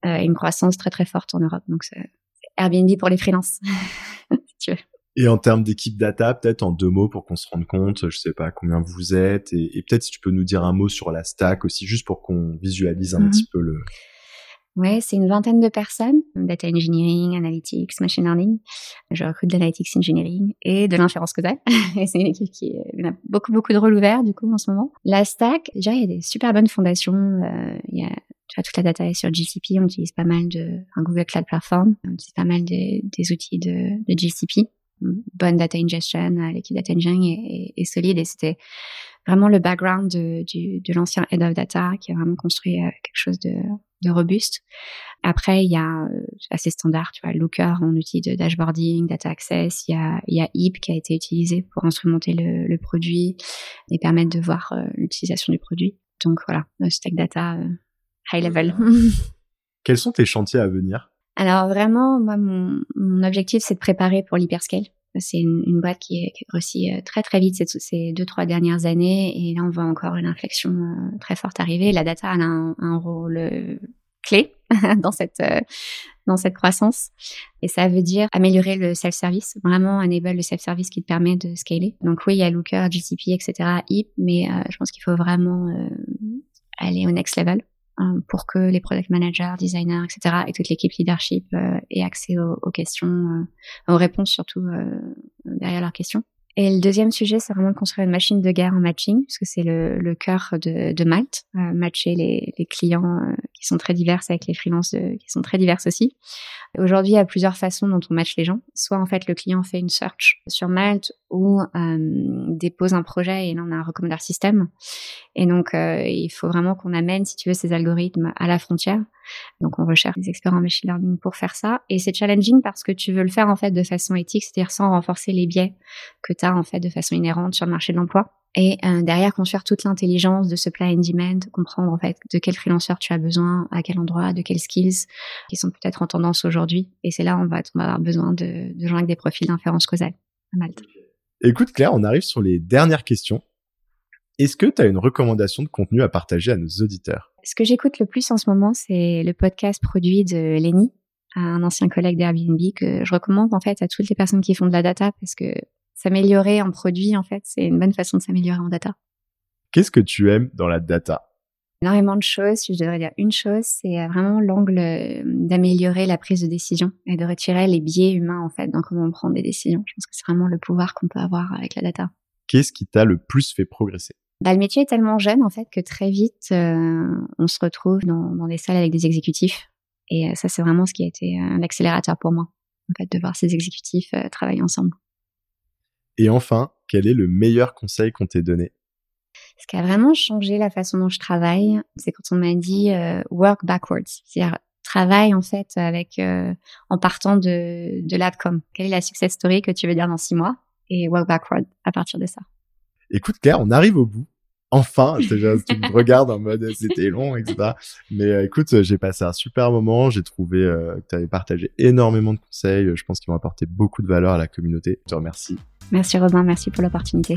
et 0.05 0.25
une 0.25 0.35
croissance 0.35 0.77
très 0.77 0.91
très 0.91 1.05
forte 1.05 1.35
en 1.35 1.41
Europe. 1.41 1.65
Donc 1.69 1.83
c'est 1.83 2.11
Airbnb 2.57 2.91
pour 2.99 3.09
les 3.09 3.17
freelances, 3.17 3.59
si 4.31 4.57
tu 4.59 4.71
veux. 4.71 4.79
Et 5.19 5.29
en 5.29 5.39
termes 5.39 5.63
d'équipe 5.63 5.97
data, 5.97 6.35
peut-être 6.35 6.63
en 6.63 6.71
deux 6.71 6.91
mots 6.91 7.09
pour 7.09 7.25
qu'on 7.25 7.37
se 7.37 7.47
rende 7.51 7.67
compte, 7.67 8.11
je 8.11 8.19
sais 8.19 8.35
pas 8.35 8.51
combien 8.51 8.83
vous 8.83 9.15
êtes, 9.15 9.53
et, 9.53 9.79
et 9.79 9.83
peut-être 9.83 10.03
si 10.03 10.11
tu 10.11 10.21
peux 10.21 10.31
nous 10.31 10.45
dire 10.45 10.63
un 10.63 10.75
mot 10.75 10.89
sur 10.89 11.11
la 11.11 11.25
stack 11.25 11.65
aussi, 11.65 11.87
juste 11.87 12.07
pour 12.07 12.21
qu'on 12.21 12.59
visualise 12.63 13.15
un 13.15 13.21
mm 13.21 13.27
-hmm. 13.27 13.31
petit 13.31 13.49
peu 13.51 13.61
le. 13.61 13.79
Ouais, 14.77 14.99
c'est 15.01 15.17
une 15.17 15.27
vingtaine 15.27 15.59
de 15.59 15.69
personnes, 15.69 16.21
data 16.35 16.69
engineering, 16.69 17.37
analytics, 17.37 17.99
machine 18.01 18.25
learning. 18.25 18.59
Je 19.11 19.25
recrute 19.25 19.49
de 19.51 19.55
l'analytics 19.55 19.89
engineering 19.97 20.53
et 20.63 20.87
de 20.87 20.97
l'inférence 20.97 21.33
causale. 21.33 21.59
et 21.97 22.07
c'est 22.07 22.21
une 22.21 22.27
équipe 22.27 22.51
qui 22.51 22.75
a 23.03 23.13
beaucoup 23.29 23.53
beaucoup 23.53 23.73
de 23.73 23.79
rôles 23.79 23.95
ouverts 23.95 24.23
du 24.23 24.35
coup 24.35 24.53
en 24.53 24.59
ce 24.59 24.71
moment. 24.71 24.93
La 25.05 25.25
stack, 25.25 25.71
déjà 25.75 25.93
il 25.93 26.01
y 26.01 26.05
a 26.05 26.07
des 26.07 26.21
super 26.21 26.53
bonnes 26.53 26.69
fondations. 26.69 27.15
Euh, 27.15 27.79
il 27.89 28.01
y 28.01 28.05
a 28.05 28.11
tu 28.49 28.55
vois, 28.61 28.63
toute 28.63 28.77
la 28.77 28.85
data 28.85 29.05
est 29.07 29.15
sur 29.15 29.33
GCP. 29.33 29.81
On 29.81 29.85
utilise 29.85 30.13
pas 30.13 30.25
mal 30.25 30.47
de 30.49 30.81
un 30.95 31.03
Google 31.03 31.25
Cloud 31.25 31.47
Platform. 31.47 31.97
On 32.07 32.13
utilise 32.13 32.35
pas 32.35 32.45
mal 32.45 32.63
des, 32.65 33.03
des 33.17 33.33
outils 33.33 33.59
de, 33.59 34.05
de 34.07 34.15
GCP 34.17 34.69
bonne 35.01 35.57
data 35.57 35.79
ingestion, 35.79 36.37
euh, 36.39 36.53
l'équipe 36.53 36.77
data 36.77 36.93
engineering 36.93 37.25
est, 37.25 37.55
est, 37.55 37.83
est 37.83 37.85
solide 37.85 38.19
et 38.19 38.25
c'était 38.25 38.57
vraiment 39.27 39.49
le 39.49 39.59
background 39.59 40.11
de, 40.11 40.95
l'ancien 40.95 41.27
head 41.31 41.43
of 41.43 41.55
data 41.55 41.93
qui 42.01 42.13
a 42.13 42.15
vraiment 42.15 42.37
construit 42.37 42.81
euh, 42.81 42.91
quelque 43.03 43.15
chose 43.15 43.39
de, 43.41 43.55
de 44.05 44.11
robuste. 44.11 44.63
Après, 45.23 45.65
il 45.65 45.71
y 45.71 45.77
a 45.77 46.05
euh, 46.05 46.27
assez 46.51 46.71
standard, 46.71 47.11
tu 47.13 47.21
vois, 47.25 47.33
Looker 47.33 47.75
en 47.83 47.95
outil 47.97 48.21
de 48.21 48.35
dashboarding, 48.35 49.07
data 49.07 49.31
access. 49.31 49.85
Il 49.89 49.95
y 49.95 49.99
a, 49.99 50.21
il 50.27 50.37
y 50.37 50.41
a 50.41 50.49
HIP 50.55 50.81
qui 50.81 50.93
a 50.93 50.95
été 50.95 51.15
utilisé 51.15 51.67
pour 51.73 51.85
instrumenter 51.85 52.33
le, 52.33 52.67
le 52.67 52.79
produit 52.79 53.37
et 53.91 53.99
permettre 53.99 54.37
de 54.37 54.41
voir 54.41 54.73
euh, 54.73 54.85
l'utilisation 54.95 55.53
du 55.53 55.59
produit. 55.59 55.97
Donc 56.25 56.41
voilà, 56.47 56.65
stack 56.89 57.15
data 57.15 57.59
high 58.33 58.43
level. 58.43 58.75
Quels 59.85 59.99
sont 59.99 60.13
tes 60.13 60.25
chantiers 60.25 60.61
à 60.61 60.69
venir? 60.69 61.13
Alors 61.37 61.69
vraiment, 61.69 62.19
moi, 62.19 62.37
mon, 62.37 62.81
mon 62.95 63.23
objectif, 63.23 63.63
c'est 63.63 63.75
de 63.75 63.79
préparer 63.79 64.25
pour 64.27 64.39
l'hyperscale. 64.39 64.87
C'est 65.19 65.39
une, 65.39 65.63
une, 65.67 65.81
boîte 65.81 65.99
qui 65.99 66.25
est, 66.25 66.33
qui 66.37 66.45
est 66.45 66.49
grossi 66.49 66.91
très 67.05 67.23
très 67.23 67.41
vite 67.41 67.57
ces, 67.57 67.67
ces, 67.67 68.13
deux 68.13 68.27
trois 68.27 68.47
dernières 68.47 68.87
années 68.87 69.33
et 69.37 69.55
là 69.55 69.63
on 69.65 69.71
voit 69.71 69.85
encore 69.85 70.17
une 70.17 70.27
inflexion 70.27 70.71
euh, 70.71 71.19
très 71.21 71.37
forte 71.37 71.61
arriver. 71.61 71.93
La 71.93 72.05
data 72.05 72.31
a 72.31 72.35
un, 72.35 72.75
un 72.79 72.97
rôle 72.99 73.37
euh, 73.37 73.77
clé 74.27 74.53
dans 74.99 75.13
cette 75.13 75.41
euh, 75.41 75.61
dans 76.27 76.37
cette 76.37 76.55
croissance 76.55 77.11
et 77.63 77.69
ça 77.69 77.89
veut 77.89 78.03
dire 78.03 78.29
améliorer 78.33 78.75
le 78.77 78.95
self-service, 78.95 79.59
vraiment 79.63 79.99
enable 79.99 80.33
le 80.33 80.43
self-service 80.43 80.91
qui 80.91 81.03
te 81.03 81.07
permet 81.07 81.37
de 81.37 81.55
scaler. 81.55 81.97
Donc 82.01 82.27
oui, 82.27 82.35
il 82.35 82.39
y 82.39 82.43
a 82.43 82.51
Looker, 82.51 82.89
GCP, 82.91 83.29
etc. 83.29 83.81
HIP, 83.89 84.09
mais 84.19 84.51
euh, 84.51 84.63
je 84.69 84.77
pense 84.77 84.91
qu'il 84.91 85.05
faut 85.05 85.15
vraiment 85.15 85.69
euh, 85.69 85.89
aller 86.79 87.07
au 87.07 87.13
next 87.13 87.37
level 87.37 87.63
pour 88.29 88.47
que 88.47 88.59
les 88.59 88.81
product 88.81 89.11
managers, 89.11 89.55
designers, 89.59 90.05
etc. 90.05 90.45
et 90.47 90.53
toute 90.53 90.69
l'équipe 90.69 90.93
leadership 90.93 91.47
euh, 91.55 91.79
aient 91.91 92.03
accès 92.03 92.39
aux, 92.39 92.59
aux 92.63 92.71
questions, 92.71 93.09
euh, 93.09 93.93
aux 93.93 93.97
réponses 93.97 94.31
surtout 94.31 94.61
euh, 94.61 95.01
derrière 95.45 95.81
leurs 95.81 95.93
questions. 95.93 96.23
Et 96.59 96.71
le 96.71 96.81
deuxième 96.81 97.11
sujet, 97.11 97.39
c'est 97.39 97.53
vraiment 97.53 97.71
de 97.71 97.77
construire 97.77 98.07
une 98.07 98.13
machine 98.13 98.41
de 98.41 98.51
guerre 98.51 98.73
en 98.73 98.81
matching, 98.81 99.27
parce 99.27 99.37
que 99.37 99.45
c'est 99.45 99.63
le, 99.63 99.99
le 99.99 100.15
cœur 100.15 100.55
de, 100.55 100.93
de 100.93 101.05
Malte, 101.05 101.45
euh, 101.55 101.75
matcher 101.75 102.15
les, 102.15 102.55
les 102.57 102.65
clients 102.65 103.05
euh, 103.05 103.35
qui 103.53 103.67
sont 103.67 103.77
très 103.77 103.93
divers 103.93 104.23
avec 104.31 104.47
les 104.47 104.55
freelances 104.55 104.95
euh, 104.95 105.17
qui 105.19 105.29
sont 105.29 105.43
très 105.43 105.59
diverses 105.59 105.87
aussi. 105.87 106.17
Aujourd'hui, 106.79 107.13
il 107.13 107.17
y 107.17 107.19
a 107.19 107.27
plusieurs 107.27 107.59
façons 107.59 107.89
dont 107.89 108.01
on 108.11 108.15
match 108.15 108.37
les 108.39 108.45
gens. 108.45 108.61
Soit 108.75 108.99
en 108.99 109.05
fait 109.05 109.29
le 109.29 109.35
client 109.35 109.63
fait 109.63 109.79
une 109.79 109.91
search 109.91 110.43
sur 110.49 110.69
Malte 110.69 111.13
ou 111.31 111.61
dépose 112.49 112.93
un 112.93 113.03
projet 113.03 113.49
et 113.49 113.55
là 113.55 113.63
on 113.67 113.73
a 113.73 113.77
un 113.77 113.83
recommandeur 113.83 114.21
système. 114.21 114.69
Et 115.35 115.47
donc 115.47 115.71
il 115.73 116.29
faut 116.29 116.49
vraiment 116.49 116.75
qu'on 116.75 116.93
amène, 116.93 117.25
si 117.25 117.37
tu 117.37 117.49
veux, 117.49 117.55
ces 117.55 117.73
algorithmes 117.73 118.33
à 118.37 118.47
la 118.47 118.59
frontière 118.59 119.03
donc 119.61 119.79
on 119.79 119.87
recherche 119.87 120.17
des 120.19 120.29
experts 120.29 120.55
en 120.55 120.61
machine 120.61 120.89
learning 120.89 121.19
pour 121.19 121.37
faire 121.37 121.55
ça. 121.55 121.83
Et 121.89 121.99
c'est 121.99 122.15
challenging 122.15 122.63
parce 122.63 122.83
que 122.83 122.93
tu 122.93 123.13
veux 123.13 123.23
le 123.23 123.31
faire 123.31 123.49
en 123.49 123.57
fait 123.57 123.71
de 123.71 123.83
façon 123.83 124.15
éthique, 124.15 124.45
c'est-à-dire 124.45 124.71
sans 124.71 124.91
renforcer 124.91 125.33
les 125.33 125.47
biais 125.47 125.75
que 126.23 126.33
tu 126.33 126.45
as 126.45 126.55
en 126.55 126.63
fait 126.63 126.81
de 126.81 126.89
façon 126.89 127.15
inhérente 127.15 127.55
sur 127.55 127.67
le 127.67 127.73
marché 127.73 127.93
de 127.93 127.99
l'emploi. 127.99 128.33
Et 128.59 128.79
euh, 128.87 129.03
derrière 129.03 129.35
construire 129.35 129.65
toute 129.65 129.85
l'intelligence 129.85 130.49
de 130.49 130.57
supply 130.57 130.95
and 130.95 131.01
demand, 131.01 131.41
comprendre 131.53 131.93
en 131.93 131.99
fait 131.99 132.17
de 132.33 132.39
quel 132.39 132.55
freelanceur 132.55 132.99
tu 132.99 133.13
as 133.13 133.19
besoin, 133.19 133.69
à 133.71 133.83
quel 133.83 133.99
endroit, 133.99 134.33
de 134.33 134.41
quelles 134.41 134.59
skills 134.59 135.07
qui 135.51 135.57
sont 135.57 135.71
peut-être 135.71 136.01
en 136.01 136.07
tendance 136.07 136.47
aujourd'hui. 136.47 136.89
Et 137.05 137.11
c'est 137.11 137.23
là 137.23 137.39
on 137.39 137.47
va, 137.47 137.61
on 137.75 137.81
avoir 137.81 138.01
besoin 138.01 138.33
de, 138.33 138.73
de 138.75 138.87
gens 138.87 138.97
avec 138.97 139.09
des 139.09 139.17
profils 139.17 139.47
d'inférence 139.47 139.87
causale 139.87 140.15
à 140.55 140.57
Malte. 140.57 140.83
Écoute 141.43 141.73
Claire, 141.73 141.93
on 141.93 142.03
arrive 142.03 142.23
sur 142.23 142.41
les 142.41 142.59
dernières 142.59 143.05
questions. 143.05 143.43
Est-ce 144.39 144.57
que 144.57 144.67
tu 144.67 144.81
as 144.81 144.87
une 144.87 144.99
recommandation 144.99 145.63
de 145.63 145.69
contenu 145.69 146.03
à 146.03 146.09
partager 146.09 146.53
à 146.53 146.57
nos 146.57 146.69
auditeurs? 146.81 147.35
Ce 147.47 147.55
que 147.55 147.63
j'écoute 147.63 148.01
le 148.01 148.07
plus 148.07 148.29
en 148.33 148.39
ce 148.39 148.51
moment, 148.51 148.75
c'est 148.75 149.23
le 149.23 149.33
podcast 149.33 149.81
produit 149.81 150.25
de 150.25 150.59
Lenny, 150.59 150.91
un 151.37 151.63
ancien 151.63 151.89
collègue 151.89 152.19
d'Airbnb 152.19 152.59
que 152.75 153.05
je 153.05 153.15
recommande 153.15 153.55
en 153.55 153.61
fait 153.61 153.81
à 153.83 153.87
toutes 153.87 154.09
les 154.09 154.17
personnes 154.17 154.41
qui 154.41 154.53
font 154.57 154.67
de 154.67 154.73
la 154.73 154.83
data 154.83 155.13
parce 155.21 155.37
que 155.37 155.55
s'améliorer 155.95 156.61
en 156.61 156.73
produit, 156.73 157.17
en 157.17 157.23
fait, 157.23 157.43
c'est 157.45 157.65
une 157.65 157.79
bonne 157.79 157.93
façon 157.93 158.17
de 158.17 158.23
s'améliorer 158.25 158.59
en 158.59 158.69
data. 158.69 158.97
Qu'est-ce 159.71 159.93
que 159.93 160.01
tu 160.01 160.29
aimes 160.33 160.51
dans 160.55 160.67
la 160.67 160.81
data? 160.81 161.23
Énormément 161.83 162.17
de 162.17 162.23
choses. 162.25 162.59
Si 162.59 162.75
je 162.75 162.81
devrais 162.81 162.99
dire 162.99 163.13
une 163.17 163.31
chose, 163.31 163.63
c'est 163.63 164.09
vraiment 164.09 164.41
l'angle 164.41 165.23
d'améliorer 165.25 166.07
la 166.07 166.19
prise 166.19 166.41
de 166.41 166.49
décision 166.49 166.91
et 167.07 167.17
de 167.17 167.25
retirer 167.25 167.69
les 167.69 167.81
biais 167.81 168.11
humains 168.13 168.41
en 168.41 168.51
fait 168.51 168.67
dans 168.67 168.83
comment 168.83 169.05
on 169.05 169.13
prend 169.13 169.31
des 169.31 169.43
décisions. 169.43 169.85
Je 169.87 169.95
pense 169.95 170.07
que 170.07 170.17
c'est 170.17 170.27
vraiment 170.27 170.49
le 170.49 170.59
pouvoir 170.59 170.95
qu'on 170.95 171.07
peut 171.07 171.21
avoir 171.21 171.53
avec 171.53 171.77
la 171.77 171.83
data. 171.83 172.11
Qu'est-ce 172.49 172.73
qui 172.73 172.89
t'a 172.89 173.05
le 173.05 173.19
plus 173.19 173.55
fait 173.55 173.67
progresser? 173.67 174.17
Bah, 174.43 174.53
le 174.53 174.59
métier 174.59 174.83
est 174.83 174.87
tellement 174.87 175.19
jeune 175.19 175.43
en 175.43 175.49
fait 175.49 175.67
que 175.73 175.81
très 175.81 176.11
vite 176.11 176.49
euh, 176.53 177.27
on 177.39 177.47
se 177.47 177.59
retrouve 177.61 178.01
dans, 178.01 178.35
dans, 178.35 178.47
des 178.47 178.59
salles 178.59 178.77
avec 178.77 178.93
des 178.93 179.07
exécutifs 179.07 179.69
et 180.11 180.31
euh, 180.31 180.35
ça 180.35 180.49
c'est 180.49 180.63
vraiment 180.63 180.85
ce 180.85 180.93
qui 180.93 181.05
a 181.05 181.07
été 181.07 181.39
un 181.39 181.63
accélérateur 181.63 182.17
pour 182.19 182.33
moi 182.33 182.49
en 182.91 182.93
fait 182.99 183.11
de 183.11 183.19
voir 183.19 183.35
ces 183.35 183.55
exécutifs 183.55 184.13
euh, 184.15 184.29
travailler 184.29 184.63
ensemble. 184.63 184.91
Et 186.19 186.29
enfin, 186.29 186.71
quel 186.89 187.07
est 187.07 187.15
le 187.15 187.29
meilleur 187.29 187.75
conseil 187.75 188.13
qu'on 188.13 188.27
t'ait 188.27 188.43
donné? 188.43 188.73
Ce 189.59 189.67
qui 189.67 189.77
a 189.77 189.83
vraiment 189.83 190.15
changé 190.15 190.59
la 190.59 190.71
façon 190.71 190.99
dont 190.99 191.09
je 191.09 191.19
travaille, 191.19 191.81
c'est 191.97 192.13
quand 192.13 192.35
on 192.35 192.39
m'a 192.39 192.55
dit 192.55 192.91
euh, 192.91 193.23
work 193.31 193.65
backwards, 193.65 194.03
c'est-à-dire 194.25 194.59
travaille 194.83 195.35
en 195.35 195.43
fait 195.43 195.67
avec 195.77 196.21
en 196.89 196.99
partant 196.99 197.37
de 197.37 198.07
de 198.07 198.17
l'outcome. 198.17 198.63
Quelle 198.73 198.87
est 198.87 198.91
la 198.91 199.01
success 199.01 199.33
story 199.33 199.61
que 199.61 199.73
tu 199.73 199.89
veux 199.89 199.95
dire 199.95 200.09
dans 200.09 200.17
six 200.17 200.35
mois? 200.35 200.57
Et 200.89 201.09
work 201.09 201.27
backward 201.27 201.65
à 201.85 201.91
partir 201.91 202.21
de 202.21 202.27
ça. 202.27 202.41
Écoute 203.11 203.37
Claire, 203.41 203.61
on 203.61 203.71
arrive 203.71 203.97
au 203.97 204.07
bout. 204.07 204.27
Enfin, 204.71 205.19
déjà, 205.19 205.55
tu 205.69 205.79
me 205.79 205.93
regardes 205.93 206.31
en 206.31 206.39
mode 206.39 206.69
c'était 206.75 207.09
long, 207.09 207.37
etc. 207.37 207.73
Mais 208.11 208.25
euh, 208.25 208.45
écoute, 208.45 208.83
j'ai 208.83 208.99
passé 208.99 209.25
un 209.25 209.33
super 209.33 209.71
moment. 209.71 210.11
J'ai 210.11 210.23
trouvé 210.23 210.59
euh, 210.59 210.97
que 210.97 211.07
tu 211.11 211.17
avais 211.17 211.29
partagé 211.29 211.71
énormément 211.79 212.35
de 212.35 212.41
conseils. 212.41 212.91
Je 212.95 213.05
pense 213.05 213.21
qu'ils 213.21 213.31
vont 213.31 213.37
apporter 213.37 213.67
beaucoup 213.67 214.03
de 214.03 214.09
valeur 214.09 214.33
à 214.33 214.39
la 214.39 214.49
communauté. 214.49 215.01
Je 215.07 215.11
te 215.11 215.15
remercie. 215.15 215.59
Merci 215.93 216.19
Robin, 216.19 216.43
merci 216.43 216.71
pour 216.71 216.83
l'opportunité. 216.83 217.37